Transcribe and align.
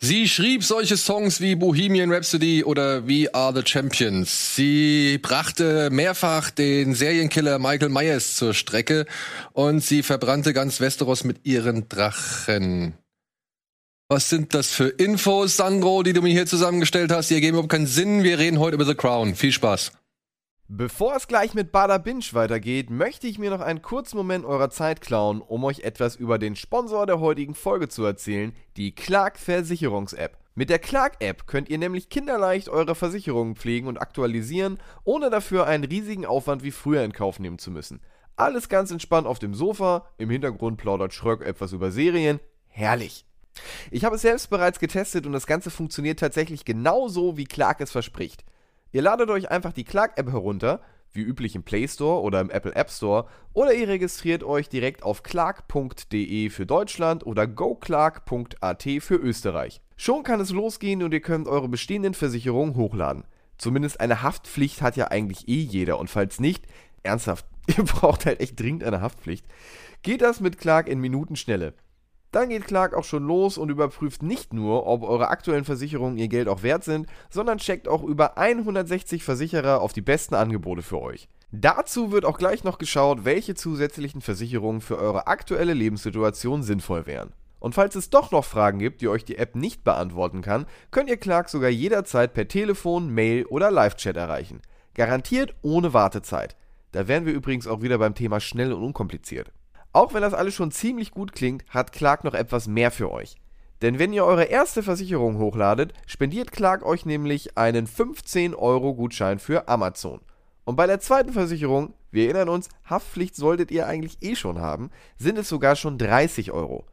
Sie 0.00 0.28
schrieb 0.28 0.62
solche 0.62 0.96
Songs 0.96 1.40
wie 1.40 1.56
Bohemian 1.56 2.12
Rhapsody 2.12 2.62
oder 2.62 3.08
We 3.08 3.34
Are 3.34 3.52
the 3.52 3.68
Champions. 3.68 4.54
Sie 4.54 5.18
brachte 5.18 5.90
mehrfach 5.90 6.50
den 6.50 6.94
Serienkiller 6.94 7.58
Michael 7.58 7.88
Myers 7.88 8.36
zur 8.36 8.54
Strecke 8.54 9.06
und 9.54 9.80
sie 9.80 10.04
verbrannte 10.04 10.52
ganz 10.52 10.78
Westeros 10.78 11.24
mit 11.24 11.44
ihren 11.44 11.88
Drachen. 11.88 12.94
Was 14.08 14.28
sind 14.30 14.54
das 14.54 14.68
für 14.68 14.88
Infos, 14.88 15.56
Sandro, 15.56 16.04
die 16.04 16.12
du 16.12 16.22
mir 16.22 16.32
hier 16.32 16.46
zusammengestellt 16.46 17.10
hast? 17.10 17.30
Die 17.30 17.34
ergeben 17.34 17.56
überhaupt 17.56 17.72
keinen 17.72 17.88
Sinn. 17.88 18.22
Wir 18.22 18.38
reden 18.38 18.60
heute 18.60 18.76
über 18.76 18.86
The 18.86 18.94
Crown. 18.94 19.34
Viel 19.34 19.52
Spaß. 19.52 19.90
Bevor 20.70 21.16
es 21.16 21.26
gleich 21.28 21.54
mit 21.54 21.72
Bada 21.72 21.96
Binge 21.96 22.26
weitergeht, 22.32 22.90
möchte 22.90 23.26
ich 23.26 23.38
mir 23.38 23.48
noch 23.48 23.62
einen 23.62 23.80
kurzen 23.80 24.18
Moment 24.18 24.44
eurer 24.44 24.68
Zeit 24.68 25.00
klauen, 25.00 25.40
um 25.40 25.64
euch 25.64 25.80
etwas 25.80 26.14
über 26.14 26.38
den 26.38 26.56
Sponsor 26.56 27.06
der 27.06 27.20
heutigen 27.20 27.54
Folge 27.54 27.88
zu 27.88 28.04
erzählen, 28.04 28.52
die 28.76 28.94
Clark 28.94 29.38
Versicherungs-App. 29.38 30.36
Mit 30.54 30.68
der 30.68 30.78
Clark-App 30.78 31.46
könnt 31.46 31.70
ihr 31.70 31.78
nämlich 31.78 32.10
kinderleicht 32.10 32.68
eure 32.68 32.94
Versicherungen 32.94 33.56
pflegen 33.56 33.88
und 33.88 33.96
aktualisieren, 33.96 34.78
ohne 35.04 35.30
dafür 35.30 35.66
einen 35.66 35.84
riesigen 35.84 36.26
Aufwand 36.26 36.62
wie 36.62 36.70
früher 36.70 37.02
in 37.02 37.14
Kauf 37.14 37.40
nehmen 37.40 37.58
zu 37.58 37.70
müssen. 37.70 38.02
Alles 38.36 38.68
ganz 38.68 38.90
entspannt 38.90 39.26
auf 39.26 39.38
dem 39.38 39.54
Sofa, 39.54 40.04
im 40.18 40.28
Hintergrund 40.28 40.76
plaudert 40.76 41.14
Schröck 41.14 41.40
etwas 41.46 41.72
über 41.72 41.90
Serien. 41.92 42.40
Herrlich! 42.66 43.24
Ich 43.90 44.04
habe 44.04 44.16
es 44.16 44.22
selbst 44.22 44.50
bereits 44.50 44.78
getestet 44.78 45.24
und 45.24 45.32
das 45.32 45.46
Ganze 45.46 45.70
funktioniert 45.70 46.20
tatsächlich 46.20 46.66
genauso, 46.66 47.38
wie 47.38 47.46
Clark 47.46 47.80
es 47.80 47.90
verspricht. 47.90 48.44
Ihr 48.90 49.02
ladet 49.02 49.28
euch 49.30 49.50
einfach 49.50 49.72
die 49.72 49.84
Clark-App 49.84 50.30
herunter, 50.32 50.80
wie 51.12 51.22
üblich 51.22 51.54
im 51.54 51.62
Play 51.62 51.86
Store 51.88 52.22
oder 52.22 52.40
im 52.40 52.50
Apple 52.50 52.74
App 52.74 52.90
Store, 52.90 53.26
oder 53.52 53.74
ihr 53.74 53.88
registriert 53.88 54.42
euch 54.42 54.68
direkt 54.68 55.02
auf 55.02 55.22
clark.de 55.22 56.50
für 56.50 56.66
Deutschland 56.66 57.26
oder 57.26 57.46
goclark.at 57.46 58.82
für 59.00 59.16
Österreich. 59.16 59.80
Schon 59.96 60.22
kann 60.22 60.40
es 60.40 60.50
losgehen 60.50 61.02
und 61.02 61.12
ihr 61.12 61.20
könnt 61.20 61.48
eure 61.48 61.68
bestehenden 61.68 62.14
Versicherungen 62.14 62.76
hochladen. 62.76 63.24
Zumindest 63.58 64.00
eine 64.00 64.22
Haftpflicht 64.22 64.80
hat 64.80 64.96
ja 64.96 65.08
eigentlich 65.08 65.48
eh 65.48 65.60
jeder 65.60 65.98
und 65.98 66.08
falls 66.08 66.40
nicht, 66.40 66.66
ernsthaft, 67.02 67.46
ihr 67.66 67.84
braucht 67.84 68.24
halt 68.24 68.40
echt 68.40 68.58
dringend 68.58 68.84
eine 68.84 69.00
Haftpflicht, 69.00 69.46
geht 70.02 70.22
das 70.22 70.40
mit 70.40 70.58
Clark 70.58 70.88
in 70.88 71.00
Minutenschnelle. 71.00 71.74
Dann 72.30 72.50
geht 72.50 72.66
Clark 72.66 72.94
auch 72.94 73.04
schon 73.04 73.26
los 73.26 73.56
und 73.56 73.70
überprüft 73.70 74.22
nicht 74.22 74.52
nur, 74.52 74.86
ob 74.86 75.02
eure 75.02 75.28
aktuellen 75.28 75.64
Versicherungen 75.64 76.18
ihr 76.18 76.28
Geld 76.28 76.48
auch 76.48 76.62
wert 76.62 76.84
sind, 76.84 77.06
sondern 77.30 77.58
checkt 77.58 77.88
auch 77.88 78.02
über 78.02 78.36
160 78.36 79.24
Versicherer 79.24 79.80
auf 79.80 79.94
die 79.94 80.02
besten 80.02 80.34
Angebote 80.34 80.82
für 80.82 81.00
euch. 81.00 81.28
Dazu 81.50 82.12
wird 82.12 82.26
auch 82.26 82.36
gleich 82.36 82.64
noch 82.64 82.76
geschaut, 82.76 83.24
welche 83.24 83.54
zusätzlichen 83.54 84.20
Versicherungen 84.20 84.82
für 84.82 84.98
eure 84.98 85.26
aktuelle 85.26 85.72
Lebenssituation 85.72 86.62
sinnvoll 86.62 87.06
wären. 87.06 87.32
Und 87.60 87.74
falls 87.74 87.96
es 87.96 88.10
doch 88.10 88.30
noch 88.30 88.44
Fragen 88.44 88.78
gibt, 88.78 89.00
die 89.00 89.08
euch 89.08 89.24
die 89.24 89.38
App 89.38 89.56
nicht 89.56 89.82
beantworten 89.82 90.42
kann, 90.42 90.66
könnt 90.90 91.08
ihr 91.08 91.16
Clark 91.16 91.48
sogar 91.48 91.70
jederzeit 91.70 92.34
per 92.34 92.46
Telefon, 92.46 93.10
Mail 93.10 93.46
oder 93.46 93.70
Live-Chat 93.70 94.16
erreichen. 94.16 94.60
Garantiert 94.94 95.54
ohne 95.62 95.94
Wartezeit. 95.94 96.56
Da 96.92 97.08
wären 97.08 97.26
wir 97.26 97.32
übrigens 97.32 97.66
auch 97.66 97.82
wieder 97.82 97.98
beim 97.98 98.14
Thema 98.14 98.40
schnell 98.40 98.72
und 98.72 98.84
unkompliziert. 98.84 99.50
Auch 99.98 100.14
wenn 100.14 100.22
das 100.22 100.32
alles 100.32 100.54
schon 100.54 100.70
ziemlich 100.70 101.10
gut 101.10 101.32
klingt, 101.32 101.64
hat 101.70 101.90
Clark 101.90 102.22
noch 102.22 102.34
etwas 102.34 102.68
mehr 102.68 102.92
für 102.92 103.10
euch. 103.10 103.34
Denn 103.82 103.98
wenn 103.98 104.12
ihr 104.12 104.24
eure 104.24 104.44
erste 104.44 104.84
Versicherung 104.84 105.38
hochladet, 105.38 105.92
spendiert 106.06 106.52
Clark 106.52 106.86
euch 106.86 107.04
nämlich 107.04 107.58
einen 107.58 107.88
15 107.88 108.54
Euro 108.54 108.94
Gutschein 108.94 109.40
für 109.40 109.66
Amazon. 109.66 110.20
Und 110.64 110.76
bei 110.76 110.86
der 110.86 111.00
zweiten 111.00 111.32
Versicherung, 111.32 111.94
wir 112.12 112.26
erinnern 112.26 112.48
uns, 112.48 112.68
Haftpflicht 112.88 113.34
solltet 113.34 113.72
ihr 113.72 113.88
eigentlich 113.88 114.18
eh 114.20 114.36
schon 114.36 114.60
haben, 114.60 114.90
sind 115.16 115.36
es 115.36 115.48
sogar 115.48 115.74
schon 115.74 115.98
30 115.98 116.52
Euro. 116.52 116.84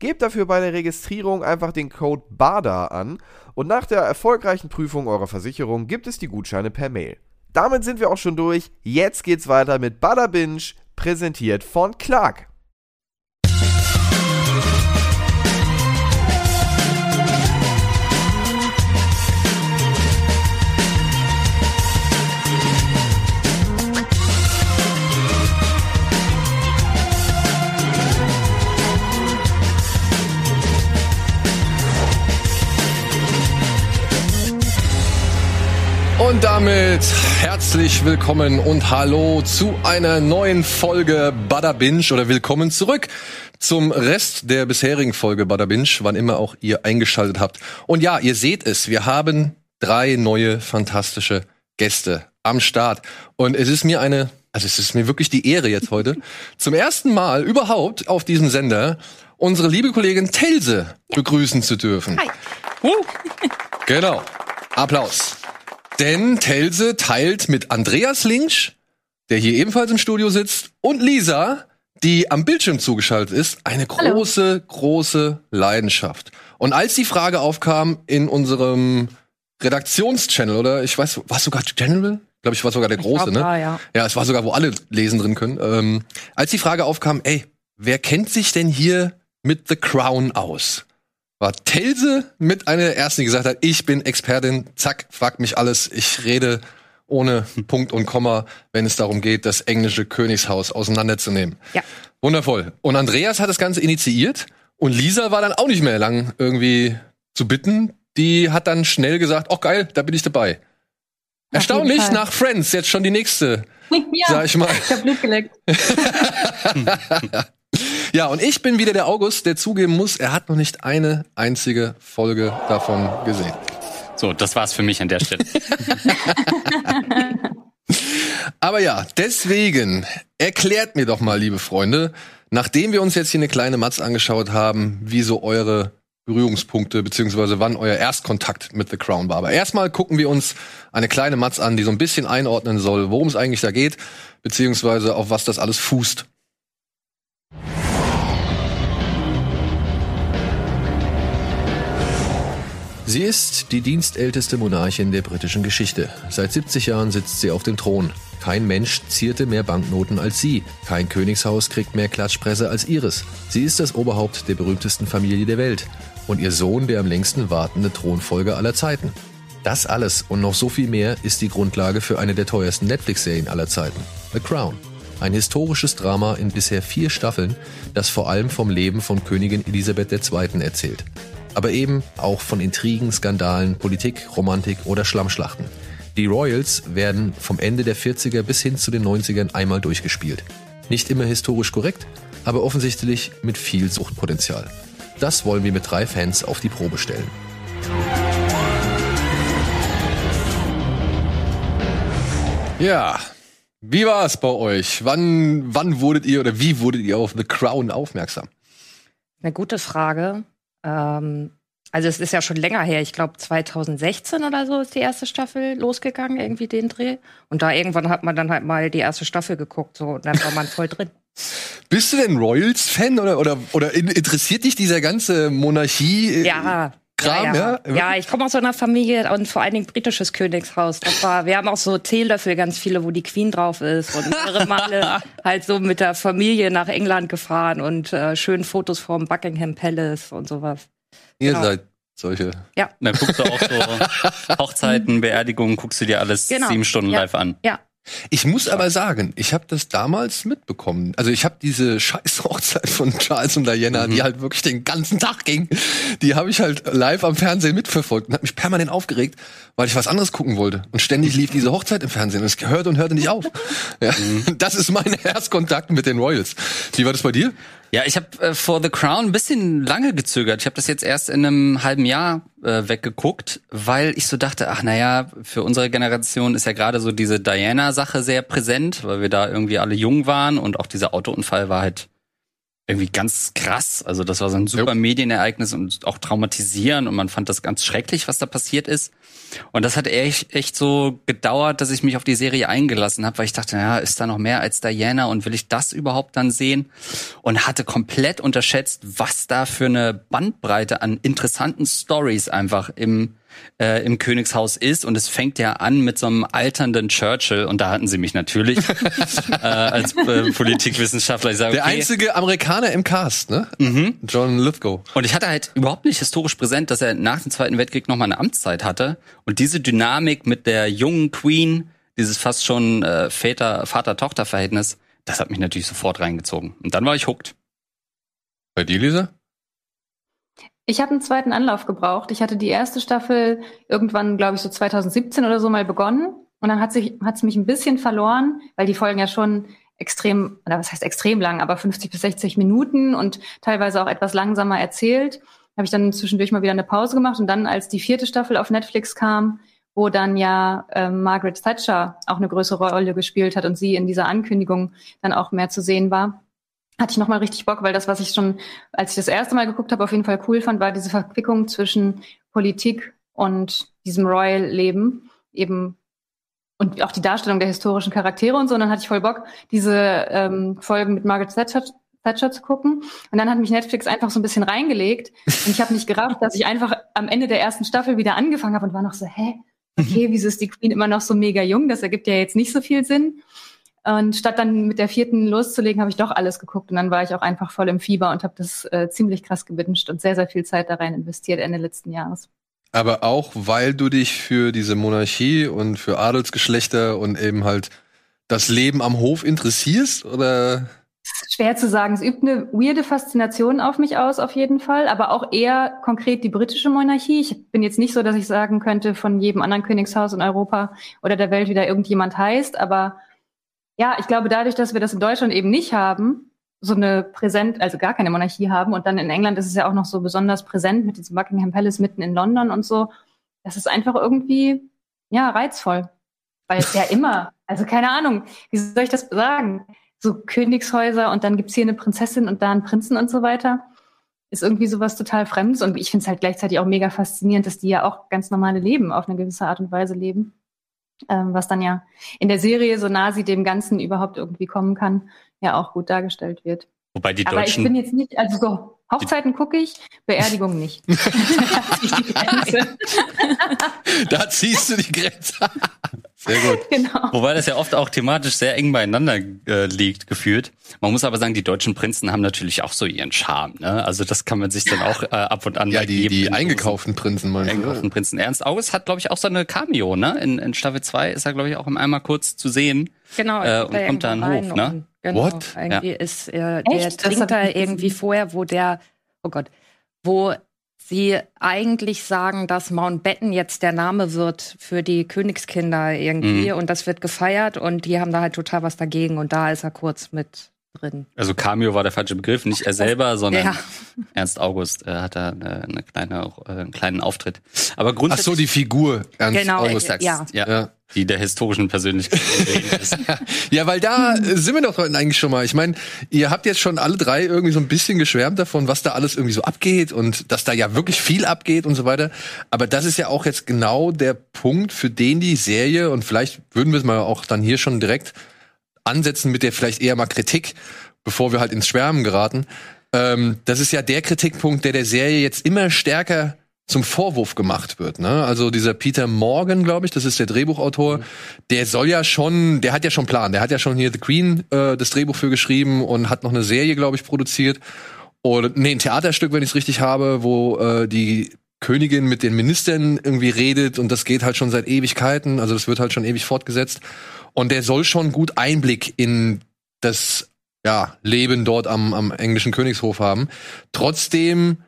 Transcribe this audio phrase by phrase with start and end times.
[0.00, 3.18] Gebt dafür bei der Registrierung einfach den Code BADA an
[3.54, 7.18] und nach der erfolgreichen Prüfung eurer Versicherung gibt es die Gutscheine per Mail.
[7.52, 8.72] Damit sind wir auch schon durch.
[8.82, 12.47] Jetzt geht's weiter mit Bada Binge, präsentiert von Clark.
[36.28, 37.00] Und damit
[37.40, 43.08] herzlich willkommen und hallo zu einer neuen Folge Bada Binge oder willkommen zurück
[43.58, 47.60] zum Rest der bisherigen Folge Bada Binge, wann immer auch ihr eingeschaltet habt.
[47.86, 51.44] Und ja, ihr seht es, wir haben drei neue fantastische
[51.78, 53.00] Gäste am Start.
[53.36, 56.14] Und es ist mir eine, also es ist mir wirklich die Ehre jetzt heute,
[56.58, 58.98] zum ersten Mal überhaupt auf diesem Sender
[59.38, 61.16] unsere liebe Kollegin Telse ja.
[61.16, 62.18] begrüßen zu dürfen.
[62.20, 62.28] Hi.
[62.82, 62.92] Uh,
[63.86, 64.22] genau.
[64.76, 65.37] Applaus.
[65.98, 68.72] Denn Telse teilt mit Andreas Links,
[69.30, 71.64] der hier ebenfalls im Studio sitzt, und Lisa,
[72.04, 74.62] die am Bildschirm zugeschaltet ist, eine große, Hallo.
[74.68, 76.30] große Leidenschaft.
[76.58, 79.08] Und als die Frage aufkam in unserem
[79.60, 82.20] Redaktionschannel, oder ich weiß, war sogar General?
[82.42, 83.40] Glaube, ich war sogar der große, glaub, ne?
[83.40, 83.80] Ja, ja.
[83.96, 85.58] ja, es war sogar, wo alle lesen drin können.
[85.60, 86.02] Ähm,
[86.36, 87.44] als die Frage aufkam, ey,
[87.76, 90.86] wer kennt sich denn hier mit The Crown aus?
[91.38, 95.56] War Telse mit einer der ersten, die gesagt hat, ich bin Expertin, zack, fragt mich
[95.56, 96.60] alles, ich rede
[97.06, 101.56] ohne Punkt und Komma, wenn es darum geht, das englische Königshaus auseinanderzunehmen.
[101.72, 101.82] Ja.
[102.20, 102.72] Wundervoll.
[102.82, 106.96] Und Andreas hat das Ganze initiiert und Lisa war dann auch nicht mehr lang irgendwie
[107.34, 107.94] zu bitten.
[108.16, 110.60] Die hat dann schnell gesagt, oh geil, da bin ich dabei.
[111.50, 113.64] Erstaunlich, nach Friends, jetzt schon die nächste.
[114.12, 114.68] Ja, sag ich mal.
[114.84, 115.56] Ich hab Blut geleckt.
[118.12, 121.24] Ja, und ich bin wieder der August, der zugeben muss, er hat noch nicht eine
[121.34, 123.52] einzige Folge davon gesehen.
[124.16, 125.44] So, das war's für mich an der Stelle.
[128.60, 130.04] Aber ja, deswegen
[130.38, 132.12] erklärt mir doch mal, liebe Freunde,
[132.50, 135.92] nachdem wir uns jetzt hier eine kleine Matz angeschaut haben, wie so eure
[136.28, 139.38] Berührungspunkte beziehungsweise wann euer Erstkontakt mit The Crown war.
[139.38, 140.54] Aber erstmal gucken wir uns
[140.92, 143.96] eine kleine Matz an, die so ein bisschen einordnen soll, worum es eigentlich da geht,
[144.42, 146.26] beziehungsweise auf was das alles fußt.
[153.08, 156.10] Sie ist die dienstälteste Monarchin der britischen Geschichte.
[156.28, 158.10] Seit 70 Jahren sitzt sie auf dem Thron.
[158.42, 160.62] Kein Mensch zierte mehr Banknoten als sie.
[160.86, 163.24] Kein Königshaus kriegt mehr Klatschpresse als ihres.
[163.48, 165.86] Sie ist das Oberhaupt der berühmtesten Familie der Welt.
[166.26, 169.10] Und ihr Sohn der am längsten wartende Thronfolger aller Zeiten.
[169.64, 173.48] Das alles und noch so viel mehr ist die Grundlage für eine der teuersten Netflix-Serien
[173.48, 174.02] aller Zeiten.
[174.34, 174.74] The Crown.
[175.18, 177.56] Ein historisches Drama in bisher vier Staffeln,
[177.94, 180.60] das vor allem vom Leben von Königin Elisabeth II.
[180.60, 181.06] erzählt.
[181.54, 185.64] Aber eben auch von Intrigen, Skandalen, Politik, Romantik oder Schlammschlachten.
[186.16, 190.42] Die Royals werden vom Ende der 40er bis hin zu den 90ern einmal durchgespielt.
[190.88, 192.06] Nicht immer historisch korrekt,
[192.44, 194.68] aber offensichtlich mit viel Suchtpotenzial.
[195.20, 197.30] Das wollen wir mit drei Fans auf die Probe stellen.
[202.78, 203.18] Ja,
[203.80, 205.04] wie war es bei euch?
[205.04, 208.48] Wann, wann wurdet ihr oder wie wurdet ihr auf The Crown aufmerksam?
[209.40, 210.44] Eine gute Frage.
[210.84, 211.52] Ähm,
[211.90, 213.00] also es ist ja schon länger her.
[213.00, 217.16] Ich glaube 2016 oder so ist die erste Staffel losgegangen, irgendwie den Dreh.
[217.48, 220.38] Und da irgendwann hat man dann halt mal die erste Staffel geguckt, so und dann
[220.42, 221.10] war man voll drin.
[221.88, 226.28] Bist du denn Royals-Fan oder, oder, oder interessiert dich dieser ganze Monarchie?
[226.34, 227.94] Äh, ja, Kram, ja, ja.
[227.94, 231.00] ja ich komme aus so einer Familie und vor allen Dingen britisches Königshaus.
[231.00, 234.30] Das war, wir haben auch so Teelöffel, ganz viele, wo die Queen drauf ist und
[234.30, 239.26] mehrere Male halt so mit der Familie nach England gefahren und äh, schön Fotos vom
[239.26, 240.88] Buckingham Palace und sowas.
[241.40, 241.64] Ihr genau.
[241.64, 241.80] seid
[242.14, 242.52] solche.
[242.76, 242.90] Ja.
[243.00, 246.68] dann guckst du auch so Hochzeiten, Beerdigungen, guckst du dir alles genau.
[246.68, 247.22] sieben Stunden ja.
[247.22, 247.56] live an.
[247.64, 247.80] Ja,
[248.30, 251.12] ich muss aber sagen, ich habe das damals mitbekommen.
[251.16, 254.10] Also ich habe diese scheiß Hochzeit von Charles und Diana, mhm.
[254.12, 255.68] die halt wirklich den ganzen Tag ging,
[256.22, 259.36] die habe ich halt live am Fernsehen mitverfolgt und habe mich permanent aufgeregt,
[259.76, 260.82] weil ich was anderes gucken wollte.
[260.92, 262.40] Und ständig lief diese Hochzeit im Fernsehen.
[262.40, 263.44] Und es hörte und hörte nicht auf.
[264.00, 264.58] Ja, mhm.
[264.58, 266.54] Das ist mein Erstkontakt mit den Royals.
[266.94, 267.52] Wie war das bei dir?
[267.90, 270.60] Ja, ich habe äh, vor The Crown ein bisschen lange gezögert.
[270.60, 274.68] Ich habe das jetzt erst in einem halben Jahr äh, weggeguckt, weil ich so dachte,
[274.68, 279.28] ach naja, für unsere Generation ist ja gerade so diese Diana-Sache sehr präsent, weil wir
[279.28, 282.08] da irgendwie alle jung waren und auch dieser Autounfall war halt
[282.88, 284.02] irgendwie ganz krass.
[284.02, 287.84] Also das war so ein super Medienereignis und auch traumatisierend und man fand das ganz
[287.84, 289.12] schrecklich, was da passiert ist.
[289.72, 293.36] Und das hat echt, echt so gedauert, dass ich mich auf die Serie eingelassen habe,
[293.38, 296.34] weil ich dachte, ja, ist da noch mehr als Diana und will ich das überhaupt
[296.36, 296.90] dann sehen?
[297.42, 303.34] Und hatte komplett unterschätzt, was da für eine Bandbreite an interessanten Stories einfach im
[303.80, 305.04] äh, im Königshaus ist.
[305.04, 307.64] Und es fängt ja an mit so einem alternden Churchill.
[307.64, 308.78] Und da hatten sie mich natürlich
[309.50, 311.50] äh, als äh, Politikwissenschaftler.
[311.50, 311.76] Ich sag, okay.
[311.76, 313.68] Der einzige Amerikaner im Cast, ne?
[313.78, 314.18] Mhm.
[314.26, 315.00] John Lithgow.
[315.14, 318.26] Und ich hatte halt überhaupt nicht historisch präsent, dass er nach dem Zweiten Weltkrieg nochmal
[318.26, 319.18] eine Amtszeit hatte.
[319.44, 325.58] Und diese Dynamik mit der jungen Queen, dieses fast schon äh, Vater-Tochter-Verhältnis, das hat mich
[325.58, 326.74] natürlich sofort reingezogen.
[326.82, 327.54] Und dann war ich hooked.
[328.74, 329.28] Bei dir, Lisa?
[330.90, 332.30] Ich habe einen zweiten Anlauf gebraucht.
[332.30, 336.28] Ich hatte die erste Staffel irgendwann, glaube ich, so 2017 oder so mal begonnen.
[336.60, 339.66] Und dann hat sich hat's mich ein bisschen verloren, weil die Folgen ja schon
[339.98, 344.32] extrem, oder was heißt extrem lang, aber 50 bis 60 Minuten und teilweise auch etwas
[344.32, 345.42] langsamer erzählt.
[345.76, 348.56] Habe ich dann zwischendurch mal wieder eine Pause gemacht und dann, als die vierte Staffel
[348.56, 349.60] auf Netflix kam,
[349.94, 354.06] wo dann ja äh, Margaret Thatcher auch eine größere Rolle gespielt hat und sie in
[354.06, 356.40] dieser Ankündigung dann auch mehr zu sehen war,
[356.98, 358.58] hatte ich nochmal richtig Bock, weil das, was ich schon,
[358.92, 361.68] als ich das erste Mal geguckt habe, auf jeden Fall cool fand, war diese Verquickung
[361.68, 362.22] zwischen
[362.52, 365.96] Politik und diesem Royal-Leben eben
[366.78, 368.74] und auch die Darstellung der historischen Charaktere und so.
[368.74, 371.82] Und dann hatte ich voll Bock, diese ähm, Folgen mit Margaret Thatcher,
[372.24, 373.02] Thatcher zu gucken.
[373.30, 376.40] Und dann hat mich Netflix einfach so ein bisschen reingelegt und ich habe nicht gerafft,
[376.40, 379.26] dass ich einfach am Ende der ersten Staffel wieder angefangen habe und war noch so,
[379.26, 379.54] hä?
[379.98, 381.88] Okay, wieso ist die Queen immer noch so mega jung?
[381.88, 383.42] Das ergibt ja jetzt nicht so viel Sinn.
[384.08, 386.90] Und statt dann mit der vierten loszulegen, habe ich doch alles geguckt.
[386.90, 389.66] Und dann war ich auch einfach voll im Fieber und habe das äh, ziemlich krass
[389.66, 392.48] gewünscht und sehr, sehr viel Zeit da rein investiert Ende letzten Jahres.
[392.90, 397.90] Aber auch, weil du dich für diese Monarchie und für Adelsgeschlechter und eben halt
[398.46, 400.24] das Leben am Hof interessierst?
[400.24, 400.88] Oder?
[401.50, 402.14] Schwer zu sagen.
[402.14, 405.06] Es übt eine weirde Faszination auf mich aus, auf jeden Fall.
[405.08, 407.40] Aber auch eher konkret die britische Monarchie.
[407.40, 410.94] Ich bin jetzt nicht so, dass ich sagen könnte, von jedem anderen Königshaus in Europa
[411.22, 412.80] oder der Welt, wie da irgendjemand heißt.
[412.80, 413.18] Aber
[413.98, 417.80] ja, ich glaube, dadurch, dass wir das in Deutschland eben nicht haben, so eine präsent,
[417.80, 420.20] also gar keine Monarchie haben und dann in England ist es ja auch noch so
[420.20, 423.10] besonders präsent mit diesem Buckingham Palace mitten in London und so.
[423.64, 424.88] Das ist einfach irgendwie,
[425.30, 426.08] ja, reizvoll.
[426.68, 429.84] Weil es ja immer, also keine Ahnung, wie soll ich das sagen?
[430.20, 433.84] So Königshäuser und dann gibt's hier eine Prinzessin und da einen Prinzen und so weiter.
[434.50, 437.78] Ist irgendwie sowas total Fremdes und ich finde es halt gleichzeitig auch mega faszinierend, dass
[437.78, 440.57] die ja auch ganz normale Leben auf eine gewisse Art und Weise leben
[441.28, 442.02] ähm, was dann ja
[442.38, 446.10] in der Serie, so nah sie dem Ganzen überhaupt irgendwie kommen kann, ja auch gut
[446.10, 446.88] dargestellt wird.
[447.14, 447.58] Wobei die Deutschen.
[447.58, 449.94] Aber ich bin jetzt nicht, also so, Hochzeiten gucke ich,
[450.26, 451.02] Beerdigungen nicht.
[454.30, 455.54] da ziehst du die Grenze.
[456.38, 456.78] Sehr gut.
[456.90, 457.32] Genau.
[457.32, 460.72] Wobei das ja oft auch thematisch sehr eng beieinander äh, liegt, gefühlt.
[461.00, 463.74] Man muss aber sagen, die deutschen Prinzen haben natürlich auch so ihren Charme.
[463.80, 464.04] Ne?
[464.04, 466.52] Also das kann man sich dann auch äh, ab und an Ja, die, geben, die
[466.52, 467.74] eingekauften Prinzen meinst du?
[467.74, 468.38] Eingekauften Prinzen.
[468.38, 470.14] Ernst August hat, glaube ich, auch so eine Cameo.
[470.14, 470.38] Ne?
[470.40, 473.10] In, in Staffel 2 ist er, glaube ich, auch einmal kurz zu sehen.
[473.36, 473.62] Genau.
[473.64, 475.04] Äh, und kommt da an Hof, ne?
[475.22, 475.64] Genau, What?
[475.76, 476.16] Irgendwie ja.
[476.16, 479.00] ist äh, der trinkt da irgendwie vorher, wo der,
[479.42, 479.66] oh Gott,
[480.22, 480.54] wo
[481.08, 486.78] sie eigentlich sagen, dass Mountbatten jetzt der Name wird für die Königskinder irgendwie mhm.
[486.78, 489.84] und das wird gefeiert und die haben da halt total was dagegen und da ist
[489.84, 491.26] er kurz mit drin.
[491.36, 493.76] Also Cameo war der falsche Begriff, nicht er selber, sondern ja.
[494.34, 497.60] Ernst August äh, hat da eine, eine kleine, äh, einen kleinen Auftritt.
[497.96, 498.46] Aber grundsätzlich.
[498.46, 500.08] Ach so, die Figur Ernst genau, August.
[500.20, 500.46] Ja.
[500.52, 500.68] ja.
[500.68, 500.90] ja.
[501.14, 502.38] Die der historischen Persönlichkeit
[503.00, 503.16] ist.
[503.70, 505.64] ja, weil da sind wir doch eigentlich schon mal.
[505.64, 505.94] Ich meine,
[506.28, 509.34] ihr habt jetzt schon alle drei irgendwie so ein bisschen geschwärmt davon, was da alles
[509.34, 512.30] irgendwie so abgeht und dass da ja wirklich viel abgeht und so weiter.
[512.68, 516.60] Aber das ist ja auch jetzt genau der Punkt, für den die Serie, und vielleicht
[516.72, 518.34] würden wir es mal auch dann hier schon direkt
[519.08, 520.74] ansetzen mit der vielleicht eher mal Kritik,
[521.24, 522.66] bevor wir halt ins Schwärmen geraten.
[523.12, 526.56] Ähm, das ist ja der Kritikpunkt, der der Serie jetzt immer stärker
[526.88, 528.18] zum Vorwurf gemacht wird.
[528.18, 528.44] Ne?
[528.44, 531.20] Also dieser Peter Morgan, glaube ich, das ist der Drehbuchautor,
[531.70, 534.18] der soll ja schon, der hat ja schon Plan, der hat ja schon hier The
[534.18, 537.78] Queen äh, das Drehbuch für geschrieben und hat noch eine Serie, glaube ich, produziert.
[538.42, 542.54] Oder nee, ein Theaterstück, wenn ich es richtig habe, wo äh, die Königin mit den
[542.54, 546.24] Ministern irgendwie redet und das geht halt schon seit Ewigkeiten, also das wird halt schon
[546.24, 547.00] ewig fortgesetzt.
[547.54, 549.60] Und der soll schon gut Einblick in
[550.00, 550.50] das
[550.84, 553.48] ja, Leben dort am, am englischen Königshof haben.
[553.92, 554.78] Trotzdem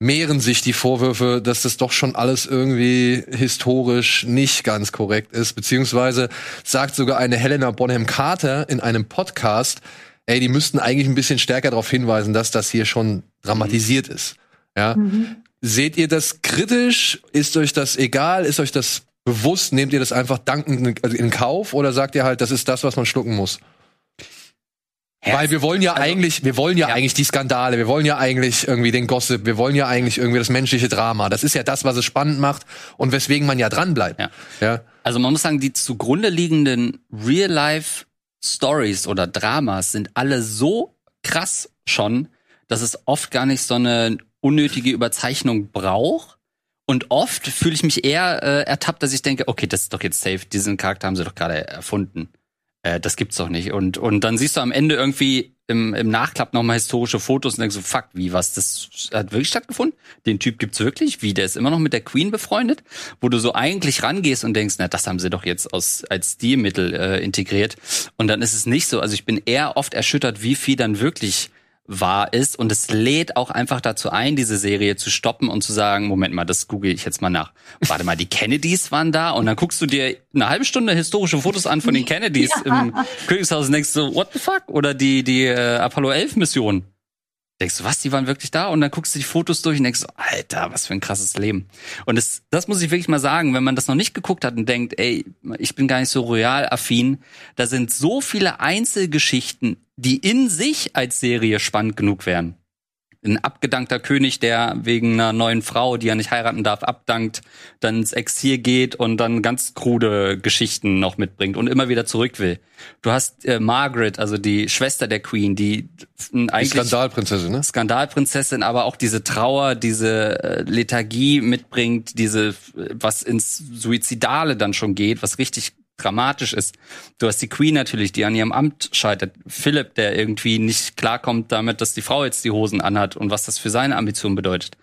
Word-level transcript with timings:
mehren 0.00 0.40
sich 0.40 0.60
die 0.60 0.72
Vorwürfe, 0.72 1.40
dass 1.42 1.62
das 1.62 1.76
doch 1.76 1.92
schon 1.92 2.14
alles 2.14 2.46
irgendwie 2.46 3.24
historisch 3.30 4.24
nicht 4.24 4.64
ganz 4.64 4.92
korrekt 4.92 5.32
ist, 5.32 5.54
beziehungsweise 5.54 6.28
sagt 6.62 6.94
sogar 6.94 7.18
eine 7.18 7.36
Helena 7.36 7.70
Bonham 7.70 8.06
Carter 8.06 8.68
in 8.68 8.80
einem 8.80 9.06
Podcast, 9.06 9.80
ey, 10.26 10.40
die 10.40 10.48
müssten 10.48 10.78
eigentlich 10.78 11.08
ein 11.08 11.14
bisschen 11.14 11.38
stärker 11.38 11.70
darauf 11.70 11.90
hinweisen, 11.90 12.34
dass 12.34 12.50
das 12.50 12.70
hier 12.70 12.84
schon 12.84 13.22
dramatisiert 13.42 14.08
mhm. 14.08 14.14
ist. 14.14 14.36
Ja. 14.76 14.96
Mhm. 14.96 15.36
Seht 15.66 15.96
ihr 15.96 16.08
das 16.08 16.42
kritisch? 16.42 17.22
Ist 17.32 17.56
euch 17.56 17.72
das 17.72 17.96
egal? 17.96 18.44
Ist 18.44 18.60
euch 18.60 18.70
das 18.70 19.04
bewusst? 19.24 19.72
Nehmt 19.72 19.94
ihr 19.94 19.98
das 19.98 20.12
einfach 20.12 20.36
dankend 20.36 20.98
in 21.02 21.30
Kauf 21.30 21.72
oder 21.72 21.94
sagt 21.94 22.14
ihr 22.14 22.22
halt, 22.22 22.42
das 22.42 22.50
ist 22.50 22.68
das, 22.68 22.84
was 22.84 22.96
man 22.96 23.06
schlucken 23.06 23.34
muss? 23.34 23.60
Herz. 25.22 25.38
Weil 25.38 25.50
wir 25.50 25.62
wollen 25.62 25.80
ja 25.80 25.94
also, 25.94 26.02
eigentlich, 26.02 26.44
wir 26.44 26.58
wollen 26.58 26.76
ja, 26.76 26.88
ja, 26.88 26.94
eigentlich 26.94 27.14
die 27.14 27.24
Skandale, 27.24 27.78
wir 27.78 27.88
wollen 27.88 28.04
ja 28.04 28.18
eigentlich 28.18 28.68
irgendwie 28.68 28.90
den 28.90 29.06
Gossip, 29.06 29.46
wir 29.46 29.56
wollen 29.56 29.74
ja 29.74 29.86
eigentlich 29.86 30.18
irgendwie 30.18 30.38
das 30.38 30.50
menschliche 30.50 30.90
Drama. 30.90 31.30
Das 31.30 31.42
ist 31.42 31.54
ja 31.54 31.62
das, 31.62 31.82
was 31.82 31.96
es 31.96 32.04
spannend 32.04 32.40
macht 32.40 32.66
und 32.98 33.12
weswegen 33.12 33.46
man 33.46 33.58
ja 33.58 33.70
dran 33.70 33.94
bleibt. 33.94 34.20
Ja. 34.20 34.30
ja. 34.60 34.80
Also 35.02 35.18
man 35.18 35.32
muss 35.32 35.40
sagen, 35.40 35.60
die 35.60 35.72
zugrunde 35.72 36.28
liegenden 36.28 36.98
Real-Life 37.10 38.04
Stories 38.44 39.06
oder 39.06 39.26
Dramas 39.26 39.92
sind 39.92 40.10
alle 40.12 40.42
so 40.42 40.94
krass 41.22 41.70
schon, 41.86 42.28
dass 42.68 42.82
es 42.82 42.98
oft 43.06 43.30
gar 43.30 43.46
nicht 43.46 43.62
so 43.62 43.76
eine 43.76 44.18
unnötige 44.44 44.90
Überzeichnung 44.90 45.70
braucht, 45.70 46.38
und 46.86 47.10
oft 47.10 47.46
fühle 47.46 47.74
ich 47.74 47.82
mich 47.82 48.04
eher 48.04 48.42
äh, 48.42 48.62
ertappt, 48.64 49.02
dass 49.02 49.12
ich 49.12 49.22
denke, 49.22 49.48
okay, 49.48 49.66
das 49.66 49.82
ist 49.82 49.94
doch 49.94 50.02
jetzt 50.02 50.20
safe, 50.20 50.40
diesen 50.44 50.76
Charakter 50.76 51.06
haben 51.06 51.16
sie 51.16 51.24
doch 51.24 51.34
gerade 51.34 51.66
erfunden. 51.66 52.28
Äh, 52.82 53.00
das 53.00 53.16
gibt's 53.16 53.36
doch 53.36 53.48
nicht. 53.48 53.72
Und, 53.72 53.96
und 53.96 54.22
dann 54.22 54.36
siehst 54.36 54.56
du 54.56 54.60
am 54.60 54.70
Ende 54.70 54.94
irgendwie 54.94 55.56
im, 55.66 55.94
im 55.94 56.10
Nachklapp 56.10 56.52
nochmal 56.52 56.76
historische 56.76 57.20
Fotos 57.20 57.54
und 57.54 57.60
denkst 57.60 57.76
so, 57.76 57.80
fuck, 57.80 58.08
wie, 58.12 58.34
was, 58.34 58.52
das 58.52 59.08
hat 59.14 59.32
wirklich 59.32 59.48
stattgefunden? 59.48 59.98
Den 60.26 60.38
Typ 60.38 60.58
gibt's 60.58 60.78
wirklich? 60.78 61.22
Wie, 61.22 61.32
der 61.32 61.46
ist 61.46 61.56
immer 61.56 61.70
noch 61.70 61.78
mit 61.78 61.94
der 61.94 62.02
Queen 62.02 62.30
befreundet? 62.30 62.84
Wo 63.22 63.30
du 63.30 63.38
so 63.38 63.54
eigentlich 63.54 64.02
rangehst 64.02 64.44
und 64.44 64.52
denkst, 64.52 64.74
na, 64.78 64.86
das 64.86 65.06
haben 65.06 65.20
sie 65.20 65.30
doch 65.30 65.46
jetzt 65.46 65.72
aus, 65.72 66.04
als 66.04 66.32
Stilmittel 66.32 66.92
äh, 66.92 67.24
integriert. 67.24 67.76
Und 68.18 68.28
dann 68.28 68.42
ist 68.42 68.52
es 68.52 68.66
nicht 68.66 68.88
so. 68.88 69.00
Also 69.00 69.14
ich 69.14 69.24
bin 69.24 69.40
eher 69.46 69.78
oft 69.78 69.94
erschüttert, 69.94 70.42
wie 70.42 70.54
viel 70.54 70.76
dann 70.76 71.00
wirklich 71.00 71.48
wahr 71.86 72.32
ist. 72.32 72.58
Und 72.58 72.72
es 72.72 72.90
lädt 72.90 73.36
auch 73.36 73.50
einfach 73.50 73.80
dazu 73.80 74.10
ein, 74.10 74.36
diese 74.36 74.56
Serie 74.56 74.96
zu 74.96 75.10
stoppen 75.10 75.48
und 75.48 75.62
zu 75.62 75.72
sagen, 75.72 76.06
Moment 76.06 76.34
mal, 76.34 76.44
das 76.44 76.68
google 76.68 76.92
ich 76.92 77.04
jetzt 77.04 77.20
mal 77.20 77.30
nach. 77.30 77.52
Warte 77.86 78.04
mal, 78.04 78.16
die 78.16 78.26
Kennedys 78.26 78.90
waren 78.90 79.12
da 79.12 79.30
und 79.30 79.46
dann 79.46 79.56
guckst 79.56 79.80
du 79.80 79.86
dir 79.86 80.16
eine 80.34 80.48
halbe 80.48 80.64
Stunde 80.64 80.94
historische 80.94 81.38
Fotos 81.38 81.66
an 81.66 81.80
von 81.80 81.94
den 81.94 82.04
Kennedys 82.04 82.50
ja. 82.64 82.82
im 82.82 82.94
Königshaus 83.26 83.66
und 83.66 83.72
denkst 83.72 83.90
so, 83.90 84.14
what 84.14 84.28
the 84.32 84.38
fuck? 84.38 84.62
Oder 84.68 84.94
die, 84.94 85.22
die 85.24 85.44
äh, 85.44 85.76
Apollo 85.76 86.10
11 86.10 86.36
Mission 86.36 86.84
denkst 87.60 87.78
du, 87.78 87.84
was, 87.84 88.00
die 88.00 88.12
waren 88.12 88.26
wirklich 88.26 88.50
da? 88.50 88.68
Und 88.68 88.80
dann 88.80 88.90
guckst 88.90 89.14
du 89.14 89.18
die 89.18 89.24
Fotos 89.24 89.62
durch 89.62 89.78
und 89.78 89.84
denkst 89.84 90.00
so, 90.00 90.06
Alter, 90.16 90.72
was 90.72 90.86
für 90.86 90.94
ein 90.94 91.00
krasses 91.00 91.36
Leben. 91.36 91.68
Und 92.06 92.16
das, 92.16 92.42
das 92.50 92.68
muss 92.68 92.82
ich 92.82 92.90
wirklich 92.90 93.08
mal 93.08 93.20
sagen, 93.20 93.54
wenn 93.54 93.64
man 93.64 93.76
das 93.76 93.86
noch 93.86 93.94
nicht 93.94 94.14
geguckt 94.14 94.44
hat 94.44 94.56
und 94.56 94.68
denkt, 94.68 94.98
ey, 94.98 95.24
ich 95.58 95.74
bin 95.74 95.88
gar 95.88 96.00
nicht 96.00 96.10
so 96.10 96.22
royal-affin, 96.22 97.18
da 97.56 97.66
sind 97.66 97.92
so 97.92 98.20
viele 98.20 98.60
Einzelgeschichten, 98.60 99.76
die 99.96 100.16
in 100.16 100.48
sich 100.48 100.96
als 100.96 101.20
Serie 101.20 101.60
spannend 101.60 101.96
genug 101.96 102.26
wären 102.26 102.56
ein 103.24 103.38
abgedankter 103.38 103.98
König, 104.00 104.38
der 104.38 104.76
wegen 104.82 105.14
einer 105.14 105.32
neuen 105.32 105.62
Frau, 105.62 105.96
die 105.96 106.08
er 106.08 106.14
nicht 106.14 106.30
heiraten 106.30 106.62
darf, 106.62 106.82
abdankt, 106.82 107.42
dann 107.80 107.98
ins 107.98 108.12
Exil 108.12 108.58
geht 108.58 108.94
und 108.94 109.16
dann 109.16 109.42
ganz 109.42 109.74
krude 109.74 110.38
Geschichten 110.38 111.00
noch 111.00 111.16
mitbringt 111.16 111.56
und 111.56 111.66
immer 111.66 111.88
wieder 111.88 112.04
zurück 112.04 112.38
will. 112.38 112.58
Du 113.02 113.10
hast 113.10 113.44
äh, 113.46 113.60
Margaret, 113.60 114.18
also 114.18 114.36
die 114.36 114.68
Schwester 114.68 115.06
der 115.06 115.20
Queen, 115.20 115.56
die 115.56 115.88
eigentlich 116.32 116.70
die 116.70 116.78
Skandalprinzessin, 116.78 117.52
ne? 117.52 117.62
Skandalprinzessin, 117.62 118.62
aber 118.62 118.84
auch 118.84 118.96
diese 118.96 119.24
Trauer, 119.24 119.74
diese 119.74 120.42
äh, 120.42 120.62
Lethargie 120.62 121.40
mitbringt, 121.40 122.18
diese 122.18 122.54
was 122.74 123.22
ins 123.22 123.58
Suizidale 123.58 124.56
dann 124.56 124.74
schon 124.74 124.94
geht, 124.94 125.22
was 125.22 125.38
richtig 125.38 125.72
dramatisch 125.96 126.52
ist. 126.52 126.76
Du 127.18 127.26
hast 127.26 127.38
die 127.38 127.48
Queen 127.48 127.74
natürlich, 127.74 128.12
die 128.12 128.24
an 128.24 128.34
ihrem 128.34 128.52
Amt 128.52 128.90
scheitert. 128.92 129.34
Philipp, 129.46 129.94
der 129.94 130.18
irgendwie 130.18 130.58
nicht 130.58 130.96
klarkommt 130.96 131.52
damit, 131.52 131.80
dass 131.80 131.94
die 131.94 132.02
Frau 132.02 132.24
jetzt 132.24 132.44
die 132.44 132.50
Hosen 132.50 132.80
anhat 132.80 133.16
und 133.16 133.30
was 133.30 133.44
das 133.44 133.58
für 133.58 133.70
seine 133.70 133.96
Ambition 133.96 134.34
bedeutet. 134.34 134.76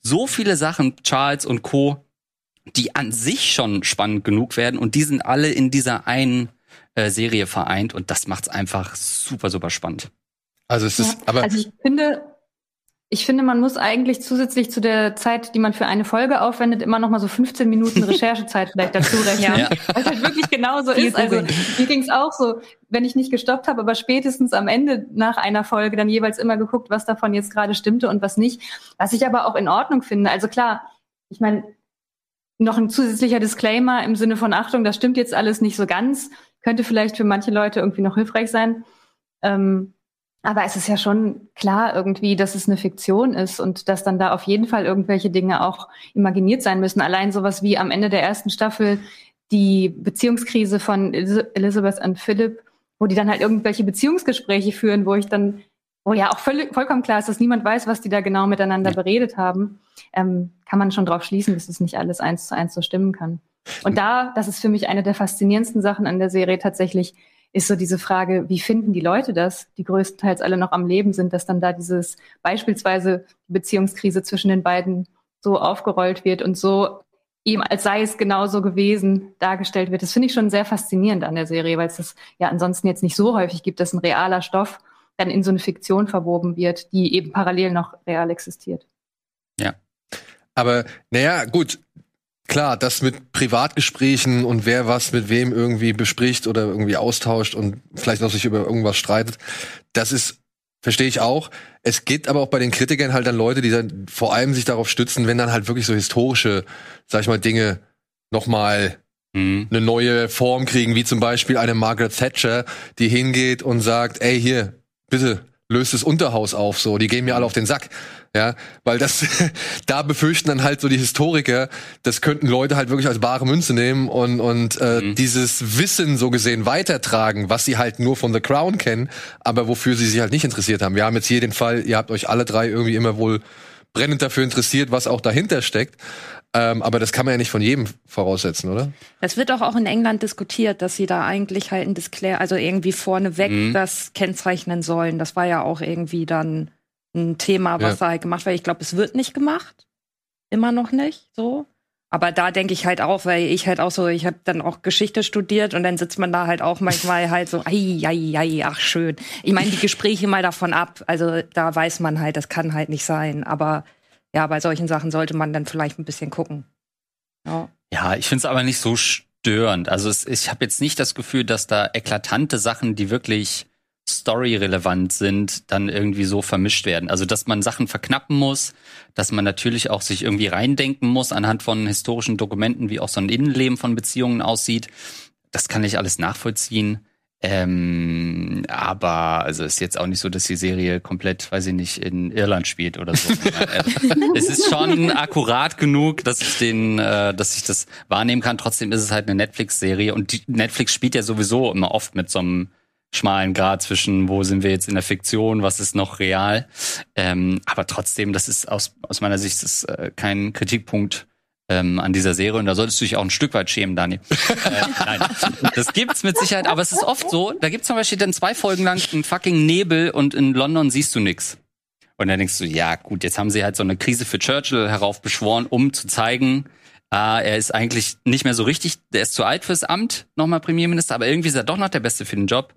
So 0.00 0.26
viele 0.26 0.56
Sachen, 0.56 0.96
Charles 1.02 1.46
und 1.46 1.62
Co., 1.62 2.04
die 2.76 2.94
an 2.94 3.12
sich 3.12 3.52
schon 3.52 3.84
spannend 3.84 4.24
genug 4.24 4.56
werden 4.56 4.78
und 4.78 4.94
die 4.94 5.02
sind 5.02 5.20
alle 5.20 5.50
in 5.50 5.70
dieser 5.70 6.06
einen 6.06 6.48
äh, 6.94 7.10
Serie 7.10 7.46
vereint 7.46 7.92
und 7.92 8.10
das 8.10 8.26
macht's 8.26 8.48
einfach 8.48 8.94
super, 8.94 9.50
super 9.50 9.68
spannend. 9.68 10.10
Also 10.68 10.86
es 10.86 10.98
ist, 10.98 11.14
ja, 11.14 11.26
aber. 11.26 11.42
Also 11.42 11.58
ich 11.58 11.70
finde, 11.82 12.22
ich 13.10 13.26
finde, 13.26 13.44
man 13.44 13.60
muss 13.60 13.76
eigentlich 13.76 14.22
zusätzlich 14.22 14.70
zu 14.70 14.80
der 14.80 15.14
Zeit, 15.14 15.54
die 15.54 15.58
man 15.58 15.72
für 15.72 15.86
eine 15.86 16.04
Folge 16.04 16.40
aufwendet, 16.40 16.82
immer 16.82 16.98
noch 16.98 17.10
mal 17.10 17.20
so 17.20 17.28
15 17.28 17.68
Minuten 17.68 18.02
Recherchezeit 18.04 18.70
vielleicht 18.70 18.94
dazu 18.94 19.16
rechnen. 19.18 19.58
ja. 19.58 19.68
Es 19.94 20.06
halt 20.06 20.22
wirklich 20.22 20.50
genauso 20.50 20.90
ist. 20.90 21.14
Also 21.14 21.42
mir 21.78 21.86
ging 21.86 22.02
es 22.02 22.10
auch 22.10 22.32
so, 22.32 22.60
wenn 22.88 23.04
ich 23.04 23.14
nicht 23.14 23.30
gestoppt 23.30 23.68
habe, 23.68 23.82
aber 23.82 23.94
spätestens 23.94 24.52
am 24.52 24.68
Ende 24.68 25.06
nach 25.12 25.36
einer 25.36 25.64
Folge 25.64 25.96
dann 25.96 26.08
jeweils 26.08 26.38
immer 26.38 26.56
geguckt, 26.56 26.90
was 26.90 27.04
davon 27.04 27.34
jetzt 27.34 27.52
gerade 27.52 27.74
stimmte 27.74 28.08
und 28.08 28.22
was 28.22 28.36
nicht. 28.36 28.62
Was 28.98 29.12
ich 29.12 29.26
aber 29.26 29.46
auch 29.46 29.54
in 29.54 29.68
Ordnung 29.68 30.02
finde. 30.02 30.30
Also 30.30 30.48
klar, 30.48 30.82
ich 31.28 31.40
meine, 31.40 31.62
noch 32.58 32.78
ein 32.78 32.90
zusätzlicher 32.90 33.40
Disclaimer 33.40 34.02
im 34.02 34.16
Sinne 34.16 34.36
von 34.36 34.52
Achtung, 34.52 34.82
das 34.82 34.96
stimmt 34.96 35.16
jetzt 35.16 35.34
alles 35.34 35.60
nicht 35.60 35.76
so 35.76 35.86
ganz, 35.86 36.30
könnte 36.62 36.84
vielleicht 36.84 37.16
für 37.16 37.24
manche 37.24 37.50
Leute 37.50 37.80
irgendwie 37.80 38.02
noch 38.02 38.14
hilfreich 38.14 38.50
sein. 38.50 38.84
Ähm, 39.42 39.94
aber 40.44 40.64
es 40.64 40.76
ist 40.76 40.88
ja 40.88 40.98
schon 40.98 41.48
klar 41.54 41.96
irgendwie, 41.96 42.36
dass 42.36 42.54
es 42.54 42.68
eine 42.68 42.76
Fiktion 42.76 43.32
ist 43.32 43.60
und 43.60 43.88
dass 43.88 44.04
dann 44.04 44.18
da 44.18 44.32
auf 44.32 44.42
jeden 44.42 44.66
Fall 44.66 44.84
irgendwelche 44.84 45.30
Dinge 45.30 45.64
auch 45.64 45.88
imaginiert 46.12 46.62
sein 46.62 46.80
müssen. 46.80 47.00
Allein 47.00 47.32
sowas 47.32 47.62
wie 47.62 47.78
am 47.78 47.90
Ende 47.90 48.10
der 48.10 48.22
ersten 48.22 48.50
Staffel 48.50 48.98
die 49.50 49.88
Beziehungskrise 49.88 50.80
von 50.80 51.14
Elizabeth 51.14 52.04
und 52.04 52.18
Philip, 52.18 52.62
wo 52.98 53.06
die 53.06 53.14
dann 53.14 53.30
halt 53.30 53.40
irgendwelche 53.40 53.84
Beziehungsgespräche 53.84 54.72
führen, 54.72 55.06
wo 55.06 55.14
ich 55.14 55.26
dann, 55.26 55.62
wo 56.04 56.12
ja 56.12 56.30
auch 56.30 56.38
völlig, 56.38 56.74
vollkommen 56.74 57.02
klar 57.02 57.20
ist, 57.20 57.28
dass 57.30 57.40
niemand 57.40 57.64
weiß, 57.64 57.86
was 57.86 58.02
die 58.02 58.10
da 58.10 58.20
genau 58.20 58.46
miteinander 58.46 58.92
beredet 58.92 59.38
haben, 59.38 59.80
ähm, 60.12 60.52
kann 60.68 60.78
man 60.78 60.92
schon 60.92 61.06
drauf 61.06 61.24
schließen, 61.24 61.54
dass 61.54 61.70
es 61.70 61.80
nicht 61.80 61.96
alles 61.96 62.20
eins 62.20 62.48
zu 62.48 62.54
eins 62.54 62.74
so 62.74 62.82
stimmen 62.82 63.12
kann. 63.12 63.40
Und 63.82 63.96
da, 63.96 64.32
das 64.34 64.48
ist 64.48 64.60
für 64.60 64.68
mich 64.68 64.90
eine 64.90 65.02
der 65.02 65.14
faszinierendsten 65.14 65.80
Sachen 65.80 66.06
an 66.06 66.18
der 66.18 66.28
Serie 66.28 66.58
tatsächlich, 66.58 67.14
ist 67.54 67.68
so 67.68 67.76
diese 67.76 67.98
Frage, 67.98 68.48
wie 68.48 68.58
finden 68.58 68.92
die 68.92 69.00
Leute 69.00 69.32
das, 69.32 69.68
die 69.78 69.84
größtenteils 69.84 70.40
alle 70.40 70.56
noch 70.56 70.72
am 70.72 70.86
Leben 70.86 71.12
sind, 71.12 71.32
dass 71.32 71.46
dann 71.46 71.60
da 71.60 71.72
dieses 71.72 72.16
beispielsweise 72.42 73.24
Beziehungskrise 73.46 74.24
zwischen 74.24 74.48
den 74.48 74.64
beiden 74.64 75.06
so 75.40 75.58
aufgerollt 75.58 76.24
wird 76.24 76.42
und 76.42 76.58
so 76.58 77.00
ihm 77.44 77.62
als 77.62 77.84
sei 77.84 78.02
es 78.02 78.18
genauso 78.18 78.60
gewesen 78.60 79.34
dargestellt 79.38 79.90
wird. 79.92 80.02
Das 80.02 80.12
finde 80.12 80.26
ich 80.26 80.34
schon 80.34 80.50
sehr 80.50 80.64
faszinierend 80.64 81.22
an 81.22 81.36
der 81.36 81.46
Serie, 81.46 81.78
weil 81.78 81.86
es 81.86 81.98
das 81.98 82.16
ja 82.38 82.48
ansonsten 82.48 82.88
jetzt 82.88 83.02
nicht 83.02 83.16
so 83.16 83.36
häufig 83.36 83.62
gibt, 83.62 83.78
dass 83.78 83.92
ein 83.92 83.98
realer 83.98 84.42
Stoff 84.42 84.80
dann 85.16 85.30
in 85.30 85.44
so 85.44 85.50
eine 85.50 85.60
Fiktion 85.60 86.08
verwoben 86.08 86.56
wird, 86.56 86.92
die 86.92 87.14
eben 87.14 87.30
parallel 87.30 87.70
noch 87.70 87.94
real 88.06 88.30
existiert. 88.30 88.86
Ja. 89.60 89.74
Aber 90.56 90.84
naja, 91.10 91.44
gut, 91.44 91.78
klar, 92.48 92.76
das 92.76 93.02
mit 93.02 93.32
Privatgesprächen 93.32 94.44
und 94.44 94.66
wer 94.66 94.86
was 94.86 95.12
mit 95.12 95.28
wem 95.28 95.52
irgendwie 95.52 95.92
bespricht 95.92 96.46
oder 96.46 96.62
irgendwie 96.62 96.96
austauscht 96.96 97.54
und 97.54 97.80
vielleicht 97.94 98.22
noch 98.22 98.30
sich 98.30 98.44
über 98.44 98.64
irgendwas 98.64 98.96
streitet, 98.96 99.38
das 99.92 100.12
ist 100.12 100.38
verstehe 100.84 101.08
ich 101.08 101.20
auch. 101.20 101.50
Es 101.82 102.04
geht 102.04 102.28
aber 102.28 102.40
auch 102.40 102.48
bei 102.48 102.58
den 102.58 102.70
Kritikern 102.70 103.14
halt 103.14 103.26
dann 103.26 103.36
Leute, 103.36 103.62
die 103.62 103.70
dann 103.70 104.04
vor 104.06 104.34
allem 104.34 104.52
sich 104.52 104.66
darauf 104.66 104.88
stützen, 104.88 105.26
wenn 105.26 105.38
dann 105.38 105.50
halt 105.50 105.66
wirklich 105.66 105.86
so 105.86 105.94
historische, 105.94 106.64
sag 107.06 107.22
ich 107.22 107.26
mal, 107.26 107.38
Dinge 107.38 107.80
nochmal 108.30 108.98
mhm. 109.32 109.68
eine 109.70 109.80
neue 109.80 110.28
Form 110.28 110.66
kriegen, 110.66 110.94
wie 110.94 111.04
zum 111.04 111.20
Beispiel 111.20 111.56
eine 111.56 111.72
Margaret 111.72 112.14
Thatcher, 112.14 112.66
die 112.98 113.08
hingeht 113.08 113.62
und 113.62 113.80
sagt, 113.80 114.20
ey, 114.20 114.38
hier, 114.38 114.74
bitte, 115.08 115.46
löst 115.68 115.94
das 115.94 116.02
Unterhaus 116.02 116.52
auf, 116.54 116.78
so, 116.78 116.98
die 116.98 117.06
gehen 117.06 117.24
mir 117.24 117.34
alle 117.34 117.46
auf 117.46 117.52
den 117.52 117.66
Sack. 117.66 117.88
Ja, 118.36 118.56
weil 118.82 118.98
das, 118.98 119.24
da 119.86 120.02
befürchten 120.02 120.48
dann 120.48 120.64
halt 120.64 120.80
so 120.80 120.88
die 120.88 120.98
Historiker, 120.98 121.68
das 122.02 122.20
könnten 122.20 122.48
Leute 122.48 122.74
halt 122.74 122.88
wirklich 122.88 123.06
als 123.06 123.20
bare 123.20 123.46
Münze 123.46 123.74
nehmen 123.74 124.08
und, 124.08 124.40
und 124.40 124.80
äh, 124.80 125.00
mhm. 125.00 125.14
dieses 125.14 125.78
Wissen 125.78 126.18
so 126.18 126.30
gesehen 126.30 126.66
weitertragen, 126.66 127.48
was 127.48 127.64
sie 127.64 127.78
halt 127.78 128.00
nur 128.00 128.16
von 128.16 128.32
The 128.32 128.40
Crown 128.40 128.76
kennen, 128.76 129.08
aber 129.40 129.68
wofür 129.68 129.94
sie 129.94 130.06
sich 130.06 130.20
halt 130.20 130.32
nicht 130.32 130.44
interessiert 130.44 130.82
haben. 130.82 130.96
Wir 130.96 131.04
haben 131.04 131.14
jetzt 131.14 131.26
hier 131.26 131.40
den 131.40 131.52
Fall, 131.52 131.86
ihr 131.86 131.96
habt 131.96 132.10
euch 132.10 132.28
alle 132.28 132.44
drei 132.44 132.68
irgendwie 132.68 132.96
immer 132.96 133.16
wohl 133.16 133.40
brennend 133.94 134.20
dafür 134.20 134.44
interessiert, 134.44 134.90
was 134.90 135.06
auch 135.06 135.22
dahinter 135.22 135.62
steckt. 135.62 135.98
Ähm, 136.52 136.82
aber 136.82 137.00
das 137.00 137.10
kann 137.12 137.24
man 137.24 137.32
ja 137.32 137.38
nicht 137.38 137.50
von 137.50 137.62
jedem 137.62 137.86
voraussetzen, 138.06 138.70
oder? 138.70 138.92
Es 139.20 139.36
wird 139.36 139.50
auch, 139.50 139.60
auch 139.60 139.74
in 139.74 139.86
England 139.86 140.22
diskutiert, 140.22 140.82
dass 140.82 140.94
sie 140.94 141.06
da 141.06 141.26
eigentlich 141.26 141.72
halt 141.72 141.88
ein 141.88 141.94
Disclaimer, 141.94 142.40
also 142.40 142.54
irgendwie 142.54 142.92
vorneweg 142.92 143.50
mhm. 143.50 143.72
das 143.72 144.12
kennzeichnen 144.12 144.82
sollen. 144.82 145.18
Das 145.18 145.34
war 145.34 145.46
ja 145.46 145.62
auch 145.62 145.80
irgendwie 145.80 146.26
dann 146.26 146.70
ein 147.16 147.38
Thema, 147.38 147.80
was 147.80 147.98
ja. 147.98 148.06
da 148.06 148.08
halt 148.10 148.22
gemacht 148.22 148.46
wird. 148.46 148.54
Ich 148.54 148.62
glaube, 148.62 148.82
es 148.82 148.96
wird 148.96 149.14
nicht 149.16 149.34
gemacht. 149.34 149.86
Immer 150.50 150.70
noch 150.70 150.92
nicht 150.92 151.28
so. 151.34 151.66
Aber 152.14 152.30
da 152.30 152.52
denke 152.52 152.72
ich 152.72 152.86
halt 152.86 153.00
auch, 153.00 153.24
weil 153.24 153.42
ich 153.42 153.66
halt 153.66 153.80
auch 153.80 153.90
so, 153.90 154.06
ich 154.06 154.24
habe 154.24 154.36
dann 154.44 154.62
auch 154.62 154.82
Geschichte 154.82 155.24
studiert 155.24 155.74
und 155.74 155.82
dann 155.82 155.98
sitzt 155.98 156.16
man 156.16 156.30
da 156.30 156.46
halt 156.46 156.62
auch 156.62 156.78
manchmal 156.78 157.28
halt 157.30 157.48
so, 157.48 157.64
ei, 157.64 157.98
ei, 158.04 158.38
ei, 158.38 158.64
ach 158.64 158.78
schön. 158.78 159.16
Ich 159.42 159.52
meine, 159.52 159.68
die 159.68 159.78
Gespräche 159.78 160.28
mal 160.28 160.40
davon 160.40 160.74
ab, 160.74 161.02
also 161.08 161.42
da 161.42 161.74
weiß 161.74 161.98
man 161.98 162.20
halt, 162.20 162.36
das 162.36 162.48
kann 162.48 162.72
halt 162.72 162.88
nicht 162.88 163.04
sein. 163.04 163.42
Aber 163.42 163.84
ja, 164.32 164.46
bei 164.46 164.60
solchen 164.60 164.86
Sachen 164.86 165.10
sollte 165.10 165.36
man 165.36 165.52
dann 165.52 165.66
vielleicht 165.66 165.98
ein 165.98 166.04
bisschen 166.04 166.30
gucken. 166.30 166.66
Ja, 167.44 167.68
ja 167.92 168.14
ich 168.14 168.28
finde 168.28 168.42
es 168.42 168.46
aber 168.46 168.62
nicht 168.62 168.78
so 168.78 168.94
störend. 168.94 169.88
Also 169.88 170.08
es, 170.08 170.24
ich 170.24 170.48
habe 170.48 170.64
jetzt 170.64 170.80
nicht 170.80 171.00
das 171.00 171.16
Gefühl, 171.16 171.42
dass 171.42 171.66
da 171.66 171.90
eklatante 171.94 172.58
Sachen, 172.58 172.94
die 172.94 173.10
wirklich 173.10 173.66
storyrelevant 174.08 175.12
sind, 175.12 175.70
dann 175.70 175.88
irgendwie 175.88 176.24
so 176.24 176.42
vermischt 176.42 176.86
werden. 176.86 177.10
Also 177.10 177.24
dass 177.24 177.46
man 177.46 177.62
Sachen 177.62 177.88
verknappen 177.88 178.36
muss, 178.36 178.74
dass 179.14 179.32
man 179.32 179.44
natürlich 179.44 179.90
auch 179.90 180.02
sich 180.02 180.22
irgendwie 180.22 180.46
reindenken 180.46 181.08
muss 181.08 181.32
anhand 181.32 181.62
von 181.62 181.86
historischen 181.86 182.36
Dokumenten, 182.36 182.90
wie 182.90 183.00
auch 183.00 183.08
so 183.08 183.20
ein 183.20 183.28
Innenleben 183.28 183.76
von 183.76 183.94
Beziehungen 183.94 184.42
aussieht. 184.42 184.88
Das 185.52 185.68
kann 185.68 185.84
ich 185.84 185.98
alles 185.98 186.18
nachvollziehen. 186.18 187.00
Ähm, 187.46 188.64
aber 188.68 189.44
also 189.44 189.64
ist 189.64 189.78
jetzt 189.78 190.00
auch 190.00 190.06
nicht 190.06 190.20
so, 190.20 190.30
dass 190.30 190.44
die 190.44 190.56
Serie 190.56 191.00
komplett, 191.00 191.52
weiß 191.52 191.66
ich 191.66 191.74
nicht, 191.74 191.98
in 191.98 192.30
Irland 192.30 192.66
spielt 192.66 192.98
oder 192.98 193.14
so. 193.14 193.34
es 194.34 194.48
ist 194.48 194.70
schon 194.70 195.10
akkurat 195.10 195.76
genug, 195.76 196.24
dass 196.24 196.40
ich 196.40 196.56
den, 196.56 196.98
äh, 196.98 197.34
dass 197.34 197.58
ich 197.58 197.64
das 197.64 197.86
wahrnehmen 198.08 198.40
kann. 198.40 198.56
Trotzdem 198.56 198.92
ist 198.92 199.02
es 199.02 199.10
halt 199.10 199.28
eine 199.28 199.34
Netflix-Serie 199.34 200.14
und 200.14 200.32
die, 200.32 200.42
Netflix 200.46 200.94
spielt 200.94 201.14
ja 201.14 201.22
sowieso 201.22 201.70
immer 201.70 201.90
oft 201.90 202.14
mit 202.14 202.30
so 202.30 202.38
einem 202.38 202.68
schmalen 203.16 203.54
Grad 203.54 203.82
zwischen, 203.82 204.28
wo 204.28 204.42
sind 204.42 204.62
wir 204.62 204.70
jetzt 204.70 204.88
in 204.88 204.94
der 204.94 205.02
Fiktion, 205.02 205.62
was 205.62 205.80
ist 205.80 205.94
noch 205.94 206.18
real. 206.18 206.68
Ähm, 207.14 207.60
aber 207.66 207.86
trotzdem, 207.86 208.32
das 208.32 208.48
ist 208.48 208.68
aus, 208.68 208.94
aus 209.02 209.20
meiner 209.20 209.38
Sicht 209.38 209.62
ist, 209.62 209.84
äh, 209.84 210.10
kein 210.14 210.52
Kritikpunkt 210.52 211.26
ähm, 211.68 211.98
an 211.98 212.12
dieser 212.12 212.34
Serie 212.34 212.58
und 212.58 212.66
da 212.66 212.74
solltest 212.74 213.00
du 213.00 213.04
dich 213.04 213.16
auch 213.16 213.22
ein 213.22 213.30
Stück 213.30 213.54
weit 213.54 213.70
schämen, 213.70 213.96
Dani. 213.96 214.16
äh, 214.30 215.04
nein, 215.06 215.20
das 215.74 215.92
gibt's 215.92 216.22
mit 216.22 216.38
Sicherheit, 216.38 216.66
aber 216.66 216.82
es 216.82 216.92
ist 216.92 217.02
oft 217.02 217.30
so, 217.30 217.52
da 217.52 217.68
gibt's 217.70 217.86
zum 217.86 217.96
Beispiel 217.96 218.18
dann 218.18 218.32
zwei 218.32 218.54
Folgen 218.54 218.84
lang 218.84 219.00
einen 219.12 219.24
fucking 219.24 219.64
Nebel 219.64 220.10
und 220.10 220.34
in 220.34 220.52
London 220.52 220.90
siehst 220.90 221.14
du 221.14 221.20
nix. 221.20 221.58
Und 222.16 222.28
dann 222.28 222.38
denkst 222.38 222.58
du, 222.58 222.64
ja 222.64 222.94
gut, 222.96 223.24
jetzt 223.24 223.38
haben 223.38 223.50
sie 223.50 223.64
halt 223.64 223.76
so 223.76 223.82
eine 223.82 223.96
Krise 223.96 224.24
für 224.24 224.38
Churchill 224.38 224.88
heraufbeschworen, 224.88 225.66
um 225.66 225.92
zu 225.92 226.06
zeigen, 226.06 226.66
ah, 227.10 227.40
er 227.40 227.56
ist 227.56 227.74
eigentlich 227.74 228.16
nicht 228.24 228.44
mehr 228.44 228.54
so 228.54 228.62
richtig, 228.64 228.98
der 229.10 229.22
ist 229.22 229.34
zu 229.34 229.44
alt 229.44 229.64
fürs 229.64 229.84
Amt, 229.84 230.26
nochmal 230.36 230.60
Premierminister, 230.60 231.14
aber 231.14 231.26
irgendwie 231.26 231.48
ist 231.48 231.54
er 231.54 231.64
doch 231.64 231.76
noch 231.76 231.88
der 231.88 232.00
Beste 232.00 232.24
für 232.24 232.36
den 232.36 232.46
Job. 232.46 232.74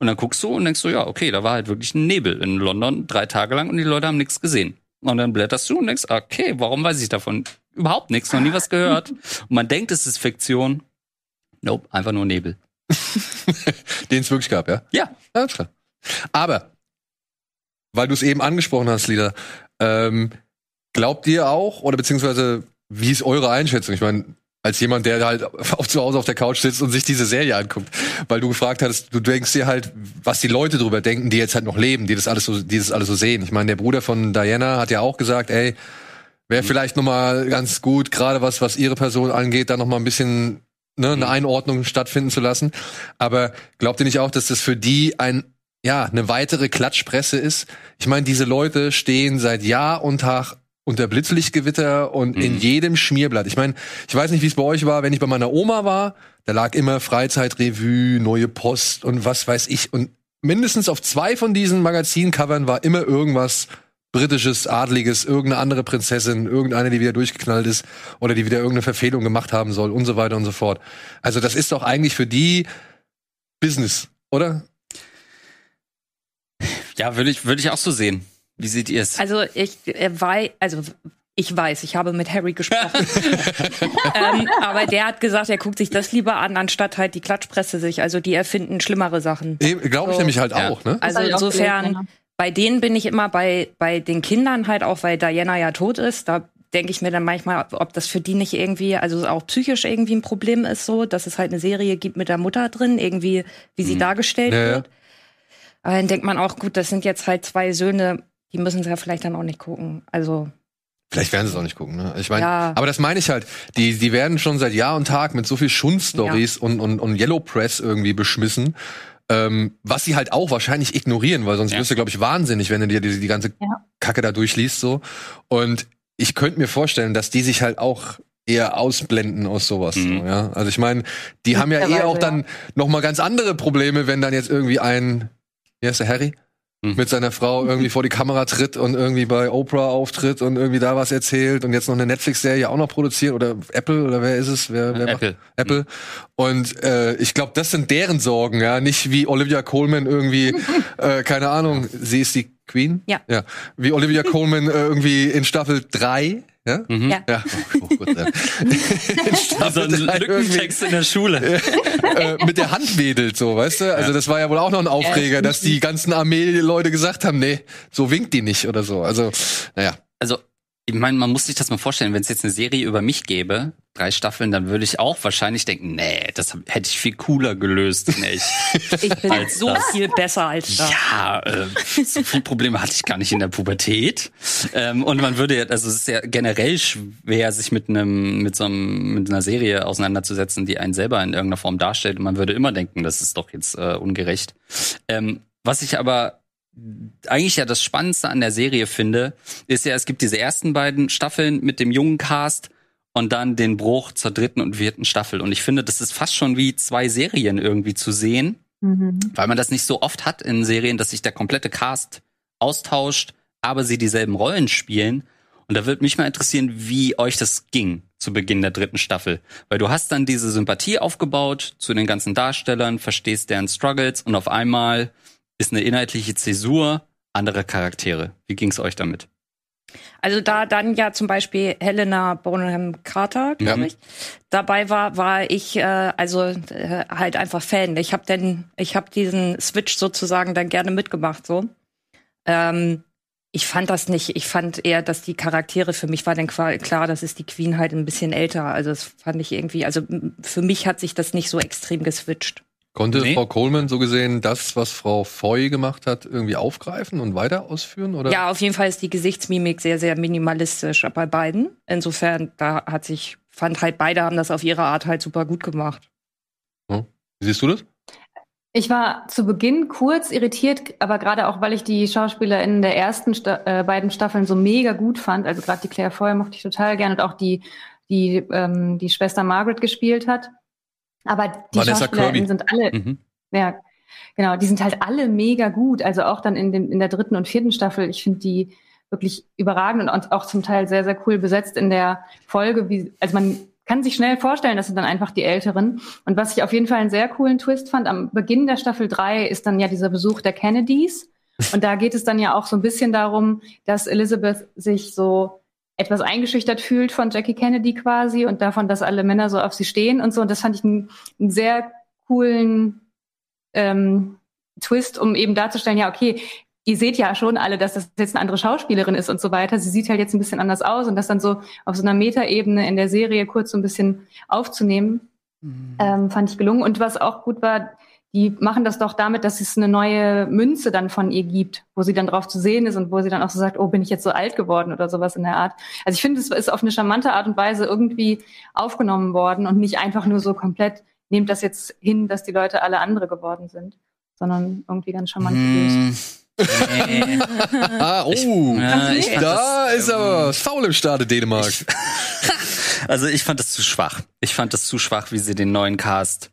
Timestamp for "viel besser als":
179.92-180.76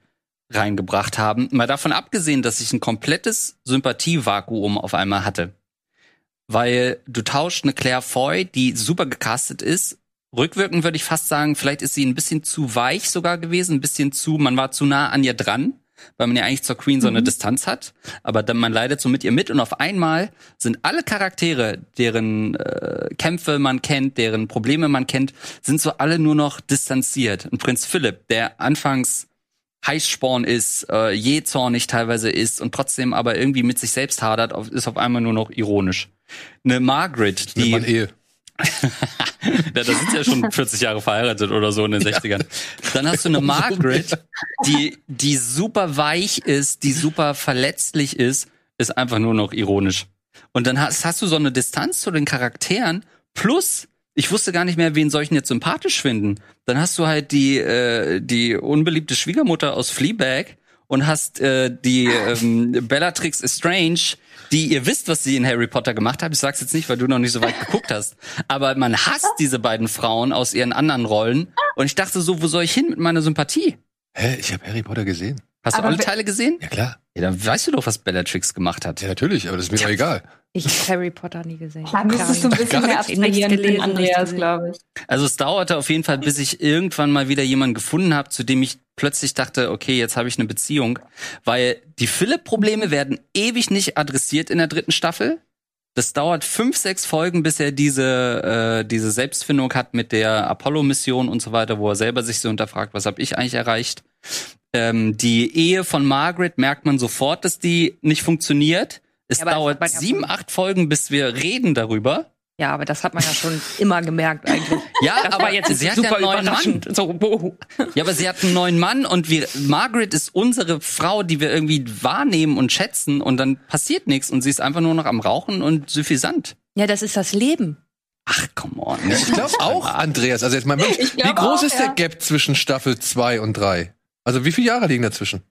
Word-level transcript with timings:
reingebracht 0.50 1.18
haben. 1.18 1.50
Mal 1.52 1.68
davon 1.68 1.92
abgesehen, 1.92 2.42
dass 2.42 2.62
ich 2.62 2.74
ein 2.74 2.80
komplettes 2.80 3.58
Sympathievakuum 3.66 4.78
auf 4.78 4.94
einmal 4.94 5.26
hatte. 5.26 5.54
Weil 6.48 7.02
du 7.08 7.24
tauscht 7.24 7.66
eine 7.66 7.74
Claire 7.74 8.02
Foy, 8.02 8.46
die 8.46 8.76
super 8.76 9.06
gecastet 9.06 9.62
ist. 9.62 9.98
Rückwirkend 10.36 10.84
würde 10.84 10.96
ich 10.96 11.04
fast 11.04 11.28
sagen, 11.28 11.56
vielleicht 11.56 11.82
ist 11.82 11.94
sie 11.94 12.06
ein 12.06 12.16
bisschen 12.16 12.44
zu 12.44 12.76
weich 12.76 13.10
sogar 13.10 13.38
gewesen, 13.38 13.76
ein 13.76 13.82
bisschen 13.82 14.12
zu, 14.12 14.38
man 14.38 14.58
war 14.58 14.72
zu 14.72 14.86
nah 14.86 15.10
an 15.10 15.24
ihr 15.24 15.34
dran, 15.34 15.74
weil 16.18 16.28
man 16.28 16.38
ja 16.38 16.44
eigentlich 16.44 16.64
zur 16.64 16.78
Queen 16.78 17.02
so 17.02 17.08
eine 17.08 17.22
mhm. 17.22 17.26
Distanz 17.26 17.66
hat. 17.68 17.94
Aber 18.24 18.44
dann 18.44 18.58
man 18.58 18.72
leidet 18.72 19.02
so 19.02 19.10
mit 19.10 19.24
ihr 19.24 19.32
mit 19.32 19.50
und 19.50 19.60
auf 19.60 19.80
einmal 19.80 20.32
sind 20.58 20.80
alle 20.84 21.04
Charaktere, 21.04 21.80
deren 21.98 22.56
äh, 22.56 23.10
Kämpfe 23.18 23.60
man 23.60 23.82
kennt, 23.82 24.18
deren 24.18 24.48
Probleme 24.48 24.88
man 24.90 25.08
kennt, 25.08 25.34
sind 25.62 25.82
so 25.82 25.94
alle 25.98 26.20
nur 26.20 26.36
noch 26.36 26.62
distanziert. 26.62 27.48
Und 27.48 27.58
Prinz 27.58 27.86
Philipp, 27.86 28.28
der 28.28 28.62
anfangs 28.62 29.28
Heißsporn 29.86 30.44
ist, 30.44 30.88
äh, 30.90 31.12
jähzornig 31.12 31.88
teilweise 31.88 32.30
ist 32.30 32.62
und 32.62 32.74
trotzdem 32.74 33.14
aber 33.14 33.38
irgendwie 33.38 33.64
mit 33.64 33.80
sich 33.80 33.92
selbst 33.92 34.22
hadert, 34.22 34.54
ist 34.70 34.88
auf 34.88 34.98
einmal 34.98 35.22
nur 35.22 35.34
noch 35.34 35.50
ironisch. 35.50 36.10
Eine 36.64 36.80
Margaret, 36.80 37.56
die. 37.56 37.70
Man 37.70 37.86
Ehe. 37.86 38.10
ja, 38.60 38.90
da 39.74 39.84
sind 39.84 40.14
ja 40.14 40.24
schon 40.24 40.52
40 40.52 40.82
Jahre 40.82 41.00
verheiratet 41.00 41.52
oder 41.52 41.72
so 41.72 41.86
in 41.86 41.92
den 41.92 42.02
60ern. 42.02 42.44
Dann 42.94 43.08
hast 43.08 43.24
du 43.24 43.30
eine 43.30 43.42
Margaret, 43.42 44.18
die, 44.66 44.98
die 45.08 45.38
super 45.38 45.96
weich 45.96 46.40
ist, 46.40 46.82
die 46.84 46.92
super 46.92 47.36
verletzlich 47.36 48.18
ist, 48.18 48.50
ist 48.80 48.98
einfach 48.98 49.20
nur 49.20 49.36
noch 49.36 49.54
ironisch. 49.54 50.08
Und 50.54 50.66
dann 50.66 50.82
hast, 50.82 51.06
hast 51.06 51.22
du 51.22 51.28
so 51.28 51.36
eine 51.36 51.52
Distanz 51.52 52.02
zu 52.02 52.10
den 52.10 52.26
Charakteren 52.26 53.06
plus 53.36 53.88
ich 54.18 54.32
wusste 54.32 54.52
gar 54.52 54.66
nicht 54.66 54.78
mehr, 54.78 54.96
wen 54.96 55.12
soll 55.12 55.22
ich 55.22 55.30
denn 55.30 55.36
jetzt 55.36 55.48
sympathisch 55.48 56.02
finden. 56.02 56.40
Dann 56.66 56.80
hast 56.80 56.98
du 56.98 57.06
halt 57.06 57.32
die, 57.32 57.60
äh, 57.60 58.20
die 58.20 58.56
unbeliebte 58.56 59.16
Schwiegermutter 59.16 59.76
aus 59.76 59.92
Fleabag 59.92 60.58
und 60.88 61.06
hast 61.06 61.40
äh, 61.40 61.70
die 61.70 62.06
ähm, 62.08 62.88
Bellatrix 62.88 63.42
Estrange, 63.42 64.16
die 64.52 64.74
ihr 64.74 64.88
wisst, 64.88 65.08
was 65.08 65.24
sie 65.24 65.36
in 65.36 65.46
Harry 65.46 65.68
Potter 65.68 65.94
gemacht 65.94 66.24
hat. 66.24 66.34
Ich 66.34 66.40
sag's 66.40 66.62
jetzt 66.62 66.74
nicht, 66.74 66.90
weil 66.90 66.98
du 66.98 67.06
noch 67.06 67.20
nicht 67.20 67.32
so 67.32 67.44
weit 67.44 67.60
geguckt 67.60 67.92
hast. 67.92 68.16
Aber 68.48 68.74
man 68.74 68.98
hasst 68.98 69.34
diese 69.38 69.60
beiden 69.60 69.88
Frauen 69.88 70.34
aus 70.34 70.56
ihren 70.56 70.74
anderen 70.74 71.06
Rollen. 71.06 71.54
Und 71.76 71.86
ich 71.86 71.94
dachte 71.94 72.20
so, 72.22 72.42
wo 72.42 72.48
soll 72.48 72.64
ich 72.64 72.74
hin 72.74 72.88
mit 72.90 72.98
meiner 72.98 73.22
Sympathie? 73.22 73.78
Hä, 74.16 74.38
ich 74.40 74.52
habe 74.52 74.66
Harry 74.66 74.82
Potter 74.82 75.06
gesehen. 75.06 75.40
Hast 75.68 75.76
aber 75.76 75.90
du 75.90 75.96
alle 75.96 76.04
Teile 76.04 76.24
gesehen? 76.24 76.58
Ja, 76.62 76.68
klar. 76.68 76.98
Ja, 77.16 77.24
dann 77.24 77.46
weißt 77.46 77.68
du 77.68 77.72
doch, 77.72 77.86
was 77.86 77.98
Bellatrix 77.98 78.54
gemacht 78.54 78.86
hat. 78.86 79.02
Ja, 79.02 79.10
natürlich, 79.10 79.48
aber 79.48 79.58
das 79.58 79.68
ist 79.68 79.72
mir 79.72 79.80
doch 79.80 79.90
egal. 79.90 80.24
Ich 80.54 80.66
habe 80.66 80.88
Harry 80.88 81.12
Potter 81.12 81.46
nie 81.46 81.58
gesehen. 81.58 81.88
Da 81.92 82.04
müsstest 82.04 82.44
du 82.44 82.50
ein 82.50 82.58
bisschen 82.58 82.86
mehr 82.86 83.00
abstrahieren 83.00 83.52
gelesen, 83.52 83.82
Andreas, 83.82 84.34
glaube 84.34 84.72
ich. 84.72 84.78
Also 85.08 85.26
es 85.26 85.36
dauerte 85.36 85.78
auf 85.78 85.90
jeden 85.90 86.04
Fall, 86.04 86.20
bis 86.20 86.40
ich 86.40 86.62
irgendwann 86.62 87.12
mal 87.12 87.28
wieder 87.28 87.44
jemanden 87.44 87.74
gefunden 87.74 88.14
habe, 88.14 88.30
zu 88.30 88.44
dem 88.44 88.64
ich 88.64 88.80
plötzlich 88.96 89.34
dachte, 89.34 89.72
okay, 89.72 89.98
jetzt 89.98 90.16
habe 90.16 90.30
ich 90.30 90.40
eine 90.40 90.48
Beziehung. 90.48 91.00
Weil 91.44 91.82
die 92.00 92.08
Philipp-Probleme 92.08 92.92
werden 92.92 93.20
ewig 93.36 93.70
nicht 93.72 93.98
adressiert 93.98 94.50
in 94.50 94.58
der 94.58 94.68
dritten 94.68 94.92
Staffel. 94.92 95.40
Das 95.96 96.14
dauert 96.14 96.44
fünf, 96.44 96.78
sechs 96.78 97.06
Folgen, 97.06 97.42
bis 97.42 97.60
er 97.60 97.72
diese, 97.72 98.84
äh, 98.84 98.88
diese 98.88 99.12
Selbstfindung 99.12 99.74
hat 99.74 99.96
mit 99.96 100.12
der 100.12 100.48
Apollo-Mission 100.48 101.28
und 101.28 101.42
so 101.42 101.52
weiter, 101.52 101.80
wo 101.80 101.90
er 101.90 101.96
selber 101.96 102.22
sich 102.22 102.40
so 102.40 102.50
hinterfragt, 102.50 102.94
was 102.94 103.08
habe 103.08 103.22
ich 103.22 103.38
eigentlich 103.38 103.56
erreicht. 103.56 104.04
Ähm, 104.78 105.18
die 105.18 105.56
Ehe 105.58 105.84
von 105.84 106.06
Margaret 106.06 106.60
merkt 106.60 106.86
man 106.86 107.00
sofort, 107.00 107.44
dass 107.46 107.58
die 107.58 107.98
nicht 108.02 108.22
funktioniert. 108.22 109.02
Es 109.28 109.40
ja, 109.40 109.46
dauert 109.46 109.80
sieben, 109.90 110.24
acht 110.24 110.52
Folgen, 110.52 110.88
bis 110.88 111.10
wir 111.10 111.34
reden 111.34 111.74
darüber. 111.74 112.32
Ja, 112.60 112.74
aber 112.74 112.86
das 112.86 113.04
hat 113.04 113.14
man 113.14 113.24
ja 113.24 113.34
schon 113.34 113.60
immer 113.78 114.02
gemerkt 114.02 114.50
eigentlich. 114.50 114.80
Ja, 115.02 115.18
das 115.24 115.34
aber 115.34 115.54
jetzt 115.54 115.78
sie 115.78 115.90
hat 115.90 115.96
super 115.96 116.20
ja 116.20 116.30
einen 116.30 116.46
neuen 116.46 116.82
Mann. 116.82 116.96
So. 116.96 117.58
Ja, 117.94 118.04
aber 118.04 118.14
sie 118.14 118.28
hat 118.28 118.44
einen 118.44 118.54
neuen 118.54 118.80
Mann 118.80 119.06
und 119.06 119.30
wir 119.30 119.48
Margaret 119.54 120.12
ist 120.14 120.34
unsere 120.34 120.82
Frau, 120.82 121.22
die 121.22 121.40
wir 121.40 121.52
irgendwie 121.52 121.86
wahrnehmen 122.02 122.58
und 122.58 122.72
schätzen 122.72 123.22
und 123.22 123.38
dann 123.38 123.60
passiert 123.68 124.08
nichts 124.08 124.32
und 124.32 124.42
sie 124.42 124.50
ist 124.50 124.60
einfach 124.60 124.82
nur 124.82 124.96
noch 124.96 125.06
am 125.06 125.20
Rauchen 125.20 125.62
und 125.62 125.92
suffisant. 125.92 126.56
Ja, 126.76 126.88
das 126.88 127.04
ist 127.04 127.16
das 127.16 127.34
Leben. 127.34 127.78
Ach, 128.26 128.48
come 128.56 128.82
on. 128.82 129.00
Ich 129.10 129.32
glaube 129.32 129.54
auch, 129.60 129.86
Andreas. 129.86 130.42
Also 130.42 130.56
jetzt 130.56 130.66
mal, 130.66 130.80
wie 130.80 131.36
groß 131.36 131.60
auch, 131.60 131.64
ist 131.64 131.78
der 131.78 131.90
Gap 131.90 132.22
zwischen 132.22 132.56
Staffel 132.56 132.98
2 132.98 133.40
und 133.42 133.54
3? 133.54 133.94
Also 134.28 134.44
wie 134.44 134.52
viele 134.52 134.68
Jahre 134.68 134.88
liegen 134.88 135.04
dazwischen? 135.04 135.42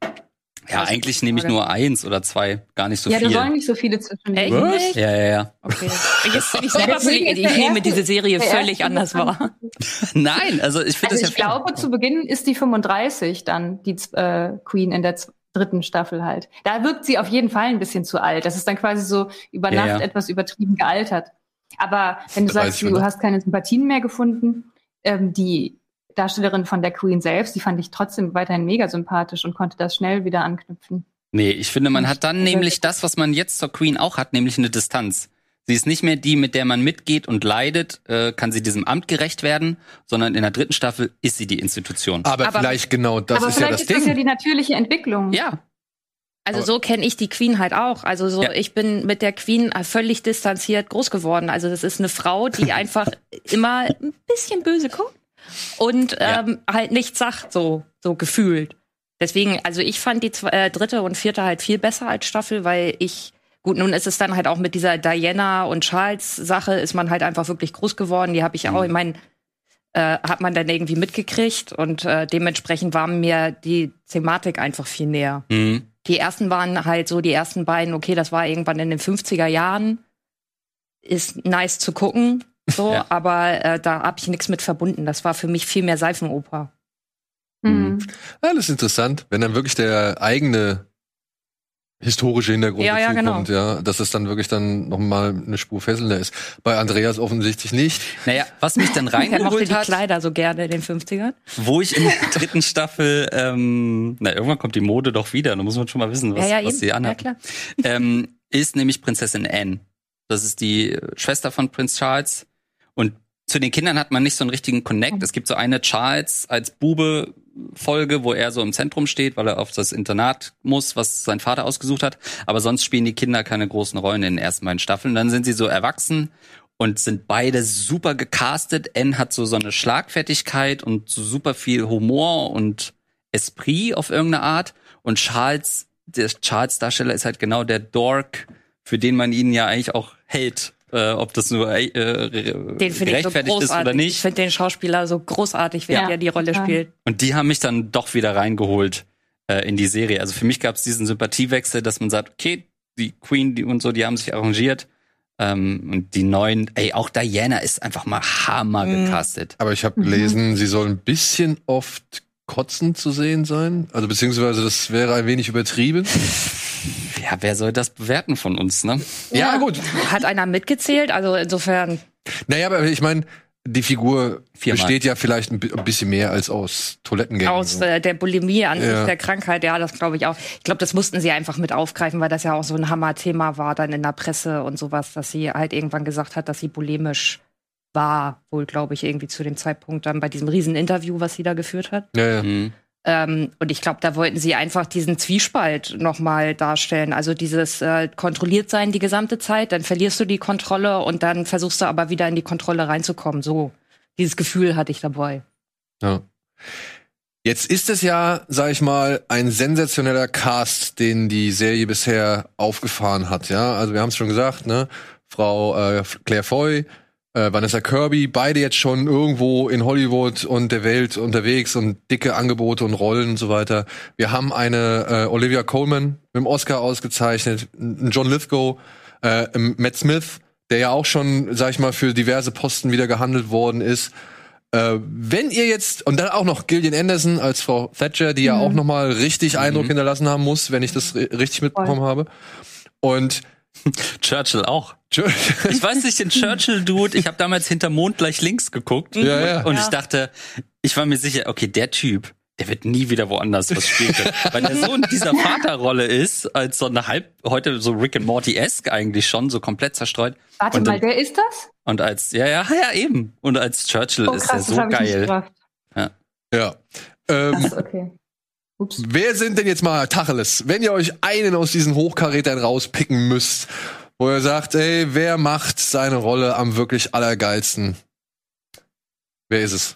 Ja, 0.68 0.82
eigentlich 0.82 1.22
nehme 1.22 1.38
ich 1.38 1.46
nur 1.46 1.70
eins 1.70 2.04
oder 2.04 2.20
zwei, 2.20 2.60
gar 2.74 2.90
nicht 2.90 3.00
so 3.00 3.08
ja, 3.08 3.16
viel. 3.16 3.30
Ja, 3.30 3.32
da 3.32 3.40
sollen 3.40 3.54
nicht 3.54 3.66
so 3.66 3.74
viele 3.74 4.00
zwischen. 4.00 4.36
Echt? 4.36 4.52
Was? 4.52 4.94
Ja, 4.94 5.10
ja, 5.16 5.24
ja. 5.24 5.52
Okay. 5.62 5.90
Jetzt 6.34 6.52
bin 6.52 6.64
ich 6.64 6.72
selber. 6.72 6.98
Ich 7.00 7.56
nehme 7.56 7.80
diese 7.80 8.02
Serie 8.02 8.38
völlig 8.38 8.84
anders 8.84 9.14
wahr. 9.14 9.56
Nein, 10.12 10.60
also 10.60 10.82
ich 10.82 10.98
finde 10.98 11.14
also 11.14 11.22
das 11.22 11.22
ja 11.22 11.28
Ich 11.28 11.34
glaube, 11.36 11.72
zu 11.72 11.90
Beginn 11.90 12.26
ist 12.26 12.46
die 12.46 12.54
35 12.54 13.44
dann, 13.44 13.82
die 13.82 13.96
äh, 14.12 14.58
Queen 14.66 14.92
in 14.92 15.00
der 15.00 15.16
dritten 15.54 15.82
Staffel 15.82 16.22
halt. 16.22 16.50
Da 16.64 16.84
wirkt 16.84 17.06
sie 17.06 17.16
auf 17.16 17.28
jeden 17.28 17.48
Fall 17.48 17.68
ein 17.68 17.78
bisschen 17.78 18.04
zu 18.04 18.20
alt. 18.20 18.44
Das 18.44 18.56
ist 18.56 18.68
dann 18.68 18.76
quasi 18.76 19.06
so 19.06 19.30
über 19.52 19.70
Nacht 19.70 19.86
ja, 19.86 19.98
ja. 19.98 20.04
etwas 20.04 20.28
übertrieben 20.28 20.74
gealtert. 20.74 21.28
Aber 21.78 22.18
wenn 22.34 22.46
du 22.46 22.52
sagst, 22.52 22.82
du 22.82 23.00
hast 23.00 23.20
keine 23.20 23.40
Sympathien 23.40 23.86
mehr 23.86 24.02
gefunden, 24.02 24.70
ähm, 25.02 25.32
die 25.32 25.78
Darstellerin 26.16 26.64
von 26.64 26.83
der 26.83 26.90
Queen 26.90 27.20
selbst, 27.20 27.55
die 27.55 27.61
fand 27.61 27.79
ich 27.79 27.90
trotzdem 27.90 28.35
weiterhin 28.35 28.64
mega 28.64 28.88
sympathisch 28.88 29.44
und 29.44 29.55
konnte 29.55 29.76
das 29.76 29.94
schnell 29.94 30.24
wieder 30.24 30.42
anknüpfen. 30.42 31.05
Nee, 31.33 31.50
ich 31.50 31.70
finde, 31.70 31.90
man 31.90 32.09
hat 32.09 32.24
dann 32.24 32.42
nämlich 32.42 32.81
das, 32.81 33.02
was 33.02 33.16
man 33.16 33.35
jetzt 33.35 33.59
zur 33.59 33.70
Queen 33.70 33.96
auch 33.96 34.16
hat, 34.16 34.33
nämlich 34.33 34.59
eine 34.59 34.70
Distanz. 34.70 35.29
Sie 35.64 35.74
ist 35.74 35.87
nicht 35.87 36.02
mehr 36.02 36.16
die, 36.16 36.37
mit 36.37 36.55
der 36.55 36.64
man 36.64 36.81
mitgeht 36.81 37.26
und 37.26 37.42
leidet, 37.42 38.00
äh, 38.07 38.33
kann 38.33 38.52
sie 38.52 38.62
diesem 38.62 38.85
Amt 38.85 39.09
gerecht 39.09 39.42
werden, 39.42 39.76
sondern 40.07 40.35
in 40.35 40.42
der 40.42 40.52
dritten 40.52 40.72
Staffel 40.72 41.12
ist 41.22 41.38
sie 41.38 41.46
die 41.46 41.59
Institution. 41.59 42.24
Aber, 42.24 42.46
aber 42.46 42.61
vielleicht 42.61 42.88
genau 42.88 43.20
das 43.20 43.38
aber 43.38 43.48
ist 43.48 43.61
ja 43.61 43.70
das 43.70 43.81
ist 43.81 43.90
Ding. 43.90 43.96
Das 43.96 44.05
ist 44.05 44.09
ja 44.09 44.14
die 44.14 44.24
natürliche 44.24 44.74
Entwicklung. 44.74 45.33
Ja. 45.33 45.59
Also 46.44 46.62
so 46.62 46.79
kenne 46.79 47.05
ich 47.05 47.16
die 47.16 47.29
Queen 47.29 47.59
halt 47.59 47.74
auch. 47.74 48.05
Also 48.05 48.29
so, 48.29 48.44
ja. 48.44 48.52
ich 48.52 48.72
bin 48.72 49.05
mit 49.05 49.20
der 49.20 49.33
Queen 49.33 49.72
völlig 49.83 50.22
distanziert 50.22 50.88
groß 50.88 51.11
geworden. 51.11 51.50
Also 51.50 51.68
das 51.68 51.83
ist 51.83 51.98
eine 51.98 52.09
Frau, 52.09 52.48
die 52.48 52.72
einfach 52.72 53.09
immer 53.50 53.88
ein 54.00 54.14
bisschen 54.29 54.62
böse 54.62 54.88
guckt 54.88 55.18
und 55.78 56.16
ähm, 56.20 56.59
ja. 56.68 56.74
halt 56.74 56.92
nichts 56.92 57.18
sagt, 57.18 57.52
so, 57.52 57.85
so 58.02 58.14
gefühlt. 58.14 58.76
Deswegen, 59.20 59.61
also 59.64 59.80
ich 59.80 59.98
fand 59.98 60.22
die 60.22 60.32
äh, 60.46 60.70
dritte 60.70 61.02
und 61.02 61.16
vierte 61.16 61.42
halt 61.42 61.62
viel 61.62 61.78
besser 61.78 62.09
als 62.09 62.26
Staffel, 62.26 62.64
weil 62.64 62.96
ich, 62.98 63.32
gut, 63.62 63.78
nun 63.78 63.92
ist 63.92 64.06
es 64.06 64.18
dann 64.18 64.37
halt 64.37 64.46
auch 64.46 64.59
mit 64.59 64.74
dieser 64.74 64.98
Diana 64.98 65.64
und 65.64 65.82
Charles 65.82 66.37
Sache, 66.37 66.74
ist 66.74 66.94
man 66.94 67.11
halt 67.11 67.22
einfach 67.22 67.48
wirklich 67.48 67.72
groß 67.72 67.96
geworden. 67.96 68.35
Die 68.35 68.42
habe 68.42 68.56
ich 68.56 68.64
mhm. 68.64 68.76
auch, 68.76 68.85
ich 68.85 68.90
meine, 68.90 69.14
äh, 69.94 70.18
hat 70.22 70.42
man 70.42 70.52
dann 70.52 70.68
irgendwie 70.68 70.96
mitgekriegt 70.96 71.72
und 71.72 72.04
äh, 72.04 72.26
dementsprechend 72.26 72.92
war 72.92 73.06
mir 73.06 73.52
die 73.52 73.92
Thematik 74.06 74.59
einfach 74.59 74.87
viel 74.87 75.06
näher. 75.06 75.44
Mhm. 75.50 75.90
Die 76.06 76.18
ersten 76.18 76.50
waren 76.50 76.85
halt 76.85 77.09
so, 77.09 77.22
die 77.22 77.32
ersten 77.32 77.64
beiden, 77.64 77.94
okay, 77.94 78.14
das 78.14 78.30
war 78.30 78.46
irgendwann 78.46 78.78
in 78.78 78.90
den 78.90 78.98
50er 78.98 79.46
Jahren, 79.46 80.04
ist 81.00 81.46
nice 81.46 81.78
zu 81.78 81.92
gucken, 81.92 82.44
so, 82.76 82.92
ja. 82.92 83.06
aber 83.08 83.64
äh, 83.64 83.80
da 83.80 84.02
habe 84.02 84.18
ich 84.18 84.28
nichts 84.28 84.48
mit 84.48 84.62
verbunden. 84.62 85.06
Das 85.06 85.24
war 85.24 85.34
für 85.34 85.48
mich 85.48 85.66
viel 85.66 85.82
mehr 85.82 85.98
Seifenoper. 85.98 86.72
Mhm. 87.62 87.98
Ja, 88.42 88.54
das 88.54 88.64
ist 88.64 88.70
interessant, 88.70 89.26
wenn 89.30 89.40
dann 89.40 89.54
wirklich 89.54 89.74
der 89.74 90.20
eigene 90.20 90.86
historische 91.98 92.52
Hintergrund 92.52 92.84
ja, 92.84 92.94
dazu 92.94 93.02
ja, 93.04 93.12
genau. 93.14 93.32
kommt, 93.32 93.48
ja, 93.48 93.80
dass 93.80 94.00
es 94.00 94.10
dann 94.10 94.28
wirklich 94.28 94.48
dann 94.48 94.88
nochmal 94.88 95.30
eine 95.30 95.56
Spur 95.56 95.80
fesselnder 95.80 96.18
ist. 96.18 96.32
Bei 96.62 96.76
Andreas 96.76 97.18
offensichtlich 97.18 97.72
nicht. 97.72 98.02
Naja, 98.26 98.44
was 98.60 98.76
mich 98.76 98.92
dann 98.92 99.08
reingeholt 99.08 99.72
hat, 99.72 99.86
Kleider 99.86 100.20
so 100.20 100.30
gerne 100.30 100.66
in 100.66 100.70
den 100.70 100.82
50ern. 100.82 101.32
Wo 101.56 101.80
ich 101.80 101.96
in 101.96 102.04
der 102.04 102.12
dritten 102.32 102.60
Staffel, 102.60 103.28
ähm, 103.32 104.16
na 104.20 104.34
irgendwann 104.34 104.58
kommt 104.58 104.74
die 104.74 104.80
Mode 104.80 105.10
doch 105.10 105.32
wieder, 105.32 105.56
da 105.56 105.62
muss 105.62 105.76
man 105.76 105.88
schon 105.88 106.00
mal 106.00 106.10
wissen, 106.10 106.34
was, 106.34 106.48
ja, 106.48 106.60
ja, 106.60 106.66
was 106.66 106.78
sie 106.80 106.92
anhat. 106.92 107.22
Ja, 107.22 107.34
klar. 107.34 107.36
Ähm, 107.82 108.36
ist 108.50 108.76
nämlich 108.76 109.00
Prinzessin 109.00 109.46
Anne. 109.46 109.80
Das 110.28 110.44
ist 110.44 110.60
die 110.60 110.98
Schwester 111.16 111.50
von 111.50 111.70
Prinz 111.70 111.96
Charles 111.96 112.46
und 112.96 113.12
zu 113.46 113.61
den 113.61 113.70
Kindern 113.70 113.98
hat 113.98 114.11
man 114.11 114.24
nicht 114.24 114.35
so 114.35 114.42
einen 114.42 114.50
richtigen 114.50 114.82
Connect. 114.82 115.22
Es 115.22 115.32
gibt 115.32 115.46
so 115.46 115.54
eine 115.54 115.80
Charles 115.80 116.46
als 116.48 116.72
Bube 116.72 117.32
Folge, 117.74 118.24
wo 118.24 118.35
er 118.35 118.50
so 118.50 118.61
im 118.61 118.72
Zentrum 118.72 119.06
steht, 119.06 119.37
weil 119.37 119.48
er 119.48 119.59
auf 119.59 119.70
das 119.70 119.92
Internat 119.92 120.52
muss, 120.62 120.96
was 120.96 121.24
sein 121.24 121.40
Vater 121.40 121.64
ausgesucht 121.64 122.02
hat. 122.02 122.18
Aber 122.44 122.61
sonst 122.61 122.85
spielen 122.85 123.04
die 123.04 123.14
Kinder 123.14 123.44
keine 123.44 123.68
großen 123.68 123.98
Rollen 123.98 124.22
in 124.24 124.35
den 124.35 124.44
ersten 124.44 124.66
beiden 124.66 124.78
Staffeln. 124.78 125.14
Dann 125.14 125.30
sind 125.30 125.44
sie 125.44 125.52
so 125.52 125.66
erwachsen 125.66 126.30
und 126.76 126.98
sind 126.98 127.26
beide 127.26 127.62
super 127.62 128.14
gecastet. 128.14 128.90
N 128.94 129.16
hat 129.16 129.32
so 129.32 129.46
so 129.46 129.56
eine 129.56 129.72
Schlagfertigkeit 129.72 130.82
und 130.82 131.09
so 131.09 131.22
super 131.22 131.54
viel 131.54 131.85
Humor 131.85 132.50
und 132.50 132.92
Esprit 133.32 133.94
auf 133.94 134.11
irgendeine 134.11 134.42
Art. 134.42 134.74
Und 135.02 135.18
Charles, 135.18 135.87
der 136.06 136.28
Charles 136.28 136.78
Darsteller 136.78 137.14
ist 137.14 137.24
halt 137.24 137.38
genau 137.38 137.64
der 137.64 137.78
Dork, 137.78 138.48
für 138.82 138.98
den 138.98 139.16
man 139.16 139.32
ihn 139.32 139.52
ja 139.52 139.66
eigentlich 139.66 139.94
auch 139.94 140.14
hält 140.26 140.74
äh, 140.92 141.12
ob 141.12 141.33
das 141.33 141.51
nur 141.51 141.72
äh, 141.72 141.90
den 142.31 142.79
gerechtfertigt 142.79 143.57
so 143.57 143.61
ist 143.61 143.70
oder 143.72 143.92
nicht. 143.92 144.14
Ich 144.14 144.20
finde 144.20 144.42
den 144.42 144.51
Schauspieler 144.51 145.07
so 145.07 145.18
großartig, 145.18 145.88
während 145.88 146.09
ja. 146.09 146.11
er 146.12 146.18
die 146.18 146.29
Rolle 146.29 146.55
spielt. 146.55 146.92
Und 147.05 147.20
die 147.22 147.35
haben 147.35 147.49
mich 147.49 147.61
dann 147.61 147.90
doch 147.90 148.14
wieder 148.14 148.37
reingeholt 148.37 149.05
äh, 149.49 149.66
in 149.68 149.77
die 149.77 149.88
Serie. 149.88 150.20
Also 150.20 150.33
für 150.33 150.44
mich 150.44 150.61
gab 150.61 150.77
es 150.77 150.83
diesen 150.83 151.07
Sympathiewechsel, 151.07 151.83
dass 151.83 152.01
man 152.01 152.11
sagt, 152.11 152.33
okay, 152.35 152.64
die 152.99 153.12
Queen 153.12 153.55
die 153.55 153.64
und 153.64 153.83
so, 153.83 153.92
die 153.92 154.07
haben 154.07 154.16
sich 154.16 154.35
arrangiert. 154.35 154.88
Ähm, 155.38 155.90
und 155.92 156.14
die 156.14 156.22
neuen, 156.22 156.70
ey, 156.77 156.94
auch 156.94 157.11
Diana 157.11 157.59
ist 157.59 157.83
einfach 157.83 158.07
mal 158.07 158.22
hammer 158.22 158.87
mhm. 158.87 159.05
gecastet. 159.05 159.55
Aber 159.59 159.72
ich 159.72 159.85
habe 159.85 160.01
gelesen, 160.01 160.51
mhm. 160.51 160.57
sie 160.57 160.66
soll 160.66 160.87
ein 160.87 160.99
bisschen 160.99 161.59
oft 161.66 162.22
kotzen 162.46 162.94
zu 162.94 163.11
sehen 163.11 163.44
sein. 163.44 163.88
Also 163.92 164.09
beziehungsweise 164.09 164.62
das 164.62 164.90
wäre 164.90 165.14
ein 165.14 165.27
wenig 165.27 165.49
übertrieben. 165.49 166.07
Ja, 167.22 167.37
wer 167.40 167.55
soll 167.55 167.72
das 167.72 167.90
bewerten 167.90 168.37
von 168.37 168.59
uns, 168.59 168.85
ne? 168.85 169.01
Ja, 169.31 169.38
ja 169.38 169.57
gut. 169.59 169.81
Hat 170.11 170.25
einer 170.25 170.46
mitgezählt? 170.46 171.11
Also 171.11 171.35
insofern. 171.35 172.01
Naja, 172.46 172.66
aber 172.66 172.83
ich 172.85 173.01
meine, 173.01 173.25
die 173.66 173.83
Figur 173.83 174.42
Viermal. 174.55 174.77
besteht 174.77 175.05
ja 175.05 175.14
vielleicht 175.14 175.51
ein 175.51 175.59
bisschen 175.59 176.11
mehr 176.11 176.31
als 176.31 176.51
aus 176.51 176.99
Toilettengängen. 177.03 177.53
Aus 177.53 177.81
äh, 177.81 178.01
der 178.01 178.14
Bulimie 178.14 178.64
an 178.64 178.81
ja. 178.81 178.99
sich, 178.99 179.07
der 179.07 179.16
Krankheit, 179.16 179.64
ja, 179.64 179.79
das 179.79 179.92
glaube 179.92 180.16
ich 180.16 180.27
auch. 180.27 180.37
Ich 180.38 180.62
glaube, 180.62 180.79
das 180.79 180.94
mussten 180.94 181.20
sie 181.20 181.31
einfach 181.31 181.59
mit 181.59 181.72
aufgreifen, 181.72 182.20
weil 182.20 182.29
das 182.29 182.44
ja 182.44 182.55
auch 182.55 182.64
so 182.64 182.75
ein 182.75 182.88
Hammer-Thema 182.88 183.59
war 183.59 183.75
dann 183.75 183.92
in 183.92 184.03
der 184.03 184.12
Presse 184.12 184.62
und 184.62 184.79
sowas, 184.79 185.12
dass 185.12 185.31
sie 185.31 185.51
halt 185.51 185.72
irgendwann 185.72 186.05
gesagt 186.05 186.37
hat, 186.37 186.49
dass 186.49 186.61
sie 186.61 186.68
bulimisch 186.68 187.40
war, 187.92 188.42
wohl, 188.51 188.66
glaube 188.66 188.94
ich, 188.94 189.03
irgendwie 189.03 189.29
zu 189.29 189.42
dem 189.42 189.57
Zeitpunkt 189.57 190.07
dann 190.07 190.20
bei 190.20 190.29
diesem 190.29 190.49
Rieseninterview, 190.49 191.18
was 191.18 191.35
sie 191.35 191.42
da 191.42 191.55
geführt 191.55 191.92
hat. 191.92 192.09
Ja, 192.14 192.27
ja. 192.27 192.42
Mhm. 192.42 192.72
Ähm, 193.08 193.52
und 193.60 193.70
ich 193.70 193.80
glaube, 193.80 194.00
da 194.00 194.16
wollten 194.16 194.36
sie 194.36 194.56
einfach 194.56 194.84
diesen 194.84 195.16
Zwiespalt 195.16 195.96
nochmal 195.96 196.56
darstellen. 196.56 197.12
Also 197.12 197.34
dieses 197.34 197.80
äh, 197.80 198.08
kontrolliert 198.08 198.68
sein 198.68 198.90
die 198.90 198.98
gesamte 198.98 199.38
Zeit, 199.38 199.70
dann 199.70 199.82
verlierst 199.82 200.18
du 200.18 200.24
die 200.24 200.38
Kontrolle 200.38 200.98
und 200.98 201.22
dann 201.22 201.46
versuchst 201.46 201.80
du 201.80 201.84
aber 201.84 202.10
wieder 202.10 202.26
in 202.26 202.34
die 202.34 202.42
Kontrolle 202.42 202.88
reinzukommen. 202.88 203.42
So, 203.42 203.70
dieses 204.18 204.36
Gefühl 204.36 204.74
hatte 204.74 204.90
ich 204.90 205.00
dabei. 205.00 205.42
Ja. 206.02 206.22
Jetzt 207.44 207.70
ist 207.70 207.90
es 207.90 208.02
ja, 208.02 208.40
sag 208.48 208.72
ich 208.72 208.82
mal, 208.82 209.22
ein 209.28 209.52
sensationeller 209.52 210.26
Cast, 210.26 210.98
den 210.98 211.28
die 211.28 211.52
Serie 211.52 211.86
bisher 211.86 212.48
aufgefahren 212.56 213.30
hat. 213.30 213.48
Ja, 213.50 213.76
also 213.76 213.94
wir 213.94 214.00
haben 214.00 214.08
es 214.08 214.16
schon 214.16 214.26
gesagt, 214.26 214.66
ne? 214.66 214.88
Frau 215.28 215.76
äh, 215.78 216.02
Claire 216.24 216.42
Foy, 216.42 216.86
äh, 217.37 217.53
Vanessa 217.53 217.83
Kirby, 217.83 218.27
beide 218.27 218.61
jetzt 218.61 218.77
schon 218.77 219.07
irgendwo 219.07 219.68
in 219.68 219.85
Hollywood 219.85 220.44
und 220.44 220.72
der 220.72 220.83
Welt 220.85 221.18
unterwegs 221.18 221.77
und 221.77 221.99
dicke 222.11 222.35
Angebote 222.35 222.85
und 222.85 222.94
Rollen 222.94 223.31
und 223.31 223.37
so 223.37 223.51
weiter. 223.51 223.85
Wir 224.16 224.33
haben 224.33 224.53
eine 224.55 225.07
äh, 225.09 225.27
Olivia 225.27 225.62
Coleman 225.62 226.18
mit 226.33 226.42
dem 226.42 226.46
Oscar 226.46 226.81
ausgezeichnet, 226.81 227.68
einen 227.79 228.11
John 228.11 228.29
Lithgow, 228.29 228.81
äh, 229.20 229.46
Matt 229.59 229.96
Smith, 229.96 230.40
der 230.70 230.79
ja 230.79 230.90
auch 230.90 231.05
schon, 231.05 231.55
sag 231.55 231.70
ich 231.70 231.79
mal, 231.79 231.92
für 231.92 232.14
diverse 232.14 232.53
Posten 232.53 232.90
wieder 232.90 233.07
gehandelt 233.07 233.51
worden 233.51 233.83
ist. 233.83 234.12
Äh, 234.72 234.94
wenn 235.03 235.51
ihr 235.51 235.66
jetzt 235.66 236.07
und 236.07 236.18
dann 236.18 236.31
auch 236.31 236.44
noch 236.44 236.66
Gillian 236.66 236.94
Anderson 236.94 237.38
als 237.38 237.61
Frau 237.61 237.88
Thatcher, 237.88 238.33
die 238.33 238.42
mhm. 238.42 238.46
ja 238.46 238.59
auch 238.59 238.72
noch 238.72 238.85
mal 238.85 239.12
richtig 239.12 239.53
mhm. 239.53 239.59
Eindruck 239.59 239.87
hinterlassen 239.88 240.27
haben 240.27 240.42
muss, 240.42 240.70
wenn 240.70 240.83
ich 240.83 240.92
das 240.92 241.14
richtig 241.14 241.61
mitbekommen 241.61 242.01
Voll. 242.01 242.09
habe. 242.09 242.25
Und 243.01 243.42
Churchill 244.20 244.64
auch. 244.64 244.96
ich 245.10 245.82
weiß 245.82 246.04
nicht, 246.04 246.18
den 246.18 246.30
Churchill-Dude, 246.30 247.16
ich 247.16 247.26
habe 247.26 247.36
damals 247.36 247.68
hinter 247.68 247.90
Mond 247.90 248.18
gleich 248.18 248.40
links 248.42 248.70
geguckt 248.70 249.16
ja, 249.16 249.46
ja. 249.46 249.62
und 249.62 249.76
ja. 249.76 249.82
ich 249.82 249.88
dachte, 249.88 250.30
ich 250.82 250.96
war 250.96 251.06
mir 251.06 251.16
sicher, 251.16 251.44
okay, 251.46 251.68
der 251.68 251.90
Typ, 251.90 252.34
der 252.58 252.66
der 252.66 252.68
wird 252.68 252.84
nie 252.84 253.10
wieder 253.10 253.28
woanders 253.28 253.74
was 253.74 253.86
spielen 253.86 254.14
können. 254.14 254.32
Weil 254.50 254.62
der 254.62 254.76
so 254.76 254.94
in 254.94 255.02
dieser 255.10 255.34
Vaterrolle 255.36 256.06
ist, 256.06 256.46
als 256.56 256.78
so 256.78 256.86
eine 256.86 257.06
halb, 257.06 257.32
heute 257.44 257.80
so 257.80 257.92
Rick 257.92 258.16
and 258.16 258.26
Morty-esque 258.26 258.90
eigentlich 258.90 259.28
schon, 259.28 259.50
so 259.50 259.60
komplett 259.60 259.94
zerstreut. 259.94 260.36
Warte 260.58 260.78
Und 260.78 260.86
mal, 260.86 261.00
wer 261.02 261.16
ist 261.16 261.36
das? 261.36 261.70
Und 261.84 262.00
als, 262.00 262.32
ja, 262.32 262.46
ja, 262.46 262.66
ja, 262.68 262.92
eben. 262.92 263.34
Und 263.42 263.58
als 263.58 263.86
Churchill 263.86 264.28
Oh 264.28 264.32
ist 264.32 264.48
krass, 264.48 264.68
er 264.70 264.76
das 264.76 264.90
so 264.90 264.96
geil. 264.98 265.26
gerafft. 265.26 265.52
Ja. 266.54 266.76
Ähm, 267.28 267.54
Krass, 267.54 267.72
okay. 267.76 268.12
Ups. 268.78 269.02
wer 269.08 269.34
sind 269.34 269.58
denn 269.58 269.66
jetzt 269.66 269.82
mal 269.82 270.06
Tacheles? 270.06 270.64
Wenn 270.66 270.82
ihr 270.82 270.92
euch 270.92 271.12
einen 271.22 271.54
aus 271.54 271.72
diesen 271.72 271.94
Hochkarätern 271.94 272.58
rauspicken 272.58 273.28
müsst, 273.28 273.68
wo 274.18 274.30
ihr 274.30 274.40
sagt, 274.40 274.74
ey, 274.74 275.14
wer 275.14 275.38
macht 275.38 275.78
seine 275.78 276.16
Rolle 276.16 276.56
am 276.56 276.76
wirklich 276.76 277.14
allergeilsten? 277.14 277.96
Wer 279.48 279.62
ist 279.62 279.72
es? 279.72 279.94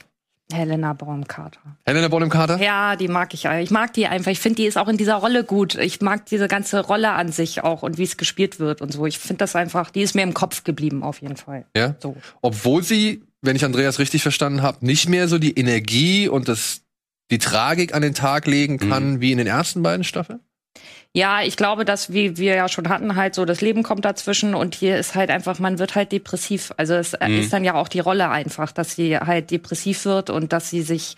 Helena 0.52 0.92
Bonham 0.92 1.26
Carter. 1.26 1.60
Helena 1.84 2.08
Bonham 2.08 2.28
Carter? 2.28 2.60
Ja, 2.60 2.96
die 2.96 3.08
mag 3.08 3.32
ich. 3.34 3.44
Ich 3.44 3.70
mag 3.70 3.92
die 3.92 4.06
einfach. 4.06 4.30
Ich 4.30 4.40
finde, 4.40 4.56
die 4.56 4.66
ist 4.66 4.76
auch 4.76 4.88
in 4.88 4.96
dieser 4.96 5.16
Rolle 5.16 5.44
gut. 5.44 5.76
Ich 5.76 6.00
mag 6.00 6.26
diese 6.26 6.48
ganze 6.48 6.80
Rolle 6.80 7.10
an 7.12 7.30
sich 7.30 7.62
auch 7.62 7.82
und 7.82 7.98
wie 7.98 8.02
es 8.02 8.16
gespielt 8.16 8.58
wird 8.58 8.82
und 8.82 8.92
so. 8.92 9.06
Ich 9.06 9.18
finde 9.18 9.38
das 9.38 9.54
einfach, 9.54 9.90
die 9.90 10.02
ist 10.02 10.14
mir 10.14 10.22
im 10.22 10.34
Kopf 10.34 10.64
geblieben 10.64 11.02
auf 11.02 11.22
jeden 11.22 11.36
Fall. 11.36 11.66
Ja. 11.76 11.94
So. 12.00 12.16
Obwohl 12.42 12.82
sie, 12.82 13.22
wenn 13.42 13.56
ich 13.56 13.64
Andreas 13.64 13.98
richtig 13.98 14.22
verstanden 14.22 14.62
habe, 14.62 14.84
nicht 14.84 15.08
mehr 15.08 15.28
so 15.28 15.38
die 15.38 15.52
Energie 15.52 16.28
und 16.28 16.48
das, 16.48 16.82
die 17.30 17.38
Tragik 17.38 17.94
an 17.94 18.02
den 18.02 18.14
Tag 18.14 18.46
legen 18.46 18.78
kann 18.78 19.20
wie 19.20 19.32
in 19.32 19.38
den 19.38 19.46
ersten 19.46 19.82
beiden 19.82 20.04
Staffeln. 20.04 20.40
Ja, 21.12 21.42
ich 21.42 21.56
glaube, 21.56 21.84
dass, 21.84 22.12
wie 22.12 22.36
wir 22.36 22.54
ja 22.54 22.68
schon 22.68 22.88
hatten, 22.88 23.16
halt 23.16 23.34
so, 23.34 23.44
das 23.44 23.60
Leben 23.60 23.82
kommt 23.82 24.04
dazwischen 24.04 24.54
und 24.54 24.76
hier 24.76 24.96
ist 24.96 25.16
halt 25.16 25.30
einfach, 25.30 25.58
man 25.58 25.80
wird 25.80 25.96
halt 25.96 26.12
depressiv. 26.12 26.72
Also 26.76 26.94
es 26.94 27.14
Mhm. 27.20 27.40
ist 27.40 27.52
dann 27.52 27.64
ja 27.64 27.74
auch 27.74 27.88
die 27.88 27.98
Rolle 27.98 28.28
einfach, 28.30 28.70
dass 28.70 28.94
sie 28.94 29.16
halt 29.18 29.50
depressiv 29.50 30.04
wird 30.04 30.30
und 30.30 30.52
dass 30.52 30.70
sie 30.70 30.82
sich 30.82 31.16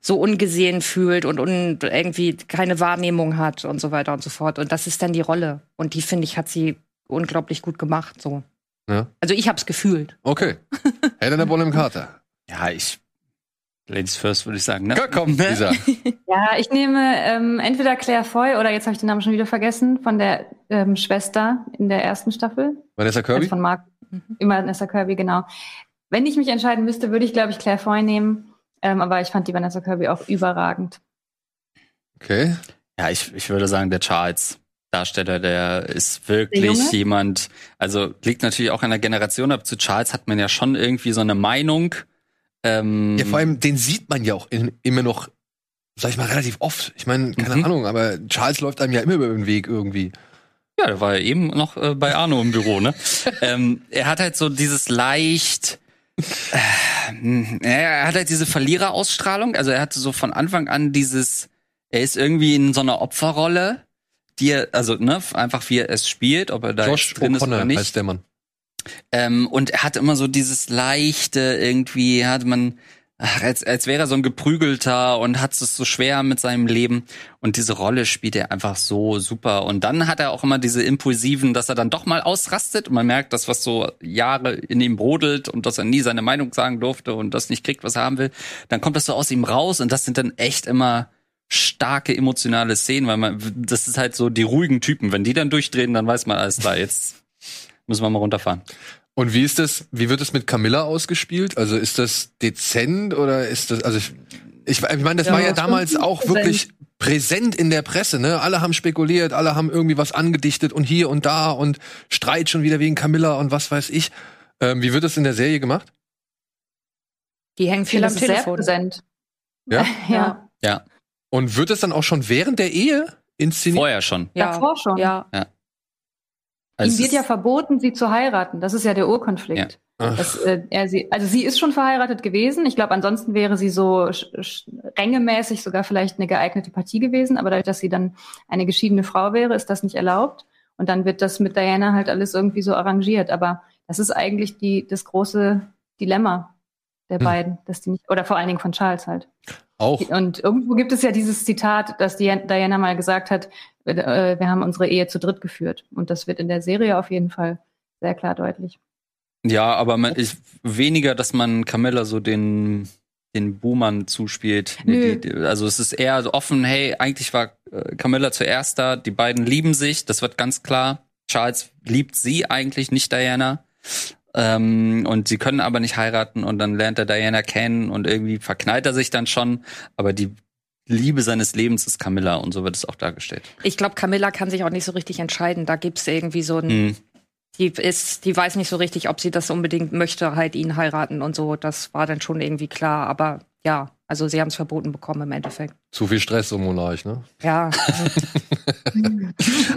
so 0.00 0.16
ungesehen 0.20 0.80
fühlt 0.80 1.24
und 1.24 1.40
un 1.40 1.78
irgendwie 1.82 2.36
keine 2.36 2.78
Wahrnehmung 2.80 3.36
hat 3.36 3.64
und 3.64 3.80
so 3.80 3.90
weiter 3.90 4.12
und 4.12 4.22
so 4.22 4.30
fort. 4.30 4.58
Und 4.60 4.70
das 4.70 4.86
ist 4.86 5.02
dann 5.02 5.12
die 5.12 5.20
Rolle. 5.20 5.60
Und 5.76 5.94
die, 5.94 6.02
finde 6.02 6.24
ich, 6.24 6.36
hat 6.36 6.48
sie 6.48 6.76
unglaublich 7.08 7.62
gut 7.62 7.78
gemacht, 7.80 8.20
so. 8.22 8.42
Ja. 8.88 9.06
Also 9.20 9.34
ich 9.34 9.48
hab's 9.48 9.66
gefühlt. 9.66 10.16
Okay. 10.22 10.56
Helena 11.18 11.44
Bonham 11.44 11.70
Carter. 11.72 12.20
Ja, 12.48 12.68
ich, 12.70 12.98
Ladies 13.88 14.16
first, 14.16 14.46
würde 14.46 14.56
ich 14.58 14.64
sagen, 14.64 14.86
ne? 14.86 14.94
Ja, 14.96 15.06
komm, 15.08 15.36
Lisa. 15.36 15.72
Ja, 16.32 16.56
ich 16.56 16.70
nehme 16.70 17.14
ähm, 17.26 17.58
entweder 17.60 17.94
Claire 17.94 18.24
Foy 18.24 18.56
oder 18.56 18.70
jetzt 18.70 18.86
habe 18.86 18.94
ich 18.94 19.00
den 19.00 19.06
Namen 19.08 19.20
schon 19.20 19.34
wieder 19.34 19.44
vergessen, 19.44 20.02
von 20.02 20.18
der 20.18 20.46
ähm, 20.70 20.96
Schwester 20.96 21.66
in 21.78 21.90
der 21.90 22.02
ersten 22.02 22.32
Staffel. 22.32 22.74
Vanessa 22.96 23.20
Also 23.20 23.32
Kirby? 23.34 23.48
von 23.48 23.60
Mark, 23.60 23.84
immer 24.38 24.56
Vanessa 24.56 24.86
Kirby, 24.86 25.14
genau. 25.14 25.44
Wenn 26.08 26.24
ich 26.24 26.36
mich 26.36 26.48
entscheiden 26.48 26.86
müsste, 26.86 27.10
würde 27.10 27.26
ich, 27.26 27.34
glaube 27.34 27.50
ich, 27.50 27.58
Claire 27.58 27.76
Foy 27.78 28.02
nehmen. 28.02 28.54
Ähm, 28.80 29.02
aber 29.02 29.20
ich 29.20 29.28
fand 29.28 29.46
die 29.46 29.52
Vanessa 29.52 29.82
Kirby 29.82 30.08
auch 30.08 30.26
überragend. 30.26 31.00
Okay. 32.16 32.56
Ja, 32.98 33.10
ich, 33.10 33.34
ich 33.34 33.50
würde 33.50 33.68
sagen, 33.68 33.90
der 33.90 34.00
Charles. 34.00 34.58
Darsteller, 34.90 35.38
der 35.38 35.88
ist 35.88 36.28
Der 36.28 36.36
wirklich 36.36 36.64
Junge? 36.64 36.90
jemand, 36.92 37.48
also 37.78 38.12
liegt 38.24 38.42
natürlich 38.42 38.70
auch 38.70 38.82
an 38.82 38.90
der 38.90 38.98
Generation 38.98 39.50
ab. 39.50 39.64
Zu 39.66 39.76
Charles 39.78 40.12
hat 40.12 40.28
man 40.28 40.38
ja 40.38 40.48
schon 40.50 40.74
irgendwie 40.76 41.12
so 41.12 41.22
eine 41.22 41.34
Meinung. 41.34 41.94
Ähm, 42.64 43.16
Ja, 43.18 43.24
vor 43.24 43.38
allem, 43.38 43.60
den 43.60 43.76
sieht 43.76 44.08
man 44.08 44.24
ja 44.24 44.34
auch 44.34 44.46
in, 44.50 44.72
immer 44.82 45.02
noch, 45.02 45.28
sag 45.98 46.10
ich 46.10 46.16
mal, 46.16 46.26
relativ 46.26 46.56
oft. 46.60 46.92
Ich 46.96 47.06
meine, 47.06 47.32
keine 47.34 47.56
Mhm. 47.56 47.64
Ahnung, 47.64 47.86
aber 47.86 48.18
Charles 48.28 48.60
läuft 48.60 48.80
einem 48.80 48.92
ja 48.92 49.00
immer 49.00 49.14
über 49.14 49.28
den 49.28 49.46
Weg 49.46 49.66
irgendwie. 49.66 50.12
Ja, 50.78 50.86
der 50.86 51.00
war 51.00 51.14
ja 51.16 51.20
eben 51.20 51.48
noch 51.48 51.76
äh, 51.76 51.94
bei 51.94 52.14
Arno 52.14 52.40
im 52.40 52.50
Büro, 52.52 52.80
ne? 52.80 52.94
ähm, 53.42 53.82
er 53.90 54.06
hat 54.06 54.20
halt 54.20 54.36
so 54.36 54.48
dieses 54.48 54.88
leicht, 54.88 55.78
äh, 56.52 57.58
er 57.62 58.06
hat 58.06 58.14
halt 58.14 58.28
diese 58.28 58.46
Verliererausstrahlung. 58.46 59.54
Also 59.56 59.70
er 59.70 59.80
hatte 59.80 59.98
so 59.98 60.12
von 60.12 60.32
Anfang 60.32 60.68
an 60.68 60.92
dieses, 60.92 61.48
er 61.90 62.00
ist 62.00 62.16
irgendwie 62.16 62.54
in 62.54 62.72
so 62.74 62.80
einer 62.80 63.00
Opferrolle, 63.02 63.82
die 64.38 64.50
er, 64.50 64.68
also 64.72 64.94
ne, 64.94 65.22
einfach 65.34 65.68
wie 65.68 65.78
er 65.78 65.90
es 65.90 66.08
spielt, 66.08 66.50
ob 66.50 66.64
er 66.64 66.72
da 66.74 66.86
drin 66.86 67.34
ist 67.34 67.42
oder 67.42 67.64
nicht. 67.64 67.78
heißt 67.78 67.96
der 67.96 68.02
Mann. 68.02 68.20
Ähm, 69.10 69.46
und 69.46 69.70
er 69.70 69.82
hat 69.82 69.96
immer 69.96 70.16
so 70.16 70.26
dieses 70.26 70.68
leichte, 70.68 71.40
irgendwie 71.60 72.26
hat 72.26 72.44
man, 72.44 72.78
ach, 73.18 73.42
als, 73.42 73.64
als 73.64 73.86
wäre 73.86 74.00
er 74.00 74.06
so 74.06 74.14
ein 74.14 74.22
geprügelter 74.22 75.18
und 75.18 75.40
hat 75.40 75.52
es 75.52 75.76
so 75.76 75.84
schwer 75.84 76.22
mit 76.22 76.40
seinem 76.40 76.66
Leben. 76.66 77.04
Und 77.40 77.56
diese 77.56 77.74
Rolle 77.74 78.04
spielt 78.04 78.36
er 78.36 78.50
einfach 78.50 78.76
so 78.76 79.18
super. 79.18 79.64
Und 79.64 79.84
dann 79.84 80.06
hat 80.08 80.20
er 80.20 80.30
auch 80.30 80.44
immer 80.44 80.58
diese 80.58 80.82
impulsiven, 80.82 81.54
dass 81.54 81.68
er 81.68 81.74
dann 81.74 81.90
doch 81.90 82.04
mal 82.04 82.20
ausrastet 82.20 82.88
und 82.88 82.94
man 82.94 83.06
merkt, 83.06 83.32
dass 83.32 83.48
was 83.48 83.62
so 83.62 83.90
Jahre 84.02 84.52
in 84.52 84.80
ihm 84.80 84.96
brodelt 84.96 85.48
und 85.48 85.66
dass 85.66 85.78
er 85.78 85.84
nie 85.84 86.00
seine 86.00 86.22
Meinung 86.22 86.52
sagen 86.52 86.80
durfte 86.80 87.14
und 87.14 87.32
das 87.32 87.48
nicht 87.48 87.64
kriegt, 87.64 87.84
was 87.84 87.96
er 87.96 88.02
haben 88.02 88.18
will. 88.18 88.30
Dann 88.68 88.80
kommt 88.80 88.96
das 88.96 89.06
so 89.06 89.14
aus 89.14 89.30
ihm 89.30 89.44
raus 89.44 89.80
und 89.80 89.92
das 89.92 90.04
sind 90.04 90.18
dann 90.18 90.36
echt 90.36 90.66
immer 90.66 91.10
starke 91.48 92.16
emotionale 92.16 92.76
Szenen, 92.76 93.06
weil 93.06 93.18
man, 93.18 93.38
das 93.54 93.86
ist 93.86 93.98
halt 93.98 94.16
so 94.16 94.30
die 94.30 94.42
ruhigen 94.42 94.80
Typen. 94.80 95.12
Wenn 95.12 95.22
die 95.22 95.34
dann 95.34 95.50
durchdrehen, 95.50 95.92
dann 95.92 96.06
weiß 96.06 96.26
man 96.26 96.38
alles 96.38 96.58
klar, 96.58 96.78
jetzt 96.78 97.21
müssen 97.86 98.02
wir 98.02 98.10
mal 98.10 98.18
runterfahren. 98.18 98.62
Und 99.14 99.34
wie 99.34 99.42
ist 99.42 99.58
das, 99.58 99.86
wie 99.90 100.08
wird 100.08 100.20
es 100.20 100.32
mit 100.32 100.46
Camilla 100.46 100.82
ausgespielt? 100.82 101.58
Also 101.58 101.76
ist 101.76 101.98
das 101.98 102.36
dezent 102.40 103.14
oder 103.14 103.46
ist 103.48 103.70
das, 103.70 103.82
also 103.82 103.98
ich, 103.98 104.14
ich, 104.64 104.82
ich 104.82 105.00
meine, 105.02 105.16
das 105.16 105.26
Ja, 105.26 105.32
war 105.34 105.40
ja 105.40 105.48
schon 105.48 105.56
damals 105.56 105.96
auch 105.96 106.20
präsent. 106.20 106.36
wirklich 106.36 106.68
präsent 106.98 107.54
in 107.54 107.68
der 107.68 107.82
Presse, 107.82 108.18
ne? 108.18 108.40
Alle 108.40 108.60
haben 108.60 108.72
spekuliert, 108.72 109.32
alle 109.32 109.54
haben 109.54 109.70
irgendwie 109.70 109.98
was 109.98 110.12
angedichtet 110.12 110.72
und 110.72 110.84
hier 110.84 111.10
und 111.10 111.26
da 111.26 111.50
und 111.50 111.78
Streit 112.08 112.48
schon 112.48 112.62
wieder 112.62 112.78
wegen 112.78 112.94
Camilla 112.94 113.34
und 113.34 113.50
was 113.50 113.70
weiß 113.70 113.90
ich. 113.90 114.12
Ähm, 114.60 114.80
wie 114.82 114.92
wird 114.92 115.04
das 115.04 115.16
in 115.16 115.24
der 115.24 115.34
Serie 115.34 115.58
gemacht? 115.60 115.92
Die 117.58 117.68
hängen 117.70 117.84
viel 117.86 117.98
am 117.98 118.04
das 118.04 118.14
ist 118.14 118.20
sehr 118.20 118.28
Telefon. 118.28 118.56
präsent. 118.56 119.04
Ja? 119.70 119.86
Ja. 120.08 120.48
Ja, 120.62 120.84
Und 121.30 121.56
wird 121.56 121.70
es 121.70 121.80
dann 121.80 121.92
auch 121.92 122.02
schon 122.02 122.28
während 122.28 122.58
der 122.58 122.72
Ehe 122.72 123.06
inszeniert? 123.36 123.78
vorher 123.80 124.02
schon. 124.02 124.28
Ja, 124.34 124.52
Davor 124.52 124.76
schon. 124.76 124.96
ja. 124.96 125.26
Also 126.76 126.96
Ihm 126.96 127.02
wird 127.02 127.12
ja 127.12 127.22
verboten, 127.22 127.80
sie 127.80 127.92
zu 127.92 128.10
heiraten. 128.10 128.60
Das 128.60 128.74
ist 128.74 128.84
ja 128.84 128.94
der 128.94 129.08
Urkonflikt. 129.08 129.78
Ach. 129.98 130.16
Dass, 130.16 130.36
äh, 130.36 130.62
er 130.70 130.88
sie, 130.88 131.12
also 131.12 131.26
sie 131.26 131.44
ist 131.44 131.58
schon 131.58 131.72
verheiratet 131.72 132.22
gewesen. 132.22 132.66
Ich 132.66 132.74
glaube, 132.74 132.92
ansonsten 132.92 133.34
wäre 133.34 133.56
sie 133.56 133.68
so 133.68 134.10
rängemäßig 134.98 135.62
sogar 135.62 135.84
vielleicht 135.84 136.18
eine 136.18 136.26
geeignete 136.26 136.70
Partie 136.70 136.98
gewesen. 136.98 137.36
Aber 137.36 137.50
dadurch, 137.50 137.66
dass 137.66 137.78
sie 137.78 137.88
dann 137.88 138.16
eine 138.48 138.66
geschiedene 138.66 139.04
Frau 139.04 139.32
wäre, 139.32 139.54
ist 139.54 139.70
das 139.70 139.82
nicht 139.82 139.94
erlaubt. 139.94 140.46
Und 140.76 140.88
dann 140.88 141.04
wird 141.04 141.22
das 141.22 141.38
mit 141.38 141.56
Diana 141.56 141.92
halt 141.92 142.08
alles 142.08 142.34
irgendwie 142.34 142.62
so 142.62 142.74
arrangiert. 142.74 143.30
Aber 143.30 143.62
das 143.86 143.98
ist 143.98 144.10
eigentlich 144.10 144.58
die, 144.58 144.86
das 144.86 145.04
große 145.04 145.60
Dilemma 146.00 146.51
der 147.12 147.18
Hm. 147.18 147.24
beiden, 147.24 147.58
dass 147.66 147.82
die 147.82 147.90
nicht, 147.90 148.10
oder 148.10 148.24
vor 148.24 148.36
allen 148.36 148.48
Dingen 148.48 148.58
von 148.58 148.72
Charles 148.72 149.06
halt. 149.06 149.28
Auch. 149.76 150.00
Und 150.08 150.38
irgendwo 150.40 150.74
gibt 150.74 150.92
es 150.92 151.02
ja 151.02 151.12
dieses 151.12 151.44
Zitat, 151.44 152.00
dass 152.00 152.16
die 152.16 152.34
Diana 152.48 152.78
mal 152.78 152.96
gesagt 152.96 153.30
hat, 153.30 153.50
äh, 153.84 154.38
wir 154.38 154.48
haben 154.48 154.62
unsere 154.62 154.88
Ehe 154.88 155.08
zu 155.08 155.18
dritt 155.18 155.40
geführt. 155.40 155.84
Und 155.94 156.08
das 156.08 156.26
wird 156.26 156.40
in 156.40 156.48
der 156.48 156.62
Serie 156.62 156.98
auf 156.98 157.10
jeden 157.10 157.30
Fall 157.30 157.58
sehr 158.00 158.14
klar 158.14 158.34
deutlich. 158.34 158.80
Ja, 159.44 159.74
aber 159.74 159.96
man 159.98 160.14
ist 160.14 160.40
weniger, 160.62 161.14
dass 161.14 161.32
man 161.32 161.64
Camilla 161.64 162.04
so 162.04 162.18
den 162.18 162.88
den 163.34 163.58
Boomern 163.60 164.06
zuspielt. 164.06 164.76
Die, 164.86 165.18
die, 165.18 165.32
also 165.32 165.66
es 165.66 165.80
ist 165.80 165.94
eher 165.94 166.22
so 166.22 166.34
offen, 166.34 166.64
hey, 166.64 166.96
eigentlich 166.98 167.32
war 167.32 167.52
äh, 167.70 167.96
Camilla 167.96 168.30
zuerst 168.30 168.78
da, 168.78 168.94
die 168.96 169.10
beiden 169.10 169.46
lieben 169.46 169.72
sich, 169.72 170.04
das 170.04 170.20
wird 170.20 170.36
ganz 170.36 170.62
klar. 170.62 171.06
Charles 171.28 171.70
liebt 171.82 172.14
sie 172.14 172.50
eigentlich, 172.50 172.90
nicht 172.90 173.10
Diana. 173.10 173.64
Ähm, 174.34 175.04
und 175.06 175.28
sie 175.28 175.36
können 175.38 175.60
aber 175.60 175.78
nicht 175.80 175.96
heiraten 175.96 176.42
und 176.44 176.58
dann 176.58 176.76
lernt 176.76 176.98
er 176.98 177.04
Diana 177.06 177.42
kennen 177.42 177.90
und 177.90 178.06
irgendwie 178.06 178.38
verknallt 178.38 178.86
er 178.86 178.94
sich 178.94 179.10
dann 179.10 179.26
schon, 179.26 179.64
aber 179.96 180.12
die 180.12 180.34
Liebe 180.88 181.22
seines 181.22 181.54
Lebens 181.54 181.86
ist 181.86 181.98
Camilla 181.98 182.36
und 182.36 182.52
so 182.52 182.64
wird 182.64 182.76
es 182.76 182.84
auch 182.84 182.94
dargestellt. 182.96 183.42
Ich 183.62 183.76
glaube, 183.76 183.94
Camilla 183.94 184.30
kann 184.30 184.50
sich 184.50 184.64
auch 184.64 184.70
nicht 184.70 184.84
so 184.84 184.92
richtig 184.92 185.20
entscheiden. 185.20 185.66
Da 185.66 185.76
gibt's 185.76 186.06
irgendwie 186.06 186.42
so 186.42 186.58
ein, 186.58 186.68
Hm. 186.70 186.96
die 187.58 187.66
ist, 187.68 188.24
die 188.24 188.36
weiß 188.36 188.56
nicht 188.56 188.68
so 188.68 188.76
richtig, 188.76 189.08
ob 189.08 189.20
sie 189.20 189.30
das 189.30 189.50
unbedingt 189.50 189.92
möchte, 189.92 190.34
halt 190.34 190.54
ihn 190.56 190.76
heiraten 190.76 191.22
und 191.22 191.36
so. 191.36 191.54
Das 191.56 191.92
war 191.94 192.06
dann 192.06 192.20
schon 192.20 192.40
irgendwie 192.40 192.68
klar. 192.68 193.06
Aber 193.06 193.40
ja, 193.64 193.92
also 194.12 194.28
sie 194.28 194.42
haben 194.42 194.48
es 194.48 194.56
verboten 194.56 194.92
bekommen 194.92 195.22
im 195.22 195.32
Endeffekt. 195.32 195.74
Zu 195.90 196.06
viel 196.06 196.20
Stress 196.20 196.52
um 196.52 196.64
Monarch, 196.64 197.06
ne? 197.06 197.24
Ja, 197.42 197.70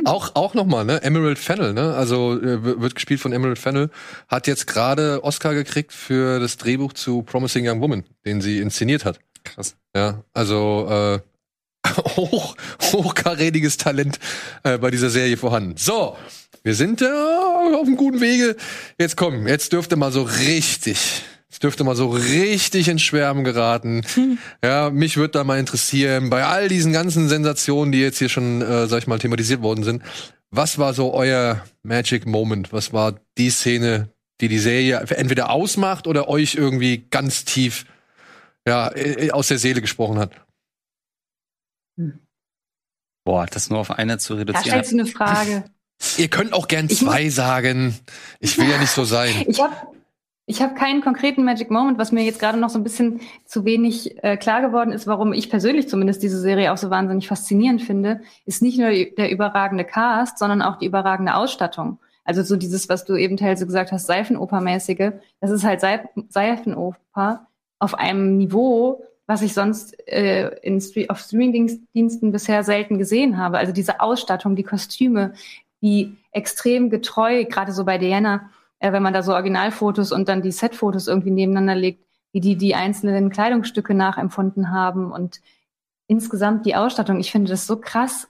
Auch, 0.03 0.35
auch 0.35 0.53
nochmal, 0.55 0.83
ne? 0.83 1.01
Emerald 1.03 1.39
Fennel, 1.39 1.71
ne? 1.71 1.93
Also 1.93 2.37
äh, 2.37 2.81
wird 2.81 2.95
gespielt 2.95 3.21
von 3.21 3.31
Emerald 3.31 3.57
Fennel, 3.57 3.89
hat 4.27 4.47
jetzt 4.47 4.67
gerade 4.67 5.23
Oscar 5.23 5.53
gekriegt 5.53 5.93
für 5.93 6.41
das 6.41 6.57
Drehbuch 6.57 6.91
zu 6.91 7.21
Promising 7.21 7.65
Young 7.65 7.79
Woman, 7.79 8.03
den 8.25 8.41
sie 8.41 8.59
inszeniert 8.59 9.05
hat. 9.05 9.21
Krass. 9.45 9.77
Ja, 9.95 10.21
also 10.33 10.85
äh, 10.89 11.19
hoch, 12.17 12.57
hochkarätiges 12.91 13.77
Talent 13.77 14.19
äh, 14.63 14.77
bei 14.77 14.91
dieser 14.91 15.09
Serie 15.09 15.37
vorhanden. 15.37 15.77
So, 15.77 16.17
wir 16.63 16.75
sind 16.75 17.01
äh, 17.01 17.05
auf 17.05 17.87
einem 17.87 17.95
guten 17.95 18.19
Wege. 18.19 18.57
Jetzt 18.99 19.15
komm, 19.15 19.47
jetzt 19.47 19.71
dürfte 19.71 19.95
mal 19.95 20.11
so 20.11 20.23
richtig, 20.23 21.23
jetzt 21.55 21.63
dürfte 21.63 21.85
mal 21.85 21.95
so 21.95 22.09
richtig 22.09 22.89
ins 22.89 23.01
Schwärmen 23.01 23.43
geraten. 23.43 24.01
Ja, 24.63 24.89
mich 24.89 25.17
würde 25.17 25.31
da 25.31 25.43
mal 25.43 25.59
interessieren, 25.59 26.29
bei 26.29 26.43
all 26.43 26.67
diesen 26.67 26.91
ganzen 26.91 27.29
Sensationen, 27.29 27.91
die 27.91 27.99
jetzt 27.99 28.17
hier 28.17 28.29
schon, 28.29 28.61
äh, 28.61 28.87
sag 28.87 28.99
ich 28.99 29.07
mal, 29.07 29.19
thematisiert 29.19 29.61
worden 29.61 29.83
sind, 29.83 30.03
was 30.49 30.79
war 30.79 30.93
so 30.93 31.13
euer 31.13 31.63
Magic 31.83 32.25
Moment? 32.25 32.73
Was 32.73 32.93
war 32.93 33.19
die 33.37 33.49
Szene, 33.49 34.09
die 34.41 34.47
die 34.47 34.59
Serie 34.59 34.99
entweder 35.09 35.51
ausmacht 35.51 36.07
oder 36.07 36.27
euch 36.27 36.55
irgendwie 36.55 37.05
ganz 37.09 37.45
tief 37.45 37.85
ja, 38.67 38.91
äh, 38.95 39.31
aus 39.31 39.49
der 39.49 39.59
Seele 39.59 39.81
gesprochen 39.81 40.17
hat? 40.17 40.31
Hm. 41.97 42.19
Boah, 43.23 43.45
das 43.45 43.69
nur 43.69 43.79
auf 43.79 43.91
eine 43.91 44.17
zu 44.17 44.33
reduzieren. 44.33 44.63
Da 44.63 44.69
stellst 44.69 44.91
du 44.91 44.99
eine 44.99 45.05
Frage. 45.05 45.65
Ihr 46.17 46.27
könnt 46.27 46.53
auch 46.53 46.67
gern 46.67 46.89
zwei 46.89 47.29
sagen. 47.29 47.97
Ich 48.39 48.57
will 48.57 48.69
ja 48.69 48.77
nicht 48.79 48.91
so 48.91 49.05
sein. 49.05 49.45
Ich 49.47 49.61
habe 49.61 49.94
ich 50.47 50.61
hab 50.61 50.75
keinen 50.75 51.01
konkreten 51.01 51.43
Magic 51.43 51.71
Moment, 51.71 51.97
was 51.97 52.11
mir 52.11 52.23
jetzt 52.23 52.39
gerade 52.39 52.59
noch 52.59 52.69
so 52.69 52.77
ein 52.77 52.83
bisschen 52.83 53.21
zu 53.45 53.65
wenig 53.65 54.23
äh, 54.23 54.37
klar 54.37 54.61
geworden 54.61 54.91
ist, 54.91 55.07
warum 55.07 55.33
ich 55.33 55.49
persönlich 55.49 55.89
zumindest 55.89 56.21
diese 56.21 56.39
Serie 56.39 56.71
auch 56.71 56.77
so 56.77 56.89
wahnsinnig 56.89 57.27
faszinierend 57.27 57.81
finde, 57.81 58.21
ist 58.45 58.61
nicht 58.61 58.77
nur 58.77 58.89
der 58.89 59.31
überragende 59.31 59.85
Cast, 59.85 60.37
sondern 60.37 60.61
auch 60.61 60.77
die 60.77 60.85
überragende 60.85 61.35
Ausstattung. 61.35 61.99
Also 62.23 62.43
so 62.43 62.55
dieses, 62.55 62.89
was 62.89 63.05
du 63.05 63.15
eben 63.15 63.37
teilweise 63.37 63.65
gesagt 63.65 63.91
hast, 63.91 64.07
Seifenopermäßige, 64.07 65.13
das 65.41 65.51
ist 65.51 65.63
halt 65.63 65.81
Seif 65.81 66.01
Seifenoper 66.29 67.47
auf 67.79 67.95
einem 67.95 68.37
Niveau, 68.37 69.03
was 69.27 69.41
ich 69.41 69.53
sonst 69.53 69.95
äh, 70.07 70.49
in 70.61 70.81
auf 71.09 71.19
Streamingdiensten 71.19 72.31
bisher 72.31 72.63
selten 72.63 72.99
gesehen 72.99 73.37
habe. 73.37 73.57
Also 73.57 73.73
diese 73.73 73.99
Ausstattung, 73.99 74.55
die 74.55 74.63
Kostüme, 74.63 75.33
die 75.81 76.17
extrem 76.31 76.89
getreu, 76.89 77.45
gerade 77.45 77.71
so 77.71 77.85
bei 77.85 77.97
Diana, 77.97 78.49
äh, 78.79 78.91
wenn 78.91 79.03
man 79.03 79.13
da 79.13 79.23
so 79.23 79.33
Originalfotos 79.33 80.11
und 80.11 80.29
dann 80.29 80.41
die 80.41 80.51
Setfotos 80.51 81.07
irgendwie 81.07 81.31
nebeneinander 81.31 81.75
legt, 81.75 82.05
wie 82.31 82.41
die 82.41 82.57
die 82.57 82.75
einzelnen 82.75 83.29
Kleidungsstücke 83.29 83.93
nachempfunden 83.93 84.71
haben 84.71 85.11
und 85.11 85.41
insgesamt 86.07 86.65
die 86.65 86.75
Ausstattung. 86.75 87.19
Ich 87.19 87.31
finde 87.31 87.49
das 87.49 87.65
so 87.65 87.79
krass 87.79 88.27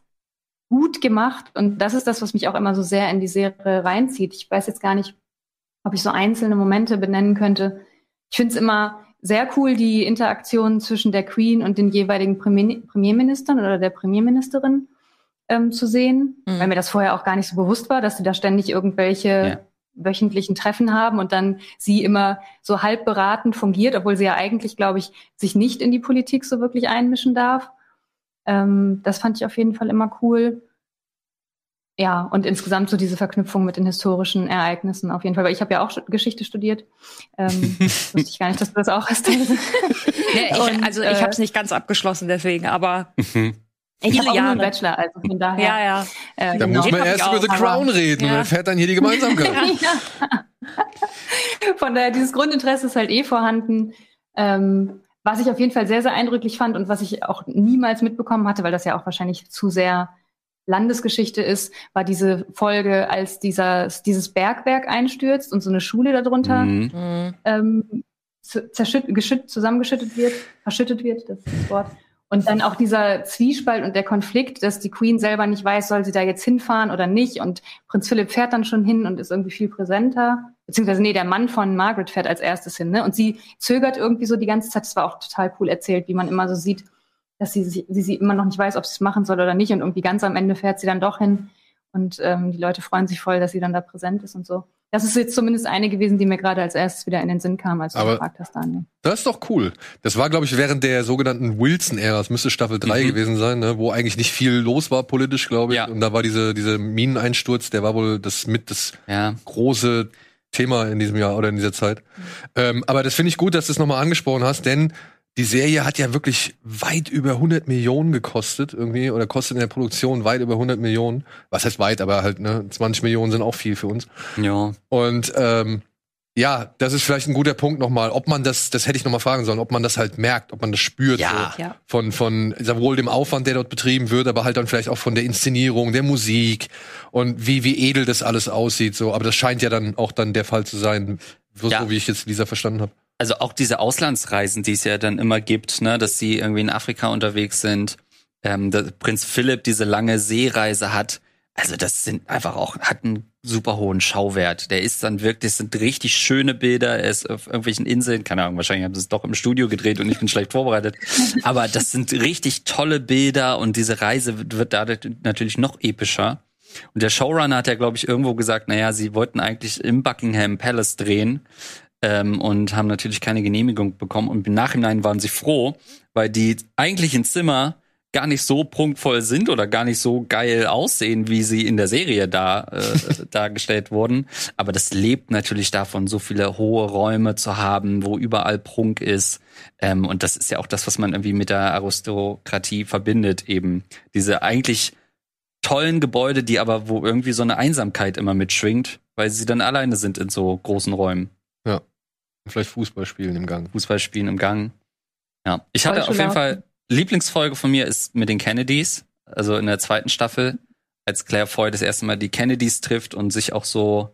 gut 0.69 1.01
gemacht 1.01 1.51
und 1.53 1.79
das 1.79 1.93
ist 1.93 2.07
das, 2.07 2.21
was 2.21 2.33
mich 2.33 2.47
auch 2.47 2.55
immer 2.55 2.75
so 2.75 2.83
sehr 2.83 3.09
in 3.09 3.19
die 3.19 3.27
Serie 3.27 3.83
reinzieht. 3.83 4.33
Ich 4.33 4.49
weiß 4.49 4.67
jetzt 4.67 4.81
gar 4.81 4.95
nicht, 4.95 5.15
ob 5.83 5.93
ich 5.93 6.01
so 6.01 6.09
einzelne 6.09 6.55
Momente 6.55 6.97
benennen 6.97 7.35
könnte. 7.35 7.81
Ich 8.31 8.37
finde 8.37 8.53
es 8.53 8.59
immer 8.59 9.05
sehr 9.21 9.49
cool, 9.57 9.75
die 9.75 10.03
Interaktion 10.03 10.79
zwischen 10.81 11.11
der 11.11 11.23
Queen 11.23 11.63
und 11.63 11.77
den 11.77 11.89
jeweiligen 11.89 12.37
Premier 12.37 12.81
Premierministern 12.81 13.59
oder 13.59 13.77
der 13.77 13.89
Premierministerin 13.89 14.87
ähm, 15.49 15.71
zu 15.71 15.87
sehen, 15.87 16.43
mhm. 16.45 16.59
weil 16.59 16.67
mir 16.67 16.75
das 16.75 16.89
vorher 16.89 17.15
auch 17.15 17.23
gar 17.23 17.35
nicht 17.35 17.47
so 17.47 17.55
bewusst 17.55 17.89
war, 17.89 18.01
dass 18.01 18.17
sie 18.17 18.23
da 18.23 18.33
ständig 18.33 18.69
irgendwelche 18.69 19.29
ja. 19.29 19.59
Wöchentlichen 19.95 20.55
Treffen 20.55 20.93
haben 20.93 21.19
und 21.19 21.31
dann 21.31 21.59
sie 21.77 22.03
immer 22.03 22.39
so 22.61 22.81
halb 22.81 23.05
beratend 23.05 23.55
fungiert, 23.55 23.95
obwohl 23.95 24.17
sie 24.17 24.25
ja 24.25 24.35
eigentlich, 24.35 24.77
glaube 24.77 24.99
ich, 24.99 25.11
sich 25.35 25.55
nicht 25.55 25.81
in 25.81 25.91
die 25.91 25.99
Politik 25.99 26.45
so 26.45 26.59
wirklich 26.59 26.89
einmischen 26.89 27.33
darf. 27.33 27.71
Ähm, 28.45 29.01
das 29.03 29.19
fand 29.19 29.37
ich 29.37 29.45
auf 29.45 29.57
jeden 29.57 29.73
Fall 29.73 29.89
immer 29.89 30.19
cool. 30.21 30.61
Ja, 31.97 32.23
und 32.23 32.45
insgesamt 32.45 32.89
so 32.89 32.97
diese 32.97 33.15
Verknüpfung 33.15 33.63
mit 33.63 33.77
den 33.77 33.85
historischen 33.85 34.49
Ereignissen 34.49 35.11
auf 35.11 35.23
jeden 35.23 35.33
Fall, 35.33 35.45
weil 35.45 35.53
ich 35.53 35.61
habe 35.61 35.73
ja 35.73 35.81
auch 35.85 35.97
Geschichte 36.07 36.43
studiert. 36.43 36.83
Ähm, 37.37 37.77
wusste 37.79 38.19
ich 38.19 38.37
gar 38.37 38.49
nicht, 38.49 38.59
dass 38.59 38.73
du 38.73 38.75
das 38.75 38.89
auch 38.89 39.07
hast. 39.07 39.27
ja, 39.29 39.35
ich, 40.51 40.59
und, 40.59 40.83
also 40.83 41.01
ich 41.01 41.21
habe 41.21 41.29
es 41.29 41.39
nicht 41.39 41.53
ganz 41.53 41.71
abgeschlossen 41.71 42.27
deswegen, 42.27 42.65
aber 42.65 43.13
mhm. 43.33 43.55
Ich 44.01 44.19
habe 44.19 44.29
auch 44.29 44.35
Jahre. 44.35 44.55
nur 44.55 44.63
einen 44.63 44.71
Bachelor, 44.71 44.99
also 44.99 45.19
von 45.25 45.39
daher. 45.39 45.63
Ja, 45.65 45.83
ja. 45.83 46.07
Äh, 46.35 46.57
da 46.57 46.65
genau. 46.65 46.81
muss 46.81 46.91
man 46.91 47.05
erst 47.05 47.27
über 47.27 47.41
The 47.41 47.47
Crown 47.47 47.89
reden 47.89 48.25
ja. 48.25 48.31
und 48.31 48.37
dann 48.37 48.45
fährt 48.45 48.67
dann 48.67 48.77
hier 48.77 48.87
die 48.87 48.95
Gemeinsamkeit. 48.95 49.51
ja. 49.81 50.45
Von 51.77 51.95
daher, 51.95 52.11
dieses 52.11 52.33
Grundinteresse 52.33 52.87
ist 52.87 52.95
halt 52.95 53.09
eh 53.09 53.23
vorhanden. 53.23 53.93
Ähm, 54.35 55.01
was 55.23 55.39
ich 55.39 55.49
auf 55.49 55.59
jeden 55.59 55.71
Fall 55.71 55.87
sehr, 55.87 56.03
sehr 56.03 56.13
eindrücklich 56.13 56.57
fand 56.57 56.75
und 56.75 56.87
was 56.87 57.01
ich 57.01 57.23
auch 57.23 57.47
niemals 57.47 58.03
mitbekommen 58.03 58.47
hatte, 58.47 58.63
weil 58.63 58.71
das 58.71 58.85
ja 58.85 58.99
auch 58.99 59.05
wahrscheinlich 59.05 59.49
zu 59.49 59.69
sehr 59.69 60.09
Landesgeschichte 60.67 61.41
ist, 61.41 61.73
war 61.93 62.03
diese 62.03 62.45
Folge, 62.53 63.09
als 63.09 63.39
dieser, 63.39 63.87
dieses 64.05 64.33
Bergwerk 64.33 64.87
einstürzt 64.87 65.53
und 65.53 65.61
so 65.61 65.69
eine 65.69 65.81
Schule 65.81 66.11
darunter 66.11 66.63
mhm. 66.63 67.33
ähm, 67.43 68.03
zusammengeschüttet 68.41 70.15
wird, 70.17 70.33
verschüttet 70.63 71.03
wird, 71.03 71.27
das 71.29 71.39
ist 71.39 71.47
das 71.47 71.69
Wort. 71.69 71.87
Und 72.29 72.47
dann 72.47 72.61
auch 72.61 72.75
dieser 72.75 73.23
Zwiespalt 73.23 73.83
und 73.83 73.95
der 73.95 74.03
Konflikt, 74.03 74.63
dass 74.63 74.79
die 74.79 74.89
Queen 74.89 75.19
selber 75.19 75.45
nicht 75.45 75.63
weiß, 75.63 75.87
soll 75.87 76.03
sie 76.03 76.11
da 76.11 76.21
jetzt 76.21 76.43
hinfahren 76.43 76.89
oder 76.89 77.05
nicht. 77.05 77.39
Und 77.39 77.61
Prinz 77.87 78.09
Philipp 78.09 78.31
fährt 78.31 78.51
dann 78.51 78.65
schon 78.65 78.83
hin 78.83 79.05
und 79.05 79.19
ist 79.19 79.29
irgendwie 79.29 79.51
viel 79.51 79.69
präsenter. 79.69 80.49
Beziehungsweise, 80.65 81.03
nee, 81.03 81.13
der 81.13 81.23
Mann 81.23 81.49
von 81.49 81.75
Margaret 81.75 82.09
fährt 82.09 82.25
als 82.25 82.41
erstes 82.41 82.77
hin. 82.77 82.89
Ne? 82.89 83.03
Und 83.03 83.13
sie 83.13 83.39
zögert 83.59 83.97
irgendwie 83.97 84.25
so 84.25 84.37
die 84.37 84.47
ganze 84.47 84.69
Zeit. 84.69 84.83
Das 84.83 84.95
war 84.95 85.05
auch 85.05 85.19
total 85.19 85.53
cool 85.59 85.69
erzählt, 85.69 86.07
wie 86.07 86.15
man 86.15 86.27
immer 86.27 86.49
so 86.49 86.55
sieht, 86.55 86.83
dass 87.37 87.53
sie, 87.53 87.63
sie, 87.63 87.85
sie 87.87 88.15
immer 88.15 88.33
noch 88.33 88.45
nicht 88.45 88.57
weiß, 88.57 88.75
ob 88.75 88.87
sie 88.87 88.93
es 88.93 89.01
machen 89.01 89.23
soll 89.23 89.39
oder 89.39 89.53
nicht. 89.53 89.71
Und 89.71 89.79
irgendwie 89.79 90.01
ganz 90.01 90.23
am 90.23 90.35
Ende 90.35 90.55
fährt 90.55 90.79
sie 90.79 90.87
dann 90.87 90.99
doch 90.99 91.19
hin. 91.19 91.51
Und 91.91 92.19
ähm, 92.23 92.51
die 92.51 92.57
Leute 92.57 92.81
freuen 92.81 93.07
sich 93.07 93.21
voll, 93.21 93.39
dass 93.39 93.51
sie 93.51 93.59
dann 93.59 93.71
da 93.71 93.81
präsent 93.81 94.23
ist 94.23 94.35
und 94.35 94.47
so. 94.47 94.63
Das 94.95 95.03
ist 95.03 95.17
jetzt 95.17 95.35
zumindest 95.35 95.67
eine 95.67 95.89
gewesen, 95.89 96.17
die 96.17 96.25
mir 96.25 96.37
gerade 96.37 96.61
als 96.61 96.73
erstes 96.73 97.05
wieder 97.05 97.21
in 97.21 97.27
den 97.27 97.41
Sinn 97.41 97.57
kam, 97.57 97.81
als 97.81 97.91
du 97.91 97.99
Aber 97.99 98.13
gefragt 98.13 98.39
hast, 98.39 98.55
Daniel. 98.55 98.85
Das 99.01 99.15
ist 99.15 99.25
doch 99.25 99.41
cool. 99.49 99.73
Das 100.03 100.15
war, 100.15 100.29
glaube 100.29 100.45
ich, 100.45 100.55
während 100.55 100.85
der 100.85 101.03
sogenannten 101.03 101.59
Wilson-Ära, 101.59 102.17
das 102.17 102.29
müsste 102.29 102.49
Staffel 102.49 102.79
3 102.79 103.03
mhm. 103.03 103.07
gewesen 103.09 103.35
sein, 103.35 103.59
ne, 103.59 103.77
wo 103.77 103.91
eigentlich 103.91 104.15
nicht 104.15 104.31
viel 104.31 104.53
los 104.53 104.91
war 104.91 105.03
politisch, 105.03 105.49
glaube 105.49 105.73
ich. 105.73 105.79
Ja. 105.79 105.89
Und 105.89 105.99
da 105.99 106.13
war 106.13 106.23
diese, 106.23 106.53
diese 106.53 106.77
Mineneinsturz, 106.77 107.69
der 107.69 107.83
war 107.83 107.93
wohl 107.93 108.19
das 108.19 108.47
mit 108.47 108.71
das 108.71 108.93
ja. 109.05 109.35
große 109.43 110.11
Thema 110.51 110.87
in 110.87 110.97
diesem 110.97 111.17
Jahr 111.17 111.35
oder 111.35 111.49
in 111.49 111.57
dieser 111.57 111.73
Zeit. 111.73 111.99
Mhm. 111.99 112.23
Ähm, 112.55 112.83
aber 112.87 113.03
das 113.03 113.15
finde 113.15 113.27
ich 113.27 113.35
gut, 113.35 113.53
dass 113.53 113.65
du 113.65 113.73
es 113.73 113.79
nochmal 113.79 114.01
angesprochen 114.01 114.45
hast, 114.45 114.65
denn 114.65 114.93
die 115.37 115.43
Serie 115.43 115.83
hat 115.83 115.97
ja 115.97 116.13
wirklich 116.13 116.55
weit 116.63 117.09
über 117.09 117.31
100 117.31 117.67
Millionen 117.67 118.11
gekostet 118.13 118.73
irgendwie 118.73 119.11
oder 119.11 119.27
kostet 119.27 119.55
in 119.55 119.59
der 119.59 119.67
Produktion 119.67 120.23
weit 120.23 120.41
über 120.41 120.53
100 120.53 120.79
Millionen. 120.79 121.25
Was 121.49 121.65
heißt 121.65 121.77
weit, 121.77 121.99
aber 121.99 122.23
halt 122.23 122.39
ne 122.39 122.65
20 122.69 123.03
Millionen 123.03 123.31
sind 123.31 123.41
auch 123.41 123.55
viel 123.55 123.75
für 123.75 123.87
uns. 123.87 124.07
Ja. 124.41 124.71
Und 124.87 125.33
ähm, 125.35 125.81
ja, 126.37 126.73
das 126.77 126.93
ist 126.93 127.03
vielleicht 127.03 127.27
ein 127.27 127.33
guter 127.33 127.53
Punkt 127.53 127.79
nochmal, 127.79 128.11
ob 128.11 128.27
man 128.27 128.43
das, 128.43 128.69
das 128.69 128.87
hätte 128.87 128.97
ich 128.97 129.05
nochmal 129.05 129.21
fragen 129.21 129.45
sollen, 129.45 129.59
ob 129.59 129.71
man 129.71 129.83
das 129.83 129.97
halt 129.97 130.17
merkt, 130.17 130.51
ob 130.51 130.61
man 130.61 130.71
das 130.71 130.81
spürt. 130.81 131.19
Ja. 131.19 131.53
So, 131.55 131.61
ja. 131.61 131.75
Von, 131.85 132.11
von 132.11 132.53
sowohl 132.59 132.95
dem 132.95 133.07
Aufwand, 133.07 133.47
der 133.47 133.55
dort 133.55 133.69
betrieben 133.69 134.09
wird, 134.09 134.27
aber 134.27 134.43
halt 134.43 134.57
dann 134.57 134.67
vielleicht 134.67 134.89
auch 134.89 134.97
von 134.97 135.15
der 135.15 135.23
Inszenierung, 135.23 135.93
der 135.93 136.03
Musik 136.03 136.67
und 137.11 137.45
wie, 137.45 137.63
wie 137.63 137.89
edel 137.89 138.05
das 138.05 138.21
alles 138.21 138.47
aussieht. 138.47 138.95
So, 138.95 139.13
aber 139.13 139.23
das 139.23 139.35
scheint 139.35 139.61
ja 139.61 139.69
dann 139.69 139.97
auch 139.97 140.11
dann 140.11 140.33
der 140.33 140.45
Fall 140.45 140.65
zu 140.65 140.77
sein, 140.77 141.19
so, 141.53 141.69
ja. 141.69 141.81
so 141.81 141.89
wie 141.89 141.95
ich 141.95 142.07
jetzt 142.07 142.25
Lisa 142.25 142.45
verstanden 142.45 142.81
habe 142.81 142.91
also 143.17 143.35
auch 143.39 143.53
diese 143.53 143.79
Auslandsreisen, 143.79 144.63
die 144.63 144.73
es 144.73 144.83
ja 144.83 144.97
dann 144.97 145.19
immer 145.19 145.41
gibt, 145.41 145.81
ne, 145.81 145.97
dass 145.97 146.19
sie 146.19 146.39
irgendwie 146.39 146.61
in 146.61 146.69
Afrika 146.69 147.07
unterwegs 147.07 147.61
sind, 147.61 147.97
ähm, 148.43 148.71
dass 148.71 148.91
Prinz 148.93 149.25
Philipp 149.25 149.63
diese 149.63 149.85
lange 149.85 150.19
Seereise 150.19 150.93
hat. 150.93 151.21
Also 151.53 151.77
das 151.77 152.03
sind 152.03 152.29
einfach 152.29 152.57
auch, 152.57 152.77
hat 152.79 153.05
einen 153.05 153.31
super 153.41 153.77
hohen 153.77 154.01
Schauwert. 154.01 154.71
Der 154.71 154.81
ist 154.81 155.01
dann 155.03 155.21
wirklich, 155.21 155.51
das 155.51 155.57
sind 155.57 155.79
richtig 155.79 156.17
schöne 156.17 156.53
Bilder. 156.53 156.99
Er 156.99 157.09
ist 157.09 157.29
auf 157.29 157.47
irgendwelchen 157.47 157.85
Inseln, 157.85 158.25
keine 158.25 158.43
Ahnung, 158.43 158.57
wahrscheinlich 158.57 158.83
haben 158.83 158.95
sie 158.95 158.99
es 158.99 159.07
doch 159.07 159.23
im 159.23 159.35
Studio 159.35 159.69
gedreht 159.69 160.01
und 160.01 160.11
ich 160.11 160.19
bin 160.19 160.27
schlecht 160.27 160.51
vorbereitet. 160.51 160.95
Aber 161.43 161.69
das 161.69 161.91
sind 161.91 162.11
richtig 162.11 162.65
tolle 162.65 162.99
Bilder 162.99 163.59
und 163.59 163.77
diese 163.77 164.01
Reise 164.01 164.51
wird 164.51 164.73
dadurch 164.73 164.99
natürlich 165.23 165.57
noch 165.57 165.79
epischer. 165.79 166.41
Und 166.93 167.03
der 167.03 167.09
Showrunner 167.09 167.57
hat 167.57 167.67
ja, 167.67 167.75
glaube 167.75 167.95
ich, 167.95 168.05
irgendwo 168.05 168.35
gesagt, 168.35 168.67
naja, 168.67 168.91
sie 168.91 169.13
wollten 169.13 169.39
eigentlich 169.39 169.81
im 169.81 170.03
Buckingham 170.03 170.57
Palace 170.57 170.97
drehen 170.97 171.41
ähm, 172.01 172.41
und 172.41 172.75
haben 172.75 172.87
natürlich 172.87 173.21
keine 173.21 173.41
Genehmigung 173.41 173.97
bekommen. 173.97 174.29
Und 174.29 174.47
im 174.47 174.53
Nachhinein 174.53 175.03
waren 175.03 175.19
sie 175.19 175.29
froh, 175.29 175.75
weil 176.13 176.29
die 176.29 176.57
eigentlichen 176.75 177.23
Zimmer 177.23 177.75
gar 178.15 178.27
nicht 178.27 178.43
so 178.43 178.63
prunkvoll 178.63 179.21
sind 179.21 179.49
oder 179.49 179.67
gar 179.67 179.83
nicht 179.83 179.99
so 179.99 180.25
geil 180.29 180.67
aussehen, 180.67 181.27
wie 181.27 181.43
sie 181.43 181.67
in 181.67 181.75
der 181.75 181.89
Serie 181.89 182.29
da 182.29 182.61
äh, 182.71 183.25
dargestellt 183.29 183.91
wurden. 183.91 184.27
Aber 184.55 184.71
das 184.71 184.93
lebt 184.93 185.31
natürlich 185.31 185.69
davon, 185.69 186.07
so 186.07 186.17
viele 186.17 186.57
hohe 186.57 186.89
Räume 186.89 187.35
zu 187.35 187.57
haben, 187.57 188.05
wo 188.05 188.17
überall 188.17 188.57
Prunk 188.57 189.01
ist. 189.01 189.41
Ähm, 189.79 190.05
und 190.05 190.23
das 190.23 190.37
ist 190.37 190.49
ja 190.49 190.59
auch 190.59 190.67
das, 190.67 190.87
was 190.87 190.97
man 190.97 191.11
irgendwie 191.11 191.33
mit 191.33 191.49
der 191.49 191.73
Aristokratie 191.73 192.85
verbindet, 192.85 193.49
eben 193.49 193.83
diese 194.13 194.41
eigentlich 194.41 194.93
tollen 195.61 195.99
Gebäude, 195.99 196.41
die 196.41 196.59
aber 196.59 196.87
wo 196.87 197.03
irgendwie 197.03 197.33
so 197.33 197.43
eine 197.43 197.57
Einsamkeit 197.57 198.15
immer 198.15 198.33
mitschwingt, 198.33 199.01
weil 199.17 199.29
sie 199.29 199.45
dann 199.45 199.59
alleine 199.59 199.97
sind 199.97 200.17
in 200.17 200.29
so 200.29 200.55
großen 200.55 200.93
Räumen. 200.93 201.31
Ja. 201.65 201.81
Vielleicht 202.47 202.69
Fußball 202.69 203.05
spielen 203.05 203.35
im 203.35 203.45
Gang. 203.45 203.69
Fußball 203.71 203.99
spielen 203.99 204.27
im 204.27 204.37
Gang. 204.37 204.71
Ja. 205.45 205.65
Ich 205.73 205.85
hatte 205.85 206.07
auf 206.07 206.17
jeden 206.17 206.31
Fall, 206.31 206.63
Lieblingsfolge 206.89 207.55
von 207.55 207.71
mir 207.71 207.85
ist 207.87 208.15
mit 208.15 208.29
den 208.29 208.37
Kennedys. 208.37 209.05
Also 209.25 209.57
in 209.57 209.65
der 209.65 209.79
zweiten 209.79 210.09
Staffel, 210.09 210.59
als 211.05 211.25
Claire 211.25 211.47
Foy 211.47 211.71
das 211.71 211.81
erste 211.81 212.05
Mal 212.05 212.17
die 212.17 212.29
Kennedys 212.29 212.81
trifft 212.81 213.15
und 213.15 213.31
sich 213.31 213.53
auch 213.53 213.65
so 213.65 214.13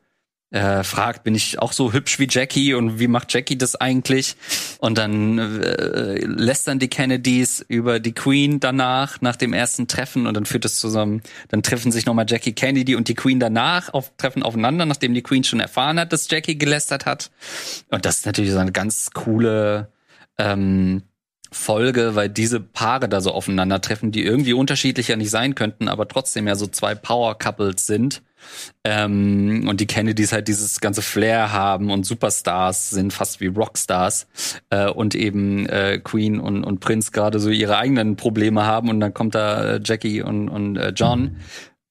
äh, 0.52 0.84
fragt, 0.84 1.24
bin 1.24 1.34
ich 1.34 1.60
auch 1.60 1.72
so 1.72 1.93
hübsch 1.93 2.20
wie 2.20 2.28
Jackie 2.30 2.74
und 2.74 2.99
wie 2.99 3.08
macht 3.08 3.34
Jackie 3.34 3.58
das 3.58 3.76
eigentlich? 3.76 4.36
Und 4.80 4.97
dann 4.97 5.38
äh, 5.39 6.20
lästern 6.26 6.78
die 6.78 6.89
Kennedys 6.89 7.66
über 7.68 7.99
die 7.99 8.14
Queen 8.14 8.60
danach, 8.60 9.22
nach 9.22 9.38
dem 9.38 9.54
ersten 9.54 9.88
Treffen 9.88 10.28
und 10.28 10.36
dann 10.36 10.45
führt 10.45 10.66
es 10.66 10.78
zusammen, 10.78 11.22
dann 11.47 11.64
treffen 11.64 11.91
sich 11.91 12.06
nochmal 12.06 12.26
Jackie 12.28 12.54
Kennedy 12.54 12.95
und 12.95 13.08
die 13.08 13.16
Queen 13.16 13.39
danach, 13.39 13.93
auf, 13.93 14.12
treffen 14.18 14.43
aufeinander, 14.43 14.86
nachdem 14.86 15.14
die 15.14 15.24
Queen 15.24 15.43
schon 15.43 15.62
erfahren 15.62 15.99
hat, 15.99 16.12
dass 16.12 16.30
Jackie 16.30 16.58
gelästert 16.58 17.06
hat. 17.06 17.32
Und 17.89 18.06
das 18.06 18.18
ist 18.18 18.26
natürlich 18.26 18.52
so 18.52 18.60
eine 18.60 18.74
ganz 18.74 19.12
coole 19.12 19.89
ähm, 20.38 21.04
Folge, 21.54 22.16
weil 22.16 22.30
diese 22.30 22.62
Paare 22.62 23.10
da 23.10 23.20
so 23.20 23.32
aufeinandertreffen, 23.32 24.12
die 24.12 24.24
irgendwie 24.24 24.54
unterschiedlicher 24.54 25.18
nicht 25.18 25.32
sein 25.32 25.54
könnten, 25.54 25.89
aber 25.89 26.08
trotzdem 26.08 26.47
ja 26.47 26.56
so 26.56 26.66
zwei 26.68 26.95
Power-Couples 26.95 27.86
sind. 27.86 28.24
Ähm, 28.84 29.68
und 29.68 29.80
die 29.80 29.86
Kennedys 29.86 30.32
halt 30.32 30.47
dieses 30.47 30.80
ganze 30.80 31.04
Flair 31.04 31.52
haben 31.52 31.91
und 31.91 32.06
Superstars 32.06 32.89
sind 32.89 33.14
fast 33.14 33.39
wie 33.39 33.47
Rockstars 33.47 34.28
äh, 34.72 34.89
und 34.89 35.14
eben 35.14 35.68
äh, 35.68 35.99
Queen 35.99 36.39
und, 36.39 36.64
und 36.64 36.80
Prince 36.80 37.12
gerade 37.12 37.39
so 37.39 37.52
ihre 37.52 37.78
eigenen 37.78 38.16
Probleme 38.16 38.66
haben 38.66 38.89
und 38.89 38.99
dann 38.99 39.14
kommt 39.14 39.36
da 39.36 39.76
äh, 39.76 39.80
Jackie 39.84 40.24
und, 40.24 40.49
und 40.49 40.78
äh, 40.78 40.89
John. 40.95 41.38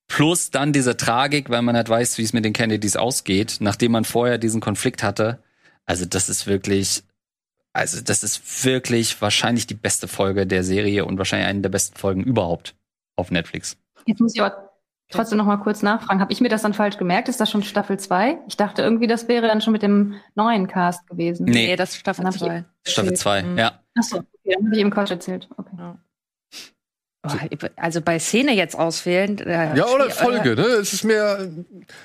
Plus 0.09 0.51
dann 0.51 0.73
diese 0.73 0.97
Tragik, 0.97 1.51
weil 1.51 1.63
man 1.63 1.77
halt 1.77 1.89
weiß, 1.89 2.19
wie 2.19 2.25
es 2.25 2.33
mit 2.33 2.45
den 2.45 2.53
Kennedys 2.53 2.97
ausgeht, 2.97 3.59
nachdem 3.61 3.93
man 3.93 4.05
vorher 4.05 4.39
diesen 4.39 4.61
Konflikt 4.61 5.05
hatte. 5.05 5.39
Also 5.87 6.05
das 6.05 6.29
ist 6.29 6.49
wirklich, 6.49 7.05
also 7.73 8.01
das 8.03 8.23
ist 8.23 8.64
wirklich 8.64 9.21
wahrscheinlich 9.23 9.66
die 9.66 9.75
beste 9.75 10.09
Folge 10.09 10.47
der 10.47 10.62
Serie 10.64 11.05
und 11.05 11.18
wahrscheinlich 11.18 11.49
eine 11.49 11.61
der 11.61 11.68
besten 11.68 11.97
Folgen 11.97 12.23
überhaupt 12.25 12.75
auf 13.16 13.31
Netflix. 13.31 13.77
Jetzt 14.07 14.21
muss 14.21 14.35
ich 14.35 14.43
aber 14.43 14.71
trotzdem 15.11 15.39
noch 15.39 15.45
mal 15.47 15.57
kurz 15.59 15.83
nachfragen. 15.83 16.21
Habe 16.21 16.33
ich 16.33 16.41
mir 16.41 16.49
das 16.49 16.62
dann 16.62 16.75
falsch 16.75 16.97
gemerkt? 16.97 17.29
Ist 17.29 17.41
das 17.41 17.51
schon 17.51 17.62
Staffel 17.62 17.99
2? 17.99 18.39
Ich 18.49 18.57
dachte 18.57 18.83
irgendwie, 18.83 19.07
das 19.07 19.29
wäre 19.29 19.47
dann 19.47 19.61
schon 19.61 19.73
mit 19.73 19.83
dem 19.83 20.14
neuen 20.35 20.68
Cast 20.68 21.07
gewesen. 21.09 21.45
Nee, 21.47 21.66
Nee, 21.68 21.77
das 21.77 21.91
ist 21.91 21.97
Staffel 21.99 22.25
2. 22.31 22.64
Staffel 22.87 23.14
2, 23.14 23.43
Mhm. 23.43 23.59
ja. 23.59 23.81
Achso, 23.97 24.18
okay, 24.18 24.27
dann 24.55 24.64
habe 24.66 24.75
ich 24.75 24.81
eben 24.81 24.91
Quatsch 24.91 25.11
erzählt. 25.11 25.49
Okay. 25.57 25.77
Oh, 27.23 27.33
Also 27.77 28.01
bei 28.01 28.18
Szene 28.18 28.55
jetzt 28.55 28.75
auswählen. 28.79 29.39
Äh, 29.41 29.77
Ja, 29.77 29.87
oder 29.89 30.09
Folge, 30.09 30.57
ne? 30.57 30.62
Es 30.62 30.95
ist 30.95 31.05
mehr. 31.05 31.51